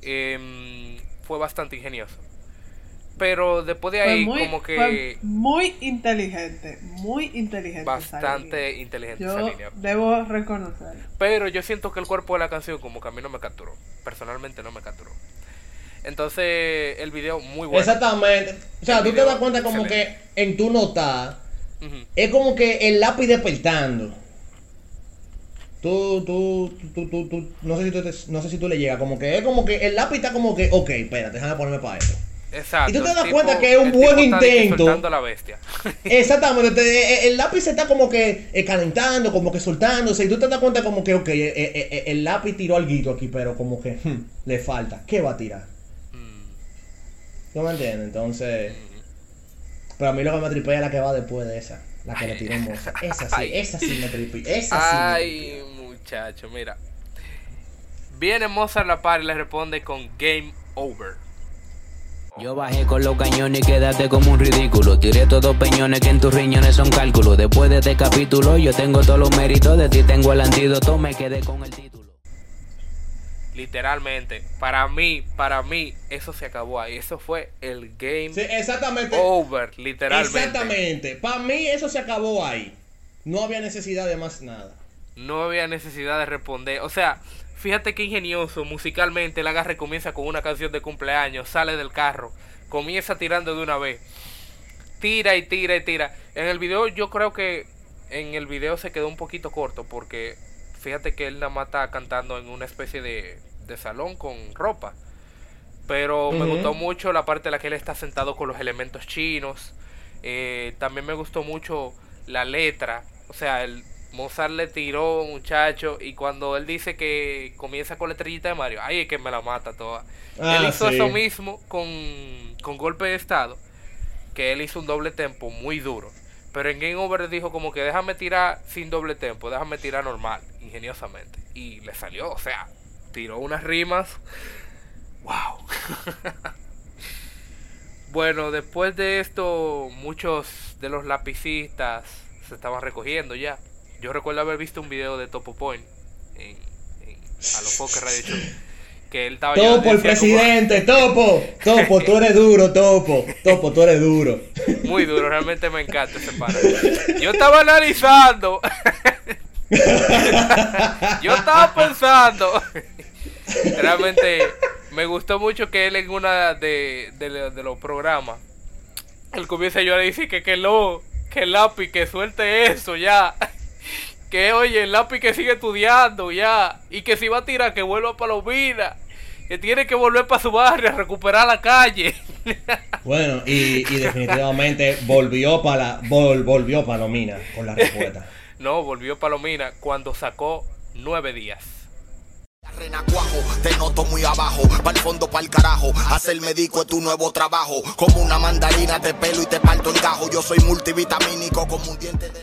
Em, 0.02 0.98
fue 1.22 1.38
bastante 1.38 1.76
ingenioso. 1.76 2.16
Pero 3.16 3.62
después 3.62 3.92
de 3.92 4.00
ahí, 4.00 4.24
muy, 4.24 4.40
como 4.40 4.60
que 4.62 4.74
fue 4.74 5.18
muy 5.22 5.74
inteligente, 5.80 6.78
muy 6.82 7.30
inteligente. 7.34 7.82
esa 7.82 7.90
bastante 7.92 8.68
línea. 8.70 8.82
inteligente 8.82 9.24
esa 9.24 9.40
Yo 9.40 9.48
línea. 9.50 9.70
debo 9.76 10.24
reconocer. 10.24 10.96
Pero 11.18 11.46
yo 11.48 11.62
siento 11.62 11.92
que 11.92 12.00
el 12.00 12.06
cuerpo 12.06 12.32
de 12.34 12.40
la 12.40 12.48
canción 12.48 12.78
como 12.80 13.00
que 13.00 13.06
a 13.08 13.10
mí 13.12 13.22
no 13.22 13.28
me 13.28 13.38
capturó. 13.38 13.72
Personalmente 14.04 14.62
no 14.64 14.72
me 14.72 14.80
capturó. 14.82 15.12
Entonces, 16.02 16.98
el 16.98 17.12
video 17.12 17.38
muy 17.40 17.68
bueno. 17.68 17.78
Exactamente. 17.78 18.56
O 18.82 18.84
sea, 18.84 18.98
El 18.98 19.04
tú 19.04 19.12
te 19.12 19.24
das 19.24 19.36
cuenta 19.36 19.62
como 19.62 19.84
excelente. 19.86 20.18
que 20.34 20.42
en 20.42 20.56
tu 20.56 20.70
nota 20.70 21.38
es 22.16 22.30
como 22.30 22.54
que 22.56 22.88
el 22.88 22.98
lápiz 23.00 23.26
despertando. 23.28 24.12
Tú, 25.80 26.24
tú, 26.24 26.72
tú, 26.94 27.08
tú, 27.10 27.28
tú, 27.28 27.48
no 27.62 27.76
sé 27.76 27.84
si 27.84 27.90
tú, 27.90 28.02
te- 28.02 28.32
no 28.32 28.40
sé 28.42 28.48
si 28.50 28.56
tú 28.58 28.68
le 28.68 28.78
llegas, 28.78 28.98
como 28.98 29.18
que 29.18 29.36
es 29.36 29.44
como 29.44 29.64
que 29.66 29.86
el 29.86 29.94
lápiz 29.94 30.16
está 30.16 30.32
como 30.32 30.56
que, 30.56 30.70
ok, 30.72 30.88
espérate, 30.90 31.34
déjame 31.34 31.56
ponerme 31.56 31.78
para 31.78 31.98
esto. 31.98 32.14
Exacto. 32.54 32.90
Y 32.90 32.94
tú 32.94 33.02
te 33.04 33.14
das 33.14 33.24
tipo- 33.24 33.34
cuenta 33.34 33.58
que 33.58 33.72
es 33.72 33.78
un 33.78 33.92
buen 33.92 34.18
está 34.18 34.46
intento. 34.46 35.06
a 35.06 35.10
la 35.10 35.20
bestia. 35.20 35.58
Exactamente, 36.04 36.70
te- 36.70 37.28
el 37.28 37.36
lápiz 37.36 37.62
se 37.62 37.70
está 37.70 37.86
como 37.86 38.08
que 38.08 38.48
eh, 38.52 38.64
calentando, 38.64 39.32
como 39.32 39.50
que 39.52 39.60
soltándose, 39.60 40.24
y 40.24 40.28
tú 40.28 40.38
te 40.38 40.48
das 40.48 40.58
cuenta 40.60 40.82
como 40.82 41.02
que, 41.02 41.14
ok, 41.14 41.28
eh, 41.28 41.52
eh, 41.56 41.88
eh, 41.90 42.04
el 42.06 42.24
lápiz 42.24 42.56
tiró 42.56 42.76
algo 42.76 43.10
aquí, 43.12 43.28
pero 43.28 43.56
como 43.56 43.80
que 43.82 43.98
hmm, 44.02 44.24
le 44.46 44.58
falta. 44.58 45.02
¿Qué 45.06 45.20
va 45.20 45.32
a 45.32 45.36
tirar? 45.36 45.64
¿No 47.54 47.62
me 47.62 47.70
entiendes? 47.70 48.06
Entonces, 48.06 48.72
pero 49.98 50.10
a 50.10 50.12
mí 50.12 50.22
lo 50.24 50.32
que 50.32 50.38
me 50.40 50.50
tripea 50.50 50.74
es 50.74 50.80
la 50.80 50.90
que 50.90 50.98
va 51.00 51.12
después 51.12 51.46
de 51.46 51.56
esa, 51.58 51.82
la 52.04 52.14
que 52.14 52.26
le 52.26 52.34
tiró 52.36 52.58
Mozart. 52.58 52.96
Esa 53.02 53.28
sí, 53.28 53.34
Ay. 53.36 53.50
esa 53.54 53.78
sí 53.78 53.98
me 54.00 54.08
tripea, 54.08 54.56
esa 54.56 54.76
sí. 54.76 54.86
Ay, 54.90 55.62
muchacho, 55.76 56.48
mira. 56.50 56.76
Viene 58.18 58.48
Mozart 58.48 58.86
la 58.86 59.02
par 59.02 59.22
y 59.22 59.24
le 59.24 59.34
responde 59.34 59.82
con 59.82 60.08
Game 60.18 60.52
Over. 60.74 61.14
Yo 62.36 62.56
bajé 62.56 62.84
con 62.84 63.04
los 63.04 63.16
cañones 63.16 63.60
y 63.60 63.62
quédate 63.62 64.08
como 64.08 64.32
un 64.32 64.40
ridículo. 64.40 64.98
Tiré 64.98 65.24
todos 65.26 65.56
peñones 65.56 66.00
que 66.00 66.08
en 66.08 66.20
tus 66.20 66.34
riñones 66.34 66.74
son 66.74 66.90
cálculos. 66.90 67.36
Después 67.36 67.70
de 67.70 67.78
este 67.78 67.96
capítulo, 67.96 68.58
yo 68.58 68.72
tengo 68.72 69.02
todos 69.02 69.20
los 69.20 69.36
méritos. 69.36 69.78
De 69.78 69.88
ti 69.88 70.02
tengo 70.02 70.32
el 70.32 70.40
antídoto, 70.40 70.98
me 70.98 71.14
quedé 71.14 71.40
con 71.40 71.62
el 71.62 71.70
título. 71.70 72.12
Literalmente, 73.54 74.42
para 74.58 74.88
mí, 74.88 75.22
para 75.36 75.62
mí, 75.62 75.94
eso 76.10 76.32
se 76.32 76.46
acabó 76.46 76.80
ahí. 76.80 76.96
Eso 76.96 77.20
fue 77.20 77.52
el 77.60 77.92
Game 77.96 78.30
Sí, 78.34 78.40
exactamente. 78.40 79.16
Over, 79.16 79.78
literalmente. 79.78 80.36
Exactamente. 80.36 81.14
Para 81.14 81.38
mí 81.38 81.68
eso 81.68 81.88
se 81.88 82.00
acabó 82.00 82.44
ahí. 82.44 82.74
No 83.24 83.44
había 83.44 83.60
necesidad 83.60 84.08
de 84.08 84.16
más 84.16 84.42
nada. 84.42 84.74
No 85.14 85.44
había 85.44 85.68
necesidad 85.68 86.18
de 86.18 86.26
responder. 86.26 86.80
O 86.80 86.88
sea, 86.88 87.20
fíjate 87.64 87.94
qué 87.94 88.04
ingenioso 88.04 88.66
musicalmente. 88.66 89.40
El 89.40 89.46
agarre 89.46 89.78
comienza 89.78 90.12
con 90.12 90.26
una 90.26 90.42
canción 90.42 90.70
de 90.70 90.82
cumpleaños, 90.82 91.48
sale 91.48 91.78
del 91.78 91.90
carro, 91.90 92.30
comienza 92.68 93.16
tirando 93.16 93.56
de 93.56 93.62
una 93.62 93.78
vez. 93.78 94.02
Tira 95.00 95.34
y 95.34 95.46
tira 95.46 95.74
y 95.74 95.82
tira. 95.82 96.14
En 96.34 96.44
el 96.44 96.58
video 96.58 96.88
yo 96.88 97.08
creo 97.08 97.32
que 97.32 97.66
en 98.10 98.34
el 98.34 98.46
video 98.46 98.76
se 98.76 98.92
quedó 98.92 99.08
un 99.08 99.16
poquito 99.16 99.50
corto 99.50 99.84
porque 99.84 100.36
fíjate 100.78 101.14
que 101.14 101.26
él 101.26 101.40
nada 101.40 101.48
más 101.48 101.68
está 101.68 101.90
cantando 101.90 102.36
en 102.36 102.50
una 102.50 102.66
especie 102.66 103.00
de, 103.00 103.38
de 103.66 103.76
salón 103.78 104.16
con 104.16 104.54
ropa. 104.54 104.92
Pero 105.88 106.32
me 106.32 106.44
gustó 106.44 106.74
mucho 106.74 107.14
la 107.14 107.24
parte 107.24 107.48
en 107.48 107.52
la 107.52 107.58
que 107.58 107.68
él 107.68 107.72
está 107.72 107.94
sentado 107.94 108.36
con 108.36 108.46
los 108.46 108.60
elementos 108.60 109.06
chinos. 109.06 109.72
Eh, 110.22 110.74
también 110.78 111.06
me 111.06 111.14
gustó 111.14 111.42
mucho 111.42 111.94
la 112.26 112.44
letra. 112.44 113.04
O 113.28 113.32
sea, 113.32 113.64
el 113.64 113.84
Mozart 114.14 114.52
le 114.52 114.66
tiró, 114.66 115.24
muchacho, 115.24 115.98
y 116.00 116.14
cuando 116.14 116.56
él 116.56 116.66
dice 116.66 116.96
que 116.96 117.52
comienza 117.56 117.98
con 117.98 118.08
la 118.08 118.14
estrellita 118.14 118.48
de 118.48 118.54
Mario, 118.54 118.80
ay, 118.82 119.00
es 119.00 119.08
que 119.08 119.18
me 119.18 119.30
la 119.30 119.42
mata 119.42 119.72
toda. 119.72 120.04
Ah, 120.40 120.56
él 120.56 120.68
hizo 120.68 120.88
sí. 120.88 120.94
eso 120.94 121.08
mismo 121.08 121.60
con, 121.68 121.86
con 122.62 122.78
Golpe 122.78 123.06
de 123.06 123.14
Estado, 123.16 123.58
que 124.34 124.52
él 124.52 124.62
hizo 124.62 124.80
un 124.80 124.86
doble 124.86 125.10
tempo 125.10 125.50
muy 125.50 125.80
duro. 125.80 126.10
Pero 126.52 126.70
en 126.70 126.78
Game 126.78 126.94
Over 126.94 127.28
dijo 127.28 127.50
como 127.50 127.72
que 127.72 127.82
déjame 127.82 128.14
tirar 128.14 128.62
sin 128.68 128.88
doble 128.88 129.16
tempo, 129.16 129.50
déjame 129.50 129.76
tirar 129.76 130.04
normal, 130.04 130.40
ingeniosamente. 130.60 131.40
Y 131.52 131.80
le 131.80 131.94
salió, 131.94 132.30
o 132.30 132.38
sea, 132.38 132.68
tiró 133.12 133.38
unas 133.38 133.64
rimas. 133.64 134.08
¡Wow! 135.24 135.66
bueno, 138.12 138.52
después 138.52 138.94
de 138.94 139.18
esto, 139.18 139.88
muchos 139.96 140.76
de 140.80 140.88
los 140.88 141.04
lapicistas 141.04 142.04
se 142.48 142.54
estaban 142.54 142.82
recogiendo 142.82 143.34
ya. 143.34 143.58
Yo 144.04 144.12
recuerdo 144.12 144.42
haber 144.42 144.58
visto 144.58 144.82
un 144.82 144.90
video 144.90 145.16
de 145.16 145.28
Topo 145.28 145.54
Point 145.54 145.82
en, 146.36 146.58
en 147.08 147.16
a 147.16 147.62
los 147.62 147.74
Fokker 147.78 148.02
Radio 148.02 148.20
Show. 148.20 148.36
Que 149.10 149.26
él 149.26 149.34
estaba 149.34 149.54
Topo, 149.54 149.92
el 149.92 150.00
presidente, 150.02 150.82
Topo. 150.82 151.42
Topo, 151.64 152.02
tú 152.02 152.18
eres 152.18 152.34
duro, 152.34 152.70
Topo. 152.70 153.24
Topo, 153.42 153.72
tú 153.72 153.80
eres 153.80 154.02
duro. 154.02 154.42
Muy 154.84 155.06
duro, 155.06 155.30
realmente 155.30 155.70
me 155.70 155.80
encanta 155.80 156.18
ese 156.18 156.32
pana. 156.32 156.54
Yo 157.18 157.30
estaba 157.30 157.60
analizando. 157.60 158.60
Yo 161.22 161.34
estaba 161.34 161.74
pensando. 161.74 162.62
Realmente 163.80 164.42
me 164.90 165.06
gustó 165.06 165.38
mucho 165.38 165.70
que 165.70 165.86
él 165.86 165.96
en 165.96 166.10
una 166.10 166.52
de, 166.52 167.10
de, 167.14 167.50
de 167.50 167.62
los 167.62 167.78
programas, 167.78 168.38
él 169.32 169.46
comienza 169.46 169.78
a 169.78 169.82
llorar 169.82 170.04
y 170.04 170.08
dice 170.08 170.28
que 170.28 170.42
que 170.42 170.58
lo, 170.58 171.02
que 171.30 171.44
el 171.44 171.52
lápiz, 171.52 171.90
que 171.90 172.06
suelte 172.06 172.70
eso 172.70 172.96
ya. 172.96 173.34
Que 174.30 174.52
oye, 174.52 174.82
el 174.82 174.92
lápiz 174.92 175.20
que 175.20 175.34
sigue 175.34 175.52
estudiando 175.52 176.32
ya. 176.32 176.80
Y 176.90 177.02
que 177.02 177.16
si 177.16 177.28
va 177.28 177.38
a 177.38 177.44
tirar, 177.44 177.74
que 177.74 177.82
vuelva 177.82 178.10
a 178.10 178.16
Palomina. 178.16 178.96
Que 179.48 179.58
tiene 179.58 179.86
que 179.86 179.94
volver 179.94 180.26
para 180.26 180.42
su 180.42 180.50
barrio 180.50 180.88
a 180.88 180.92
recuperar 180.92 181.46
la 181.46 181.60
calle. 181.60 182.14
Bueno, 183.04 183.42
y, 183.44 183.86
y 183.94 183.98
definitivamente 183.98 184.96
volvió 185.02 185.60
para 185.60 186.00
vol, 186.04 186.42
volvió 186.42 186.86
Palomina 186.86 187.36
con 187.54 187.66
la 187.66 187.74
respuesta. 187.74 188.26
No, 188.58 188.82
volvió 188.82 189.18
Palomina 189.18 189.72
cuando 189.78 190.14
sacó 190.14 190.64
nueve 190.94 191.34
días. 191.34 191.84
Renacuajo, 192.78 193.36
te 193.62 193.76
noto 193.76 194.04
muy 194.06 194.24
abajo, 194.24 194.62
pa'l 194.82 194.96
fondo, 194.96 195.28
pa'l 195.28 195.48
carajo. 195.50 195.92
Hacer 196.10 196.40
médico 196.40 196.80
es 196.80 196.86
tu 196.86 197.00
nuevo 197.00 197.30
trabajo. 197.30 197.82
Como 197.94 198.22
una 198.22 198.38
mandarina 198.38 198.98
te 199.00 199.14
pelo 199.14 199.42
y 199.42 199.46
te 199.46 199.60
parto 199.60 199.90
el 199.90 200.00
gajo. 200.00 200.30
Yo 200.30 200.42
soy 200.42 200.58
multivitamínico 200.60 201.68
como 201.68 201.90
un 201.90 201.98
diente 201.98 202.30
de. 202.30 202.42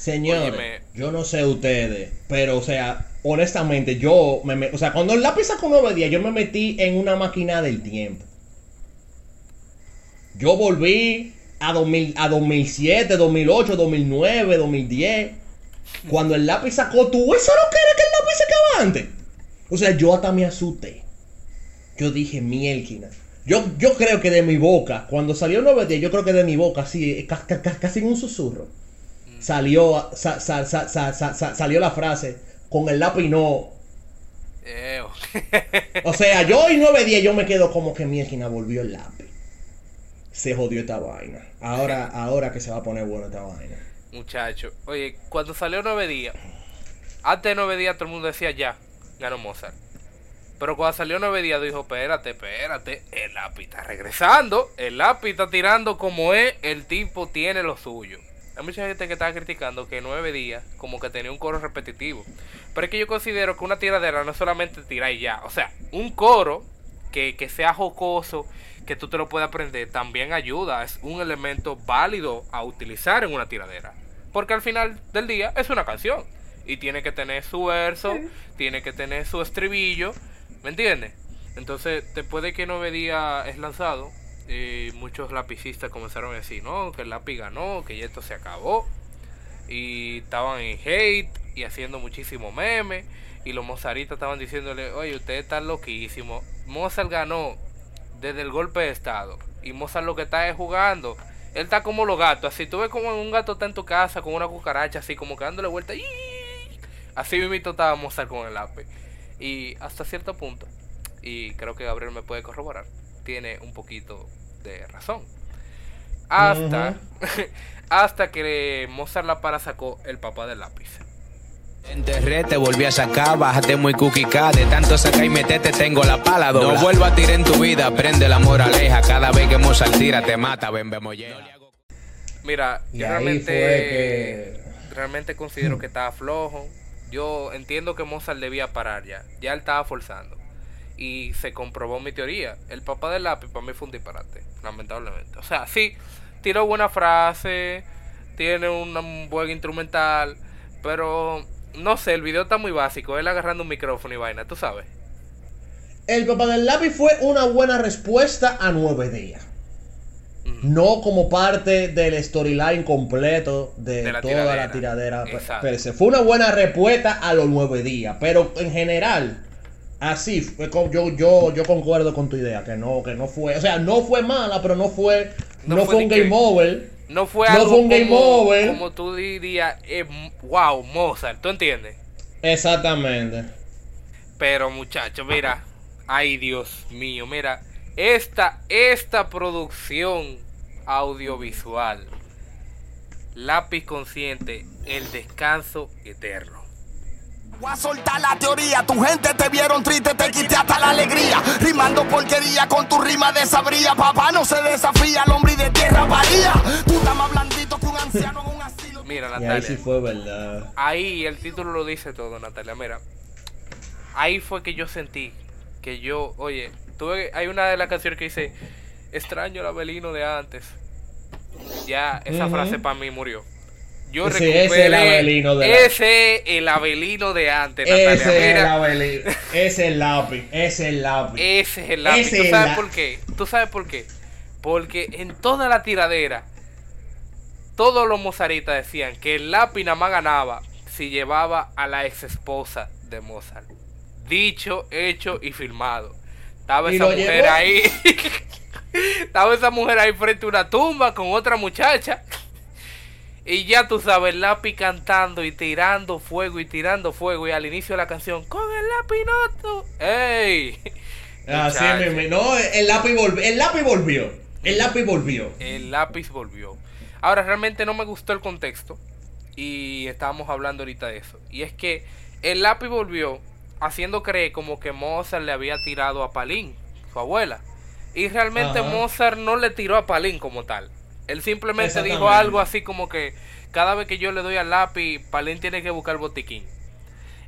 Señores, 0.00 0.52
Óyeme. 0.54 0.80
yo 0.94 1.12
no 1.12 1.24
sé 1.24 1.44
ustedes, 1.44 2.10
pero 2.26 2.56
o 2.56 2.62
sea, 2.62 3.06
honestamente, 3.22 3.96
yo 3.98 4.40
me, 4.44 4.70
o 4.70 4.78
sea, 4.78 4.92
cuando 4.94 5.12
el 5.12 5.20
lápiz 5.22 5.44
sacó 5.48 5.68
nueve 5.68 5.92
días, 5.94 6.10
yo 6.10 6.20
me 6.22 6.30
metí 6.32 6.76
en 6.78 6.96
una 6.96 7.16
máquina 7.16 7.60
del 7.60 7.82
tiempo. 7.82 8.24
Yo 10.38 10.56
volví 10.56 11.34
a, 11.58 11.72
2000, 11.72 12.14
a 12.16 12.28
2007, 12.28 13.16
2008, 13.16 13.76
2009, 13.76 14.56
2010. 14.56 15.32
Cuando 16.08 16.34
el 16.34 16.46
lápiz 16.46 16.72
sacó, 16.72 17.08
tú, 17.08 17.34
eso 17.34 17.52
no 17.52 17.70
que 17.70 17.76
era 17.76 17.96
que 17.96 18.02
el 18.02 18.12
lápiz 18.20 18.38
sacaba 18.38 18.82
antes. 18.82 19.06
O 19.68 19.76
sea, 19.76 19.96
yo 19.96 20.14
hasta 20.14 20.32
me 20.32 20.46
asusté. 20.46 21.02
yo 21.98 22.10
dije 22.10 22.40
mielquina. 22.40 23.10
Yo, 23.44 23.64
yo 23.78 23.94
creo 23.94 24.20
que 24.20 24.30
de 24.30 24.42
mi 24.42 24.56
boca, 24.56 25.06
cuando 25.10 25.34
salió 25.34 25.60
910, 25.60 26.00
yo 26.00 26.10
creo 26.10 26.24
que 26.24 26.32
de 26.32 26.44
mi 26.44 26.56
boca, 26.56 26.82
así, 26.82 27.26
ca- 27.26 27.44
ca- 27.46 27.60
ca- 27.60 27.78
casi 27.78 27.98
en 27.98 28.06
un 28.06 28.16
susurro, 28.16 28.68
salió, 29.40 30.10
sa- 30.14 30.40
sa- 30.40 30.64
sa- 30.66 30.88
sa- 30.88 31.12
sa- 31.12 31.34
sa- 31.34 31.54
salió 31.54 31.80
la 31.80 31.90
frase, 31.90 32.38
con 32.68 32.88
el 32.88 32.98
lápiz 33.00 33.28
no. 33.28 33.70
O 36.04 36.12
sea, 36.14 36.42
yo 36.42 36.68
y 36.70 36.76
910 36.76 37.22
yo 37.22 37.34
me 37.34 37.46
quedo 37.46 37.72
como 37.72 37.94
que 37.94 38.06
mielquina 38.06 38.48
volvió 38.48 38.82
el 38.82 38.92
lápiz. 38.92 39.26
Se 40.32 40.54
jodió 40.54 40.80
esta 40.80 40.98
vaina. 40.98 41.44
Ahora, 41.60 42.06
ahora 42.06 42.52
que 42.52 42.60
se 42.60 42.70
va 42.70 42.78
a 42.78 42.82
poner 42.82 43.04
bueno 43.04 43.26
esta 43.26 43.42
vaina. 43.42 43.76
Muchacho, 44.12 44.72
oye, 44.86 45.16
cuando 45.28 45.54
salió 45.54 45.82
9 45.82 46.06
días, 46.08 46.34
antes 47.22 47.50
de 47.50 47.54
9 47.54 47.76
días 47.76 47.96
todo 47.96 48.06
el 48.06 48.10
mundo 48.12 48.26
decía 48.26 48.50
ya, 48.50 48.76
ganó 49.18 49.38
Mozart. 49.38 49.74
Pero 50.58 50.76
cuando 50.76 50.96
salió 50.96 51.18
9 51.18 51.42
días 51.42 51.62
dijo, 51.62 51.80
espérate, 51.80 52.30
espérate, 52.30 53.02
el 53.12 53.34
lápiz 53.34 53.64
está 53.64 53.82
regresando, 53.82 54.70
el 54.76 54.98
lápiz 54.98 55.30
está 55.30 55.48
tirando 55.48 55.96
como 55.96 56.34
es, 56.34 56.54
el 56.62 56.84
tipo 56.86 57.28
tiene 57.28 57.62
lo 57.62 57.76
suyo. 57.76 58.18
Hay 58.56 58.64
mucha 58.64 58.86
gente 58.86 59.06
que 59.06 59.14
está 59.14 59.32
criticando 59.32 59.88
que 59.88 60.00
9 60.00 60.32
días 60.32 60.64
como 60.76 61.00
que 61.00 61.10
tenía 61.10 61.30
un 61.30 61.38
coro 61.38 61.58
repetitivo. 61.58 62.24
Pero 62.74 62.84
es 62.84 62.90
que 62.90 62.98
yo 62.98 63.06
considero 63.06 63.56
que 63.56 63.64
una 63.64 63.78
tiradera 63.78 64.24
no 64.24 64.32
es 64.32 64.36
solamente 64.36 64.82
tirar 64.82 65.12
y 65.12 65.20
ya. 65.20 65.40
O 65.44 65.50
sea, 65.50 65.72
un 65.92 66.10
coro 66.12 66.64
que, 67.12 67.36
que 67.36 67.48
sea 67.48 67.74
jocoso, 67.74 68.46
que 68.86 68.96
tú 68.96 69.08
te 69.08 69.18
lo 69.18 69.28
puedas 69.28 69.48
aprender, 69.48 69.90
también 69.90 70.32
ayuda. 70.32 70.84
Es 70.84 70.98
un 71.02 71.20
elemento 71.20 71.76
válido 71.76 72.44
a 72.52 72.62
utilizar 72.64 73.24
en 73.24 73.32
una 73.32 73.46
tiradera. 73.46 73.94
Porque 74.32 74.54
al 74.54 74.62
final 74.62 75.00
del 75.12 75.26
día 75.26 75.52
es 75.56 75.70
una 75.70 75.84
canción. 75.84 76.24
Y 76.66 76.76
tiene 76.76 77.02
que 77.02 77.12
tener 77.12 77.42
su 77.42 77.64
verso, 77.64 78.16
tiene 78.56 78.82
que 78.82 78.92
tener 78.92 79.26
su 79.26 79.40
estribillo. 79.40 80.12
¿Me 80.62 80.70
entiendes? 80.70 81.14
Entonces, 81.56 82.04
después 82.14 82.42
de 82.42 82.52
que 82.52 82.66
9 82.66 82.90
días 82.90 83.48
es 83.48 83.58
lanzado, 83.58 84.10
eh, 84.52 84.90
muchos 84.96 85.30
lapicistas 85.30 85.90
comenzaron 85.90 86.32
a 86.32 86.38
decir, 86.38 86.64
no, 86.64 86.90
que 86.90 87.02
el 87.02 87.10
lápiz 87.10 87.38
ganó, 87.38 87.84
que 87.86 87.96
ya 87.96 88.04
esto 88.04 88.20
se 88.20 88.34
acabó. 88.34 88.84
Y 89.68 90.18
estaban 90.18 90.60
en 90.60 90.76
hate 90.84 91.30
y 91.54 91.62
haciendo 91.62 92.00
muchísimo 92.00 92.50
meme. 92.50 93.04
Y 93.44 93.52
los 93.52 93.64
mozaristas 93.64 94.16
estaban 94.16 94.40
diciéndole, 94.40 94.92
oye, 94.92 95.14
usted 95.14 95.34
está 95.34 95.60
loquísimo. 95.60 96.42
Mozart 96.66 97.08
ganó 97.08 97.56
desde 98.20 98.42
el 98.42 98.50
golpe 98.50 98.80
de 98.80 98.90
estado. 98.90 99.38
Y 99.62 99.72
Mozart 99.72 100.04
lo 100.04 100.16
que 100.16 100.22
está 100.22 100.48
es 100.48 100.56
jugando. 100.56 101.16
Él 101.54 101.62
está 101.62 101.84
como 101.84 102.04
los 102.04 102.18
gatos. 102.18 102.52
Así 102.52 102.66
tú 102.66 102.78
ves 102.78 102.88
como 102.88 103.08
un 103.20 103.30
gato 103.30 103.52
está 103.52 103.66
en 103.66 103.74
tu 103.74 103.84
casa 103.84 104.20
con 104.20 104.34
una 104.34 104.48
cucaracha, 104.48 104.98
así 104.98 105.14
como 105.14 105.36
que 105.36 105.44
dándole 105.44 105.68
vuelta. 105.68 105.94
¡ii! 105.94 106.04
Así 107.14 107.38
mismo 107.38 107.54
estaba 107.54 107.94
Mozart 107.94 108.28
con 108.28 108.48
el 108.48 108.54
lápiz. 108.54 108.86
Y 109.38 109.76
hasta 109.78 110.04
cierto 110.04 110.34
punto, 110.34 110.66
y 111.22 111.54
creo 111.54 111.76
que 111.76 111.84
Gabriel 111.84 112.12
me 112.12 112.22
puede 112.22 112.42
corroborar, 112.42 112.84
tiene 113.24 113.58
un 113.60 113.72
poquito 113.72 114.28
de 114.62 114.86
razón. 114.86 115.22
Hasta, 116.28 116.94
hasta 117.90 118.30
que 118.30 118.86
Mozart 118.90 119.26
la 119.26 119.40
para 119.40 119.58
sacó 119.58 119.98
el 120.04 120.18
papá 120.18 120.46
del 120.46 120.60
lápiz. 120.60 121.00
Enterré, 121.88 122.44
te 122.44 122.56
volví 122.56 122.84
a 122.84 122.92
sacar, 122.92 123.38
bájate 123.38 123.74
muy 123.74 123.94
cat, 123.94 124.54
De 124.54 124.66
tanto 124.66 124.96
sacar 124.96 125.24
y 125.24 125.28
meterte 125.28 125.72
tengo 125.72 126.04
la 126.04 126.22
pala 126.22 126.52
dobla. 126.52 126.74
No 126.74 126.80
vuelvo 126.80 127.04
a 127.04 127.14
tirar 127.14 127.32
en 127.32 127.44
tu 127.44 127.54
vida, 127.54 127.86
aprende 127.86 128.28
la 128.28 128.38
moraleja. 128.38 129.00
Cada 129.00 129.32
vez 129.32 129.48
que 129.48 129.58
Mozart 129.58 129.96
tira 129.98 130.22
te 130.22 130.36
mata, 130.36 130.70
ven, 130.70 130.90
vemos 130.90 131.16
Mira, 132.44 132.82
Y 132.92 132.98
yo 132.98 133.08
realmente, 133.08 133.42
fue 133.44 134.94
realmente 134.94 135.36
considero 135.36 135.78
que 135.78 135.86
estaba 135.86 136.12
flojo. 136.12 136.68
Yo 137.10 137.52
entiendo 137.52 137.96
que 137.96 138.04
Mozart 138.04 138.38
debía 138.38 138.72
parar 138.72 139.04
ya. 139.04 139.24
Ya 139.40 139.52
él 139.52 139.58
estaba 139.58 139.84
forzando. 139.84 140.39
Y 141.00 141.32
se 141.32 141.52
comprobó 141.54 141.98
mi 141.98 142.12
teoría. 142.12 142.56
El 142.68 142.82
papá 142.82 143.10
del 143.10 143.22
lápiz 143.24 143.48
para 143.50 143.64
mí 143.66 143.72
fue 143.72 143.86
un 143.86 143.92
disparate, 143.92 144.44
lamentablemente. 144.62 145.38
O 145.38 145.42
sea, 145.42 145.66
sí, 145.66 145.94
tiró 146.42 146.66
buena 146.66 146.90
frase, 146.90 147.84
tiene 148.36 148.68
un, 148.68 149.28
buen 149.30 149.48
instrumental, 149.50 150.36
pero 150.82 151.42
no 151.78 151.96
sé, 151.96 152.12
el 152.12 152.20
video 152.22 152.42
está 152.42 152.58
muy 152.58 152.70
básico. 152.70 153.18
Él 153.18 153.26
agarrando 153.28 153.62
un 153.62 153.68
micrófono 153.70 154.12
y 154.12 154.18
vaina, 154.18 154.44
tú 154.44 154.56
sabes. 154.56 154.84
El 156.06 156.26
papá 156.26 156.46
del 156.48 156.66
lápiz 156.66 156.90
fue 156.90 157.10
una 157.22 157.44
buena 157.46 157.78
respuesta 157.78 158.58
a 158.60 158.70
9 158.70 159.08
días. 159.08 159.46
No 160.62 161.00
como 161.00 161.28
parte 161.30 161.88
del 161.88 162.22
storyline 162.22 162.82
completo 162.82 163.72
de, 163.78 164.02
De 164.02 164.12
la 164.12 164.20
toda 164.20 164.34
tiradera. 164.34 164.66
la 164.66 164.72
tiradera. 164.72 165.24
pe- 165.24 165.32
Exacto. 165.32 165.62
pero 165.62 165.78
se 165.78 165.92
fue 165.94 166.08
una 166.08 166.20
buena 166.20 166.50
respuesta 166.52 167.12
a 167.12 167.32
los 167.32 167.46
9 167.48 167.82
días. 167.82 168.16
Pero 168.20 168.52
en 168.56 168.70
general, 168.72 169.46
así 170.00 170.40
fue 170.40 170.68
como- 170.70 170.90
yo, 170.90 171.10
yo, 171.10 171.54
yo 171.54 171.64
concuerdo 171.64 172.12
con 172.14 172.28
tu 172.28 172.36
idea, 172.36 172.64
que 172.64 172.76
no, 172.76 173.02
que 173.02 173.14
no 173.14 173.26
fue. 173.28 173.56
O 173.56 173.60
sea, 173.60 173.78
no 173.78 174.02
fue 174.02 174.22
mala, 174.22 174.60
pero 174.62 174.74
no 174.76 174.88
fue. 174.88 175.32
No, 175.66 175.76
No 175.76 175.84
fue, 175.84 175.94
fue 175.94 176.04
un 176.04 176.10
que- 176.10 176.20
game 176.22 176.34
over. 176.34 176.90
No 177.08 177.26
fue 177.26 177.48
No 177.48 177.54
algo 177.54 177.68
fue 177.70 177.78
un 177.80 177.88
game 177.88 178.08
como, 178.08 178.20
over. 178.20 178.66
como 178.68 178.90
tú 178.92 179.14
dirías, 179.14 179.76
eh, 179.84 180.04
wow, 180.42 180.82
Mozart, 180.84 181.40
¿tú 181.40 181.48
entiendes? 181.48 181.96
Exactamente. 182.42 183.44
Pero 184.38 184.70
muchacho, 184.70 185.24
mira, 185.24 185.64
ay 186.06 186.36
Dios 186.38 186.86
mío, 186.90 187.26
mira, 187.26 187.62
esta, 187.96 188.60
esta 188.68 189.28
producción 189.28 190.38
audiovisual, 190.86 192.06
lápiz 193.34 193.84
consciente, 193.84 194.64
el 194.86 195.10
descanso 195.12 195.90
eterno. 196.04 196.59
Voy 197.60 197.70
a 197.70 197.76
soltar 197.76 198.18
la 198.20 198.36
teoría, 198.38 198.82
tu 198.86 198.98
gente 199.02 199.34
te 199.34 199.48
vieron 199.50 199.82
triste, 199.82 200.14
te 200.14 200.30
quité 200.30 200.56
hasta 200.56 200.78
la 200.78 200.90
alegría. 200.90 201.42
Rimando 201.60 202.08
porquería 202.08 202.66
con 202.66 202.88
tu 202.88 202.98
rima 203.00 203.32
desabría. 203.32 203.94
Papá 203.94 204.32
no 204.32 204.44
se 204.46 204.60
desafía, 204.62 205.24
el 205.26 205.32
hombre 205.32 205.54
de 205.56 205.68
tierra 205.70 206.06
varía. 206.06 206.52
Tú 206.86 206.94
estás 206.94 207.14
más 207.14 207.30
blandito 207.30 207.78
que 207.78 207.86
un 207.86 207.96
anciano 207.98 208.40
en 208.46 208.56
un 208.56 208.62
asilo. 208.62 209.04
Mira, 209.04 209.28
Y 209.28 209.32
ahí 209.34 209.40
Natalia, 209.42 209.62
sí 209.68 209.76
fue 209.76 210.00
verdad. 210.00 210.72
ahí 210.74 211.26
el 211.26 211.36
título 211.38 211.72
lo 211.72 211.84
dice 211.84 212.14
todo, 212.14 212.38
Natalia, 212.38 212.74
mira. 212.74 212.98
Ahí 214.14 214.40
fue 214.40 214.62
que 214.62 214.74
yo 214.74 214.88
sentí 214.88 215.32
que 215.82 216.00
yo, 216.00 216.34
oye, 216.38 216.72
tuve, 216.98 217.30
hay 217.34 217.46
una 217.46 217.64
de 217.66 217.76
las 217.76 217.88
canciones 217.88 218.18
que 218.18 218.24
dice, 218.24 218.54
extraño 219.12 219.60
el 219.60 219.66
Abelino 219.66 220.12
de 220.12 220.24
antes. 220.24 220.64
Ya, 221.86 222.22
esa 222.24 222.46
Ujú. 222.46 222.54
frase 222.54 222.78
para 222.78 222.94
mí 222.94 223.10
murió. 223.10 223.42
Yo 224.12 224.28
Sí, 224.30 224.44
ese 224.44 224.48
es 224.48 224.72
el 224.72 224.92
recuperé 224.92 224.96
Abelino 225.14 225.54
de 225.56 225.68
la- 225.68 225.78
ese 225.78 226.34
es 226.36 226.42
el 226.46 226.68
Abelino 226.68 227.32
de 227.32 227.50
antes, 227.50 227.88
Natalia. 227.88 228.12
Ese 228.14 228.50
es 228.50 228.56
el 228.56 228.66
Abelín. 228.66 229.22
Ese 229.52 229.66
es 229.66 229.78
el 229.78 229.98
lápiz. 229.98 230.44
Ese 230.50 230.66
es 230.66 230.80
el 230.88 231.02
lápiz. 231.02 231.40
ese 231.40 231.82
es 231.84 231.90
el 231.90 232.02
lápiz. 232.04 232.20
Ese 232.20 232.36
¿Tú 232.38 232.42
es 232.44 232.50
sabes 232.50 232.68
la- 232.70 232.76
por 232.76 232.90
qué? 232.90 233.18
¿Tú 233.36 233.46
sabes 233.46 233.68
por 233.68 233.86
qué? 233.86 234.06
Porque 234.62 235.08
en 235.12 235.34
toda 235.34 235.68
la 235.68 235.82
tiradera, 235.82 236.44
todos 237.76 238.08
los 238.08 238.20
mozaritas 238.20 238.74
decían 238.84 239.16
que 239.16 239.36
el 239.36 239.50
lápiz 239.50 239.84
nada 239.84 239.94
más 239.94 240.10
ganaba 240.10 240.62
si 240.94 241.08
llevaba 241.10 241.70
a 241.76 241.86
la 241.86 242.04
ex 242.04 242.24
esposa 242.24 242.90
de 243.04 243.20
Mozart. 243.20 243.66
Dicho, 244.28 244.86
hecho 244.90 245.38
y 245.42 245.52
filmado. 245.52 246.14
Estaba 246.60 246.92
¿Y 246.92 246.96
esa 246.96 247.04
mujer 247.06 247.42
llevó? 247.44 247.50
ahí. 247.50 247.82
Estaba 249.22 249.54
esa 249.54 249.70
mujer 249.70 249.98
ahí 249.98 250.12
frente 250.12 250.44
a 250.46 250.48
una 250.48 250.68
tumba 250.68 251.14
con 251.14 251.32
otra 251.32 251.56
muchacha. 251.56 252.22
Y 253.50 253.64
ya 253.64 253.88
tú 253.88 254.00
sabes, 254.00 254.32
el 254.32 254.40
lápiz 254.40 254.76
cantando 254.76 255.42
y 255.42 255.50
tirando 255.50 256.20
fuego 256.20 256.60
y 256.60 256.66
tirando 256.66 257.12
fuego. 257.12 257.48
Y 257.48 257.50
al 257.50 257.66
inicio 257.66 257.94
de 257.94 257.96
la 257.96 258.06
canción, 258.06 258.44
con 258.44 258.62
el 258.62 258.88
lápiz 258.88 259.24
noto. 259.26 259.86
¡Ey! 259.98 260.78
Así 261.48 261.84
mismo. 261.98 262.36
No, 262.36 262.56
el 262.56 262.86
lápiz 262.86 263.12
volvió. 263.12 263.42
El 263.42 263.58
lápiz 263.58 263.82
volvió. 263.82 264.32
El 264.62 264.78
lápiz 264.78 265.04
volvió. 265.04 265.50
El 265.58 265.90
lápiz 265.90 266.30
volvió. 266.30 266.78
Ahora, 267.22 267.42
realmente 267.42 267.84
no 267.84 267.92
me 267.92 268.04
gustó 268.04 268.32
el 268.32 268.38
contexto. 268.38 268.96
Y 269.56 270.06
estábamos 270.06 270.48
hablando 270.48 270.84
ahorita 270.84 271.08
de 271.08 271.16
eso. 271.16 271.40
Y 271.50 271.62
es 271.62 271.72
que 271.72 272.04
el 272.42 272.62
lápiz 272.62 272.86
volvió 272.86 273.40
haciendo 273.80 274.22
creer 274.22 274.52
como 274.52 274.78
que 274.78 274.92
Mozart 274.92 275.42
le 275.42 275.50
había 275.50 275.74
tirado 275.82 276.22
a 276.22 276.32
Palín, 276.32 276.76
su 277.12 277.18
abuela. 277.18 277.62
Y 278.14 278.28
realmente 278.28 278.78
Ajá. 278.78 278.88
Mozart 278.88 279.38
no 279.38 279.56
le 279.56 279.70
tiró 279.70 279.96
a 279.96 280.06
Palín 280.06 280.38
como 280.38 280.62
tal. 280.62 280.88
Él 281.30 281.42
simplemente 281.42 282.02
dijo 282.02 282.28
algo 282.28 282.60
así 282.60 282.82
como 282.82 283.08
que 283.08 283.34
cada 283.70 283.94
vez 283.94 284.06
que 284.06 284.18
yo 284.18 284.32
le 284.32 284.42
doy 284.42 284.56
al 284.56 284.70
lápiz, 284.70 285.20
Palín 285.30 285.60
tiene 285.60 285.82
que 285.82 285.90
buscar 285.90 286.14
el 286.16 286.20
botiquín. 286.20 286.64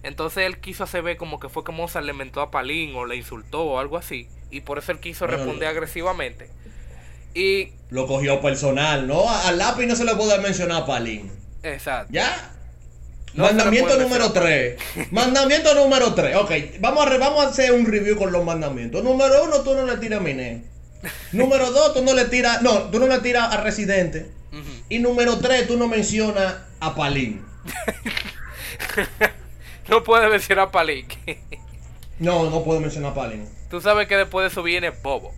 Entonces 0.03 0.45
él 0.47 0.59
quiso 0.59 0.85
hacer 0.85 1.03
ver 1.03 1.17
como 1.17 1.39
que 1.39 1.49
fue 1.49 1.65
que 1.65 1.73
Mozart 1.73 2.05
le 2.05 2.13
mentó 2.13 2.41
a 2.41 2.51
Palín 2.51 2.95
o 2.97 3.07
le 3.07 3.17
insultó 3.17 3.63
o 3.63 3.79
algo 3.79 3.97
así. 3.97 4.29
Y 4.51 4.61
por 4.61 4.79
eso 4.79 4.93
él 4.93 4.99
quiso 5.01 5.27
Bueno, 5.27 5.39
responder 5.45 5.69
agresivamente. 5.69 6.49
Y 7.35 7.73
Lo 7.91 8.07
cogió 8.07 8.41
personal, 8.41 9.07
¿no? 9.07 9.29
Al 9.31 9.59
lápiz 9.59 9.87
no 9.87 9.97
se 9.97 10.05
le 10.05 10.15
puede 10.15 10.39
mencionar 10.39 10.83
a 10.83 10.87
Palín. 10.87 11.31
Exacto. 11.63 12.13
¿Ya? 12.13 12.51
No 13.35 13.45
mandamiento 13.47 13.97
número 13.99 14.25
mencionar 14.27 14.33
3. 14.33 15.11
mandamiento 15.13 15.75
número 15.75 16.15
3. 16.15 16.37
Ok, 16.37 16.51
vamos 16.81 17.07
a, 17.07 17.09
re- 17.09 17.19
vamos 17.19 17.45
a 17.45 17.49
hacer 17.49 17.73
un 17.73 17.87
review 17.87 18.17
con 18.17 18.31
los 18.33 18.45
mandamientos. 18.45 19.03
Número 19.03 19.45
1, 19.45 19.61
tú 19.63 19.75
no 19.75 19.87
le 19.87 19.97
tiras 19.97 20.21
a 20.21 20.23
Miné. 20.23 20.65
Número 21.33 21.71
2, 21.71 21.95
tú 21.95 22.03
no 22.03 22.15
le 22.15 22.27
tiras. 22.27 22.63
No, 22.63 22.91
tú 22.91 22.99
no 22.99 23.07
le 23.07 23.19
tiras 23.21 23.53
a 23.53 23.63
Residente. 23.63 24.31
Y 24.89 24.99
número 24.99 25.39
3, 25.39 25.67
tú 25.67 25.79
no 25.79 25.89
mencionas 25.89 26.57
a 26.79 26.95
Palín. 26.95 27.43
no 29.89 30.05
puede 30.05 30.29
mencionar 30.29 30.69
a 30.69 30.71
Palín. 30.71 31.07
No, 32.19 32.49
no 32.51 32.63
puedo 32.63 32.79
mencionar 32.79 33.15
Palin. 33.15 33.49
Tú 33.69 33.81
sabes 33.81 34.07
que 34.07 34.17
después 34.17 34.45
de 34.45 34.49
eso 34.49 34.63
viene 34.63 34.91
Bobo. 34.91 35.35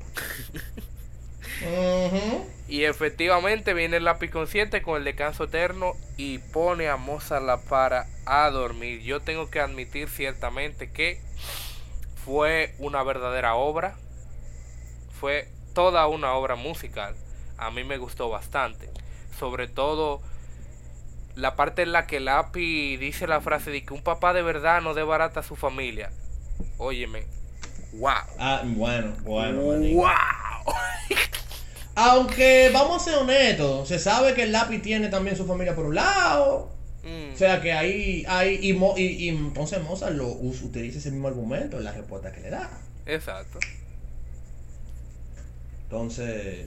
Y 2.69 2.85
efectivamente 2.85 3.73
viene 3.73 3.97
el 3.97 4.05
lápiz 4.05 4.31
consciente 4.31 4.83
con 4.83 4.99
el 4.99 5.05
descanso 5.05 5.45
eterno 5.45 5.95
y 6.19 6.39
pone 6.39 6.89
a 6.89 6.97
Mozart 6.97 7.43
la 7.43 7.62
para 7.62 8.07
a 8.27 8.51
dormir. 8.51 9.01
Yo 9.01 9.21
tengo 9.21 9.51
que 9.51 9.61
admitir 9.61 10.11
ciertamente 10.11 10.91
que 10.91 11.23
fue 12.23 12.75
una 12.79 13.03
verdadera 13.03 13.55
obra. 13.55 13.97
Fue 15.19 15.49
toda 15.75 16.07
una 16.07 16.33
obra 16.35 16.55
musical. 16.57 17.14
A 17.59 17.70
mí 17.70 17.85
me 17.85 17.99
gustó 17.99 18.29
bastante. 18.31 18.91
Sobre 19.39 19.68
todo 19.68 20.22
la 21.35 21.57
parte 21.57 21.83
en 21.83 21.93
la 21.93 22.07
que 22.07 22.20
Lápiz 22.20 22.97
dice 22.99 23.27
la 23.27 23.41
frase 23.41 23.70
de 23.70 23.85
que 23.85 23.93
un 23.93 24.03
papá 24.03 24.33
de 24.33 24.43
verdad 24.43 24.81
no 24.81 24.95
desbarata 24.95 25.41
a 25.41 25.43
su 25.43 25.57
familia. 25.57 26.11
Óyeme. 26.79 27.27
Wow. 27.95 28.11
Ah, 28.39 28.62
bueno, 28.64 29.12
bueno. 29.22 29.61
Wow. 29.62 30.09
Aunque 31.97 32.70
vamos 32.72 33.03
a 33.03 33.05
ser 33.05 33.14
honestos, 33.18 33.89
se 33.89 33.99
sabe 33.99 34.35
que 34.35 34.43
el 34.45 34.53
lápiz 34.53 34.81
tiene 34.83 35.09
también 35.09 35.37
su 35.37 35.47
familia 35.47 35.77
por 35.77 35.87
un 35.87 35.95
lado. 35.95 36.70
Mm. 37.05 37.35
O 37.35 37.37
sea 37.37 37.61
que 37.61 37.72
ahí, 37.72 38.25
ahí 38.27 38.59
y, 38.62 38.72
Mo- 38.72 38.95
y, 38.97 39.03
y 39.05 39.29
entonces 39.29 39.81
Mozart 39.83 40.14
lo 40.14 40.27
utiliza 40.29 40.99
ese 40.99 41.11
mismo 41.11 41.29
argumento 41.29 41.77
en 41.79 41.85
la 41.85 41.93
respuesta 41.93 42.33
que 42.33 42.41
le 42.41 42.51
da. 42.51 42.70
Exacto. 43.07 43.59
Entonces, 45.95 46.66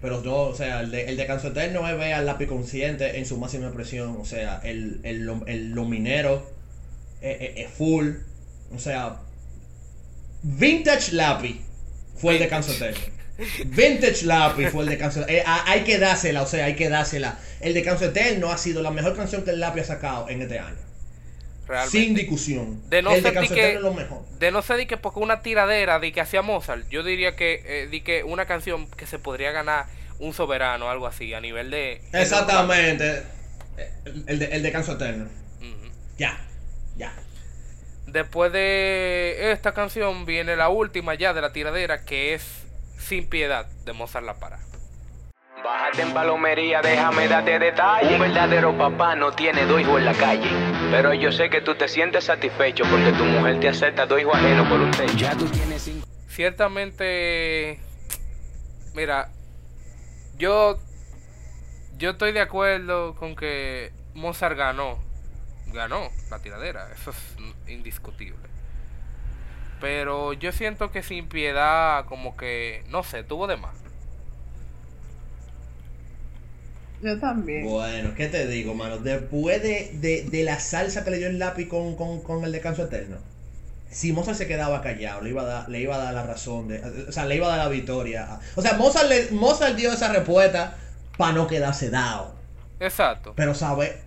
pero 0.00 0.20
no, 0.22 0.34
o 0.44 0.54
sea, 0.54 0.80
el, 0.80 0.90
de, 0.90 1.04
el 1.06 1.16
descanso 1.16 1.48
eterno 1.48 1.86
es 1.88 1.98
ver 1.98 2.14
al 2.14 2.26
lápiz 2.26 2.46
consciente 2.46 3.18
en 3.18 3.26
su 3.26 3.36
máxima 3.38 3.66
expresión. 3.66 4.16
O 4.20 4.24
sea, 4.24 4.60
el, 4.64 5.00
el, 5.02 5.30
el, 5.46 5.70
lo 5.70 5.84
minero 5.84 6.50
es, 7.20 7.36
es- 7.40 7.66
es 7.66 7.70
full. 7.72 8.10
O 8.74 8.78
sea, 8.78 9.16
vintage 10.42 11.12
lápiz 11.12 11.60
fue 12.16 12.34
el 12.34 12.38
descanso 12.40 12.72
eterno. 12.72 13.12
Vintage 13.66 14.24
lápiz 14.26 14.68
fue 14.68 14.84
el 14.84 14.90
descanso 14.90 15.26
eh, 15.28 15.42
a- 15.44 15.68
Hay 15.70 15.82
que 15.82 15.98
dársela, 15.98 16.42
o 16.42 16.46
sea, 16.46 16.66
hay 16.66 16.76
que 16.76 16.88
dársela. 16.88 17.38
El 17.60 17.74
descanso 17.74 18.04
eterno 18.06 18.50
ha 18.52 18.58
sido 18.58 18.80
la 18.82 18.90
mejor 18.90 19.16
canción 19.16 19.42
que 19.42 19.50
el 19.50 19.60
lápiz 19.60 19.82
ha 19.82 19.84
sacado 19.86 20.28
en 20.28 20.42
este 20.42 20.58
año. 20.58 20.76
Realmente. 21.66 21.98
Sin 21.98 22.14
discusión. 22.14 22.88
De 22.90 23.00
no 23.02 23.12
el 23.12 23.22
ser 23.22 23.34
de 23.34 23.48
que, 23.48 23.54
eterno 23.70 23.76
es 23.78 23.82
lo 23.82 23.94
mejor. 23.94 24.28
de 24.38 24.50
no 24.50 24.62
ser 24.62 24.76
de 24.76 24.86
que 24.86 24.96
porque 24.96 25.20
una 25.20 25.40
tiradera 25.42 25.98
de 25.98 26.12
que 26.12 26.20
hacía 26.20 26.42
Mozart, 26.42 26.88
yo 26.90 27.02
diría 27.02 27.36
que 27.36 27.62
eh, 27.64 27.86
de 27.88 28.02
que 28.02 28.22
una 28.24 28.46
canción 28.46 28.86
que 28.90 29.06
se 29.06 29.18
podría 29.18 29.50
ganar 29.52 29.86
un 30.18 30.32
soberano, 30.34 30.90
algo 30.90 31.06
así, 31.06 31.32
a 31.34 31.40
nivel 31.40 31.70
de 31.70 32.00
Exactamente. 32.12 33.22
El, 34.04 34.24
el, 34.28 34.38
de- 34.38 34.46
el 34.56 34.62
descanso 34.62 34.92
eterno. 34.92 35.24
Ujú. 35.58 35.90
Ya, 36.18 36.38
ya. 36.96 37.12
Después 38.06 38.52
de 38.52 39.50
esta 39.52 39.72
canción 39.72 40.26
viene 40.26 40.54
la 40.56 40.68
última 40.68 41.14
ya 41.14 41.32
de 41.32 41.40
la 41.40 41.52
tiradera 41.52 42.04
que 42.04 42.34
es 42.34 42.44
Sin 42.98 43.26
Piedad 43.28 43.66
de 43.84 43.92
Mozart 43.92 44.24
La 44.26 44.34
Para. 44.34 44.60
Bájate 45.64 46.02
en 46.02 46.12
palomería, 46.12 46.82
déjame 46.82 47.26
darte 47.26 47.58
detalles. 47.58 48.12
Un 48.12 48.18
verdadero 48.18 48.76
papá 48.76 49.16
no 49.16 49.32
tiene 49.32 49.64
dos 49.64 49.80
hijos 49.80 49.98
en 49.98 50.04
la 50.04 50.12
calle. 50.12 50.50
Pero 50.90 51.14
yo 51.14 51.32
sé 51.32 51.48
que 51.48 51.62
tú 51.62 51.74
te 51.74 51.88
sientes 51.88 52.24
satisfecho 52.24 52.84
porque 52.90 53.12
tu 53.12 53.24
mujer 53.24 53.60
te 53.60 53.70
acepta 53.70 54.04
dos 54.04 54.20
hijos 54.20 54.34
ajenos 54.34 54.68
por 54.68 54.78
un 54.78 54.90
techo. 54.90 55.16
Ya 55.16 55.34
tú 55.34 55.46
tienes 55.46 55.80
cinco. 55.80 56.06
Ciertamente, 56.28 57.80
mira, 58.94 59.30
yo 60.36 60.76
yo 61.96 62.10
estoy 62.10 62.32
de 62.32 62.42
acuerdo 62.42 63.14
con 63.14 63.34
que 63.34 63.90
Mozart 64.12 64.58
ganó, 64.58 64.98
ganó 65.68 66.10
la 66.30 66.40
tiradera, 66.40 66.92
eso 66.92 67.10
es 67.10 67.36
indiscutible. 67.68 68.50
Pero 69.80 70.34
yo 70.34 70.52
siento 70.52 70.90
que 70.90 71.02
sin 71.02 71.26
piedad, 71.26 72.04
como 72.04 72.36
que, 72.36 72.84
no 72.88 73.02
sé, 73.02 73.24
tuvo 73.24 73.46
de 73.46 73.56
más. 73.56 73.83
Yo 77.04 77.18
también. 77.20 77.64
Bueno, 77.68 78.14
¿qué 78.16 78.28
te 78.28 78.46
digo, 78.46 78.74
mano? 78.74 78.96
Después 78.98 79.62
de, 79.62 79.90
de, 80.00 80.22
de 80.30 80.42
la 80.42 80.58
salsa 80.58 81.04
que 81.04 81.10
le 81.10 81.18
dio 81.18 81.26
el 81.28 81.38
lápiz 81.38 81.68
con, 81.68 81.96
con, 81.96 82.20
con 82.22 82.42
el 82.44 82.50
descanso 82.52 82.84
eterno, 82.84 83.18
si 83.90 84.12
Mozart 84.12 84.38
se 84.38 84.46
quedaba 84.46 84.80
callado, 84.80 85.20
le 85.20 85.30
iba 85.30 85.42
a 85.42 85.44
dar, 85.44 85.68
le 85.68 85.80
iba 85.80 85.94
a 85.96 85.98
dar 85.98 86.14
la 86.14 86.22
razón, 86.24 86.66
de, 86.68 86.80
o 87.08 87.12
sea, 87.12 87.26
le 87.26 87.36
iba 87.36 87.46
a 87.46 87.56
dar 87.56 87.66
la 87.66 87.68
victoria. 87.68 88.40
O 88.56 88.62
sea, 88.62 88.72
Mozart, 88.74 89.08
le- 89.08 89.30
Mozart 89.32 89.76
dio 89.76 89.92
esa 89.92 90.12
respuesta 90.12 90.76
para 91.18 91.32
no 91.32 91.46
quedarse 91.46 91.90
dado. 91.90 92.34
Exacto. 92.80 93.34
Pero 93.36 93.54
sabe, 93.54 94.00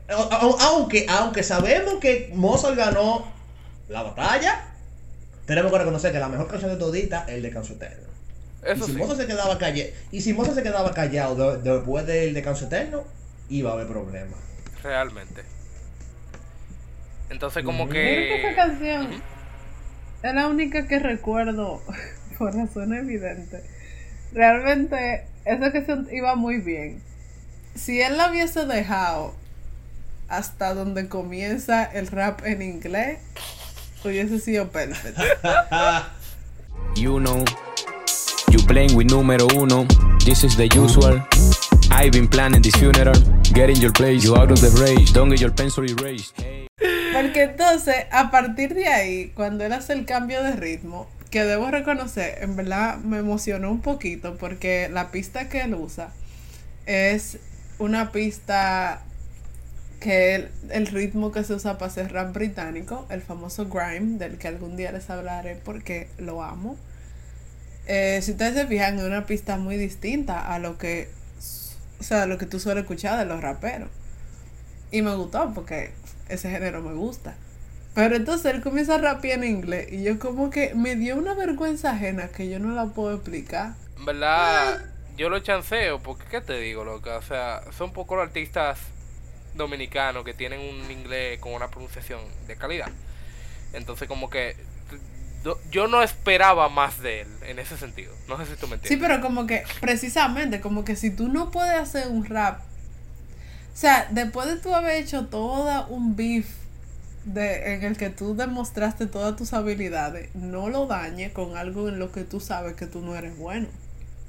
aunque, 0.62 1.06
aunque 1.08 1.44
sabemos 1.44 1.96
que 2.02 2.32
Mozart 2.34 2.76
ganó 2.76 3.26
la 3.90 4.02
batalla, 4.04 4.66
tenemos 5.46 5.72
que 5.72 5.78
reconocer 5.78 6.12
que 6.12 6.20
la 6.20 6.28
mejor 6.30 6.48
canción 6.48 6.72
de 6.72 6.78
todita 6.78 7.26
es 7.28 7.36
el 7.36 7.44
descanso 7.44 7.74
eterno. 7.74 8.08
Eso 8.64 8.86
y 8.86 8.94
si 8.94 8.94
sí. 8.96 9.16
Se 9.18 9.28
quedaba 9.28 9.58
callado, 9.58 9.90
y 10.12 10.22
si 10.22 10.34
Mozart 10.34 10.56
se 10.56 10.64
quedaba 10.64 10.92
callado 10.94 11.58
de- 11.58 11.72
después 11.72 12.06
del 12.06 12.34
descanso 12.34 12.66
eterno, 12.66 13.04
iba 13.50 13.70
a 13.70 13.74
haber 13.74 13.88
problemas. 13.88 14.40
Realmente. 14.84 15.44
Entonces 17.30 17.64
como 17.64 17.90
que 17.90 18.42
esa 18.42 18.56
canción 18.56 19.22
es 20.24 20.34
la 20.34 20.48
única 20.48 20.88
que 20.88 21.00
recuerdo 21.00 21.82
por 22.38 22.56
razón 22.56 22.94
evidente. 22.94 23.64
Realmente 24.34 25.26
esa 25.46 25.72
canción 25.72 26.08
iba 26.12 26.36
muy 26.36 26.58
bien. 26.60 27.02
Si 27.76 28.02
él 28.02 28.18
la 28.18 28.32
hubiese 28.32 28.66
dejado 28.66 29.36
hasta 30.30 30.74
donde 30.74 31.08
comienza 31.08 31.84
el 31.84 32.08
rap 32.08 32.42
en 32.46 32.62
inglés, 32.62 33.20
hubiese 34.04 34.40
sido 34.40 34.70
perfecto. 34.70 35.22
You 36.96 37.20
know, 37.20 37.44
playing 38.68 38.96
with 38.96 39.08
número 39.08 39.48
uno. 39.56 39.86
This 40.26 40.44
is 40.44 40.56
the 40.58 40.68
usual. 40.76 41.24
I've 41.90 42.12
been 42.12 42.28
planning 42.28 42.62
this 42.62 42.76
funeral. 42.76 43.16
Get 43.54 43.70
in 43.70 43.78
your 43.78 43.94
place, 43.94 44.24
you 44.24 44.36
out 44.36 44.52
of 44.52 44.60
the 44.60 44.70
race. 44.82 45.12
Don't 45.14 45.30
get 45.30 45.40
your 45.40 45.52
pencil 45.52 45.86
erased. 45.86 46.36
Porque 47.14 47.44
entonces, 47.44 48.06
a 48.12 48.30
partir 48.30 48.74
de 48.76 48.88
ahí, 48.88 49.32
cuando 49.34 49.64
él 49.66 49.72
hace 49.72 49.94
el 49.94 50.06
cambio 50.06 50.44
de 50.44 50.52
ritmo, 50.52 51.08
que 51.32 51.44
debo 51.44 51.72
reconocer, 51.72 52.44
en 52.44 52.56
verdad 52.56 52.98
me 52.98 53.18
emocionó 53.18 53.72
un 53.72 53.82
poquito 53.82 54.38
porque 54.38 54.90
la 54.92 55.12
pista 55.12 55.50
que 55.50 55.62
él 55.62 55.74
usa 55.74 56.10
es 56.86 57.40
una 57.80 58.12
pista 58.12 59.02
que 60.00 60.36
el, 60.36 60.50
el 60.70 60.88
ritmo 60.88 61.32
que 61.32 61.44
se 61.44 61.54
usa 61.54 61.78
para 61.78 61.92
hacer 61.92 62.14
rap 62.14 62.34
británico, 62.34 63.08
el 63.10 63.22
famoso 63.22 63.66
grime, 63.66 64.20
del 64.20 64.38
que 64.38 64.48
algún 64.48 64.78
día 64.78 64.92
les 64.92 65.10
hablaré 65.10 65.56
porque 65.56 66.10
lo 66.18 66.44
amo. 66.44 66.78
Eh, 67.88 68.20
si 68.22 68.32
ustedes 68.32 68.54
se 68.54 68.68
fijan, 68.68 69.00
es 69.00 69.06
una 69.06 69.26
pista 69.26 69.58
muy 69.58 69.78
distinta 69.78 70.54
a 70.54 70.60
lo 70.60 70.78
que, 70.78 71.10
o 72.00 72.04
sea, 72.04 72.26
lo 72.26 72.38
que 72.38 72.46
tú 72.46 72.60
sueles 72.60 72.84
escuchar 72.84 73.18
de 73.18 73.26
los 73.26 73.42
raperos. 73.42 73.90
Y 74.92 75.02
me 75.02 75.16
gustó 75.16 75.52
porque 75.54 75.92
ese 76.28 76.50
género 76.50 76.82
me 76.82 76.94
gusta. 76.94 77.36
Pero 77.96 78.16
entonces 78.16 78.54
él 78.54 78.62
comienza 78.62 78.96
a 78.96 78.98
rapear 79.00 79.44
en 79.44 79.50
inglés 79.50 79.88
y 79.92 80.04
yo 80.04 80.20
como 80.20 80.50
que 80.50 80.76
me 80.76 80.96
dio 80.96 81.16
una 81.16 81.34
vergüenza 81.34 81.92
ajena 81.92 82.28
que 82.28 82.50
yo 82.50 82.60
no 82.60 82.76
la 82.76 82.86
puedo 82.88 83.16
explicar. 83.16 83.74
Verdad, 84.06 84.86
yo 85.18 85.30
lo 85.30 85.40
chanceo, 85.40 86.00
porque 86.00 86.26
¿qué 86.30 86.42
te 86.42 86.60
digo, 86.60 86.84
loca? 86.84 87.18
O 87.18 87.22
sea, 87.22 87.62
son 87.76 87.94
pocos 87.94 88.18
los 88.18 88.28
artistas 88.28 88.78
dominicanos 89.56 90.24
que 90.24 90.34
tienen 90.34 90.60
un 90.60 90.92
inglés 90.92 91.40
con 91.40 91.54
una 91.54 91.70
pronunciación 91.70 92.20
de 92.46 92.56
calidad. 92.56 92.90
Entonces, 93.74 94.08
como 94.08 94.30
que 94.30 94.56
yo 95.72 95.88
no 95.88 96.02
esperaba 96.04 96.70
más 96.70 97.00
de 97.02 97.22
él 97.22 97.28
en 97.44 97.60
ese 97.60 97.78
sentido. 97.78 98.14
No 98.28 98.38
sé 98.38 98.46
si 98.46 98.56
tú 98.60 98.68
me 98.68 98.78
Sí, 98.84 98.96
entiendes. 98.96 99.08
pero 99.10 99.22
como 99.22 99.48
que 99.48 99.64
precisamente, 99.80 100.60
como 100.62 100.84
que 100.84 100.96
si 100.96 101.10
tú 101.12 101.28
no 101.28 101.52
puedes 101.52 101.76
hacer 101.80 102.08
un 102.10 102.26
rap, 102.26 102.62
o 102.62 103.80
sea, 103.80 104.08
después 104.12 104.48
de 104.48 104.58
tú 104.58 104.74
haber 104.74 104.98
hecho 105.04 105.28
todo 105.28 105.88
un 105.88 106.16
beef 106.16 106.48
de, 107.26 107.74
en 107.76 107.84
el 107.84 107.98
que 107.98 108.10
tú 108.10 108.36
demostraste 108.36 109.06
todas 109.06 109.36
tus 109.36 109.54
habilidades, 109.54 110.34
no 110.34 110.70
lo 110.70 110.88
dañes 110.88 111.32
con 111.32 111.58
algo 111.58 111.88
en 111.90 112.00
lo 112.00 112.12
que 112.12 112.24
tú 112.24 112.40
sabes 112.40 112.76
que 112.76 112.88
tú 112.88 113.02
no 113.02 113.16
eres 113.16 113.38
bueno. 113.38 113.68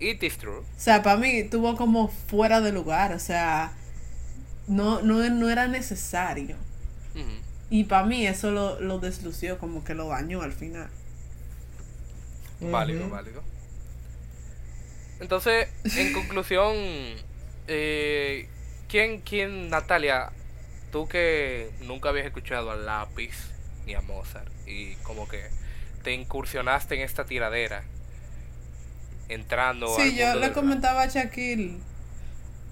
It 0.01 0.23
is 0.23 0.37
true. 0.39 0.59
O 0.59 0.65
sea, 0.77 1.03
para 1.03 1.17
mí 1.17 1.45
tuvo 1.45 1.77
como 1.77 2.09
fuera 2.09 2.61
de 2.61 2.73
lugar, 2.73 3.13
o 3.15 3.19
sea, 3.19 3.73
no, 4.67 5.01
no, 5.03 5.29
no 5.31 5.49
era 5.51 5.67
necesario. 5.67 6.57
Ujú. 7.15 7.25
Y 7.71 7.85
para 7.85 8.05
mí 8.07 8.27
eso 8.27 8.51
lo, 8.51 8.81
lo 8.81 8.99
deslució, 8.99 9.59
como 9.59 9.83
que 9.85 9.95
lo 9.95 10.09
dañó 10.09 10.43
al 10.43 10.53
final. 10.53 10.89
Válido, 12.61 13.09
válido. 13.09 13.43
Entonces, 15.21 15.69
en 15.97 16.13
conclusión, 16.13 16.75
eh, 17.67 18.49
¿quién, 18.89 19.21
quién, 19.21 19.69
Natalia, 19.71 20.31
tú 20.93 21.09
que 21.09 21.71
nunca 21.83 22.11
habías 22.11 22.27
escuchado 22.27 22.71
a 22.71 22.77
Lápiz 22.77 23.51
ni 23.87 23.95
a 23.95 24.01
Mozart 24.01 24.51
y 24.67 24.95
como 24.97 25.29
que 25.29 25.43
te 26.03 26.13
incursionaste 26.13 26.95
en 26.95 27.03
esta 27.03 27.25
tiradera, 27.25 27.83
entrando 29.29 29.89
Sí, 29.97 30.17
yo 30.17 30.35
le 30.37 30.53
comentaba 30.53 31.03
a 31.03 31.07
Shaquille, 31.07 31.79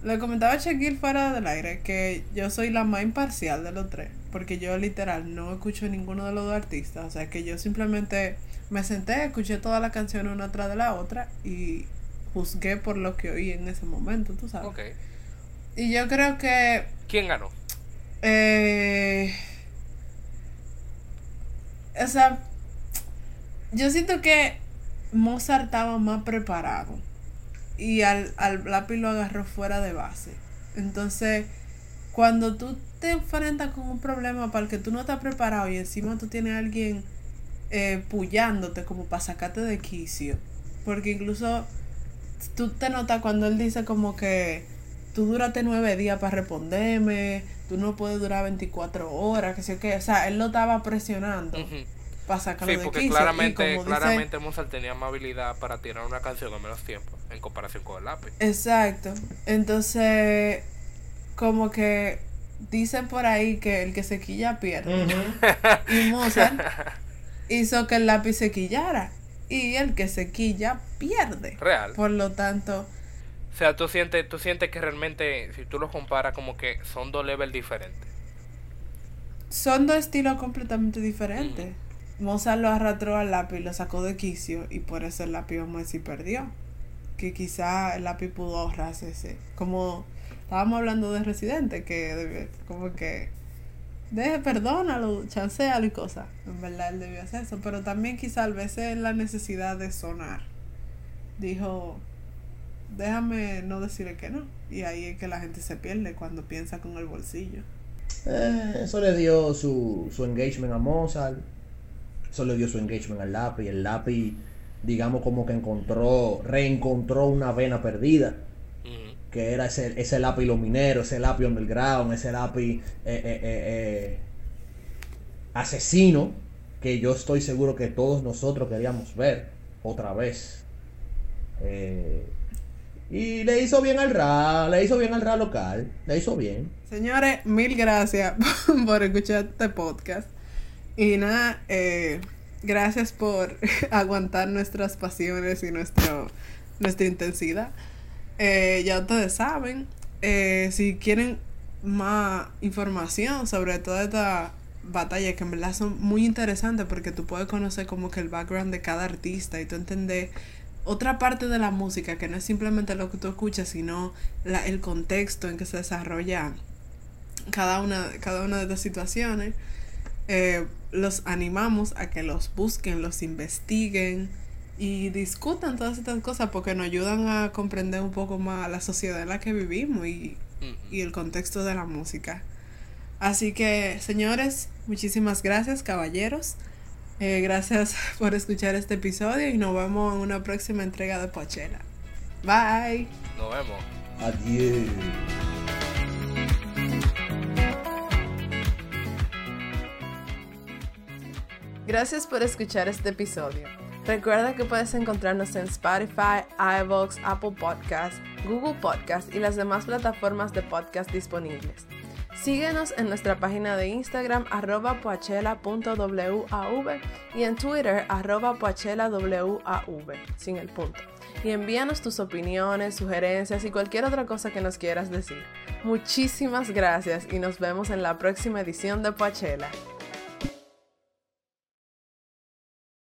le 0.05 0.19
comentaba 0.19 0.53
a 0.53 0.57
Shaquille 0.57 0.97
fuera 0.97 1.33
del 1.33 1.47
aire 1.47 1.81
que 1.81 2.25
yo 2.35 2.51
soy 2.51 2.71
la 2.71 2.85
más 2.85 3.03
imparcial 3.03 3.65
de 3.65 3.73
los 3.73 3.91
tres, 3.91 4.11
porque 4.37 4.59
yo 4.59 4.77
literal 4.77 5.35
no 5.35 5.55
escucho 5.55 5.89
ninguno 5.89 6.27
de 6.27 6.33
los 6.33 6.45
dos 6.45 6.53
artistas. 6.55 7.07
O 7.07 7.11
sea 7.11 7.31
que 7.31 7.43
yo 7.43 7.57
simplemente 7.57 8.37
me 8.69 8.85
senté, 8.85 9.25
escuché 9.25 9.57
toda 9.57 9.81
la 9.81 9.91
canción 9.93 10.29
una 10.29 10.53
tras 10.53 10.69
de 10.69 10.77
la 10.77 10.93
otra 10.93 11.31
y 11.43 11.87
juzgué 12.35 12.77
por 12.77 12.99
lo 12.99 13.17
que 13.17 13.31
oí 13.31 13.53
en 13.53 13.67
ese 13.67 13.87
momento, 13.87 14.35
tú 14.35 14.47
sabes. 14.47 14.69
Ok. 14.69 14.79
Y 15.75 15.91
yo 15.91 16.07
creo 16.07 16.37
que 16.37 16.85
¿Quién 17.09 17.29
ganó? 17.29 17.49
eh, 18.21 19.35
o 21.99 22.07
sea, 22.07 22.39
yo 23.73 23.91
siento 23.91 24.21
que 24.21 24.59
Mozart 25.13 25.65
estaba 25.65 25.97
más 25.97 26.25
preparado 26.25 27.01
y 27.79 28.03
al, 28.03 28.35
al 28.37 28.63
lo 29.01 29.09
agarró 29.09 29.45
fuera 29.47 29.81
de 29.81 29.95
base. 29.95 30.33
Entonces, 30.77 31.47
cuando 32.17 32.57
tú 32.57 32.79
te 32.99 33.11
enfrentas 33.11 33.73
con 33.75 33.87
un 33.91 34.01
problema 34.01 34.51
para 34.51 34.65
el 34.65 34.71
que 34.71 34.79
tú 34.79 34.91
no 34.91 35.01
estás 35.01 35.21
preparado 35.21 35.69
y 35.69 35.77
encima 35.77 36.17
tú 36.17 36.29
tienes 36.29 36.55
a 36.55 36.59
alguien 36.59 37.05
eh, 37.71 38.03
puyándote 38.09 38.85
como 38.85 39.05
para 39.05 39.21
sacarte 39.21 39.61
de 39.61 39.79
quicio, 39.79 40.39
porque 40.87 41.11
incluso 41.11 41.67
tú 42.57 42.71
te 42.71 42.89
notas 42.89 43.21
cuando 43.21 43.47
él 43.47 43.59
dice 43.59 43.85
como 43.85 44.17
que 44.17 44.65
tú 45.15 45.27
duraste 45.27 45.63
nueve 45.63 45.95
días 45.97 46.19
para 46.19 46.37
responderme, 46.37 47.45
tú 47.69 47.77
no 47.77 47.97
puedes 47.97 48.19
durar 48.19 48.45
24 48.45 49.13
horas, 49.13 49.55
que 49.55 49.63
sé 49.63 49.79
qué. 49.79 49.97
O 49.97 50.01
sea, 50.01 50.27
él 50.29 50.39
lo 50.39 50.47
estaba 50.47 50.83
presionando 50.83 51.59
Ujú. 51.61 51.85
para 52.27 52.41
sacarlo 52.41 52.73
Sí, 52.73 52.79
de 52.79 52.85
porque 52.85 53.01
quicio. 53.01 53.15
claramente, 53.15 53.55
como 53.75 53.85
dice- 53.85 53.97
claramente 53.99 54.39
Mozart 54.39 54.71
tenía 54.71 54.95
más 54.95 55.09
habilidad 55.11 55.57
para 55.59 55.83
tirar 55.83 56.07
una 56.07 56.21
canción 56.21 56.53
en 56.55 56.63
menos 56.63 56.81
tiempo 56.83 57.13
en 57.31 57.41
comparación 57.41 57.83
con 57.85 57.99
el 57.99 58.05
lápiz. 58.07 58.33
Exacto. 58.41 59.13
Entonces, 59.45 60.63
como 61.37 61.71
que 61.71 62.21
dicen 62.59 63.09
por 63.09 63.27
ahí 63.27 63.59
que 63.59 63.83
el 63.85 63.95
que 63.95 64.03
se 64.05 64.21
quilla 64.21 64.61
pierde. 64.61 65.11
Y 65.89 66.05
Mozart 66.05 66.61
hizo 67.49 67.87
que 67.89 67.97
el 67.97 68.07
lápiz 68.07 68.35
se 68.35 68.51
quillara. 68.53 69.13
Y 69.49 69.77
el 69.77 69.95
que 69.95 70.09
se 70.09 70.33
quilla 70.33 70.83
pierde. 70.99 71.61
Real. 71.61 71.95
Por 71.95 72.11
lo 72.13 72.33
tanto, 72.33 72.91
O 73.53 73.57
sea, 73.57 73.77
tú 73.77 73.89
sientes, 73.89 74.29
tú 74.29 74.39
sientes 74.39 74.71
que 74.71 74.81
realmente, 74.81 75.53
si 75.55 75.67
tú 75.67 75.79
los 75.79 75.91
comparas, 75.91 76.33
como 76.35 76.57
que 76.57 76.79
son 76.85 77.13
dos 77.13 77.25
levels 77.27 77.53
diferentes. 77.53 78.09
son 79.51 79.87
dos 79.87 79.97
estilos 79.97 80.39
completamente 80.39 81.01
diferentes. 81.01 81.77
Mozart 82.19 82.61
lo 82.61 82.69
arrastró 82.71 83.17
al 83.17 83.31
lápiz, 83.31 83.61
lo 83.61 83.73
sacó 83.73 84.03
de 84.03 84.17
quicio 84.17 84.67
y 84.71 84.81
por 84.81 85.05
eso 85.05 85.25
el 85.25 85.33
lápiz, 85.33 85.59
vamos 85.59 85.77
a 85.77 85.79
decir, 85.81 86.03
perdió. 86.05 86.55
Que 87.17 87.33
quizá 87.35 87.97
el 87.97 88.05
lápiz 88.05 88.29
pudo 88.31 88.59
ahorrarse 88.59 89.11
ese. 89.11 89.43
Como 89.55 90.11
estábamos 90.47 90.79
hablando 90.79 91.13
de 91.13 91.25
Residente, 91.25 91.83
que 91.83 92.49
como 92.69 92.95
que 92.95 93.31
deje, 94.13 94.39
perdónalo, 94.39 95.27
chancealo 95.27 95.87
y 95.87 95.91
cosas. 95.91 96.27
En 96.47 96.61
verdad 96.61 96.95
él 96.95 97.01
debió 97.01 97.21
hacer 97.21 97.43
eso, 97.43 97.59
pero 97.65 97.83
también 97.83 98.17
quizá 98.17 98.45
a 98.45 98.49
veces 98.49 98.97
la 98.97 99.13
necesidad 99.13 99.77
de 99.77 99.91
sonar. 99.91 100.43
Dijo, 101.41 101.99
déjame 102.97 103.63
no 103.63 103.81
decirle 103.81 104.17
que 104.17 104.31
no. 104.31 104.45
Y 104.71 104.83
ahí 104.83 105.07
es 105.07 105.19
que 105.19 105.27
la 105.27 105.41
gente 105.41 105.61
se 105.61 105.77
pierde 105.77 106.15
cuando 106.15 106.43
piensa 106.43 106.79
con 106.79 106.97
el 106.97 107.07
bolsillo. 107.07 107.63
Eh, 108.25 108.83
eso 108.85 109.01
le 109.01 109.17
dio 109.17 109.53
su, 109.53 110.09
su 110.15 110.25
engagement 110.25 110.73
a 110.73 110.79
Mozart. 110.79 111.39
Eso 112.31 112.45
le 112.45 112.57
dio 112.57 112.69
su 112.69 112.79
engagement 112.79 113.21
al 113.21 113.33
lápiz. 113.33 113.67
El 113.67 113.83
lápiz, 113.83 114.35
digamos, 114.85 115.23
como 115.23 115.45
que 115.45 115.55
encontró, 115.55 116.41
reencontró 116.45 117.27
una 117.27 117.51
vena 117.51 117.83
perdida. 117.83 118.37
Que 119.37 119.53
era 119.53 119.67
ese, 119.67 120.01
ese 120.01 120.19
lápiz 120.19 120.47
los 120.47 120.59
mineros, 120.59 121.09
ese 121.09 121.19
lápiz 121.19 121.45
underground, 121.45 122.11
ese 122.15 122.33
lápiz 122.33 122.81
eh, 122.81 122.81
eh, 123.05 123.21
eh, 123.25 123.41
eh, 123.43 124.19
asesino. 125.53 126.33
Que 126.81 127.01
yo 127.01 127.15
estoy 127.15 127.43
seguro 127.43 127.77
que 127.77 127.89
todos 127.89 128.23
nosotros 128.23 128.71
queríamos 128.71 129.15
ver 129.15 129.49
otra 129.83 130.15
vez. 130.15 130.65
Y 133.11 133.45
le 133.45 133.61
hizo 133.61 133.83
bien 133.83 133.99
al 133.99 134.11
rap, 134.11 134.71
le 134.71 134.83
hizo 134.83 134.97
bien 134.97 135.13
al 135.13 135.21
rap 135.21 135.39
local, 135.39 135.93
le 136.07 136.17
hizo 136.17 136.35
bien. 136.35 136.71
Señores, 136.89 137.45
mil 137.45 137.77
gracias 137.77 138.35
por 138.87 139.03
escuchar 139.03 139.49
este 139.51 139.69
podcast. 139.69 140.29
Y 140.97 141.19
nada, 141.19 141.63
eh, 141.69 142.23
gracias 142.63 143.13
por 143.13 143.55
aguantar 143.91 144.49
nuestras 144.49 144.97
pasiones 144.97 145.63
y 145.63 145.73
nuestro, 145.73 146.29
nuestra 146.81 147.07
intensidad. 147.07 147.69
Eh, 148.39 148.83
ya 148.85 149.01
ustedes 149.01 149.35
saben, 149.35 149.87
eh, 150.23 150.71
si 150.73 150.97
quieren 150.97 151.39
más 151.83 152.49
información 152.61 153.47
sobre 153.47 153.79
toda 153.79 154.05
esta 154.05 154.53
batalla, 154.85 155.35
que 155.35 155.45
en 155.45 155.51
verdad 155.51 155.73
son 155.73 156.01
muy 156.01 156.25
interesantes 156.25 156.87
porque 156.87 157.13
tú 157.13 157.27
puedes 157.27 157.47
conocer 157.47 157.87
como 157.87 158.11
que 158.11 158.21
el 158.21 158.29
background 158.29 158.73
de 158.73 158.81
cada 158.81 159.05
artista 159.05 159.61
y 159.61 159.67
tú 159.67 159.75
entender 159.75 160.31
otra 160.85 161.19
parte 161.19 161.49
de 161.49 161.59
la 161.59 161.71
música 161.71 162.17
que 162.17 162.29
no 162.29 162.37
es 162.37 162.45
simplemente 162.45 162.95
lo 162.95 163.11
que 163.11 163.19
tú 163.19 163.29
escuchas, 163.29 163.69
sino 163.69 164.13
la, 164.45 164.65
el 164.67 164.81
contexto 164.81 165.49
en 165.49 165.57
que 165.57 165.67
se 165.67 165.79
desarrolla 165.79 166.53
cada 167.51 167.81
una, 167.81 168.07
cada 168.21 168.45
una 168.45 168.57
de 168.57 168.63
estas 168.65 168.81
situaciones. 168.81 169.55
Eh, 170.29 170.67
los 170.93 171.23
animamos 171.25 171.95
a 171.97 172.11
que 172.11 172.23
los 172.23 172.51
busquen, 172.55 173.03
los 173.03 173.23
investiguen 173.23 174.29
y 174.79 175.11
discutan 175.11 175.77
todas 175.77 175.99
estas 175.99 176.21
cosas 176.21 176.51
porque 176.51 176.75
nos 176.75 176.87
ayudan 176.87 177.29
a 177.29 177.53
comprender 177.53 178.03
un 178.03 178.11
poco 178.11 178.39
más 178.39 178.71
la 178.71 178.81
sociedad 178.81 179.21
en 179.23 179.29
la 179.29 179.41
que 179.41 179.53
vivimos 179.53 180.07
y, 180.07 180.37
y 180.91 181.01
el 181.01 181.13
contexto 181.13 181.65
de 181.65 181.75
la 181.75 181.85
música. 181.85 182.43
Así 183.19 183.53
que, 183.53 183.99
señores, 184.01 184.69
muchísimas 184.87 185.43
gracias, 185.43 185.83
caballeros. 185.83 186.57
Eh, 187.19 187.41
gracias 187.41 187.97
por 188.19 188.35
escuchar 188.35 188.75
este 188.75 188.95
episodio 188.95 189.49
y 189.49 189.57
nos 189.57 189.75
vemos 189.75 190.15
en 190.15 190.21
una 190.21 190.43
próxima 190.43 190.83
entrega 190.83 191.19
de 191.19 191.29
Pochela. 191.29 191.81
Bye. 192.43 193.09
Nos 193.39 193.51
vemos. 193.51 193.83
Adiós. 194.21 194.89
Gracias 201.87 202.27
por 202.27 202.43
escuchar 202.43 202.89
este 202.89 203.11
episodio. 203.11 203.86
Recuerda 204.07 204.55
que 204.55 204.65
puedes 204.65 204.95
encontrarnos 204.95 205.57
en 205.57 205.65
Spotify, 205.65 206.45
iVoox, 206.81 207.17
Apple 207.25 207.51
Podcasts, 207.59 208.21
Google 208.47 208.75
Podcasts 208.81 209.35
y 209.35 209.41
las 209.41 209.57
demás 209.57 209.87
plataformas 209.87 210.53
de 210.53 210.63
podcast 210.63 211.11
disponibles. 211.11 211.87
Síguenos 212.41 212.95
en 212.97 213.09
nuestra 213.09 213.41
página 213.41 213.77
de 213.77 213.89
Instagram 213.89 214.45
arroba 214.51 215.01
poachela.wav 215.01 217.01
y 217.35 217.43
en 217.43 217.57
Twitter 217.57 218.05
arroba 218.09 218.55
poachelawav 218.55 219.59
sin 220.37 220.57
el 220.57 220.69
punto. 220.69 221.01
Y 221.43 221.51
envíanos 221.51 222.01
tus 222.01 222.21
opiniones, 222.21 222.95
sugerencias 222.95 223.65
y 223.65 223.73
cualquier 223.73 224.05
otra 224.05 224.27
cosa 224.27 224.53
que 224.53 224.61
nos 224.61 224.79
quieras 224.79 225.11
decir. 225.11 225.43
Muchísimas 225.83 226.71
gracias 226.71 227.27
y 227.33 227.41
nos 227.41 227.59
vemos 227.59 227.91
en 227.91 228.03
la 228.03 228.19
próxima 228.19 228.61
edición 228.61 229.03
de 229.03 229.11
Poachela. 229.11 229.69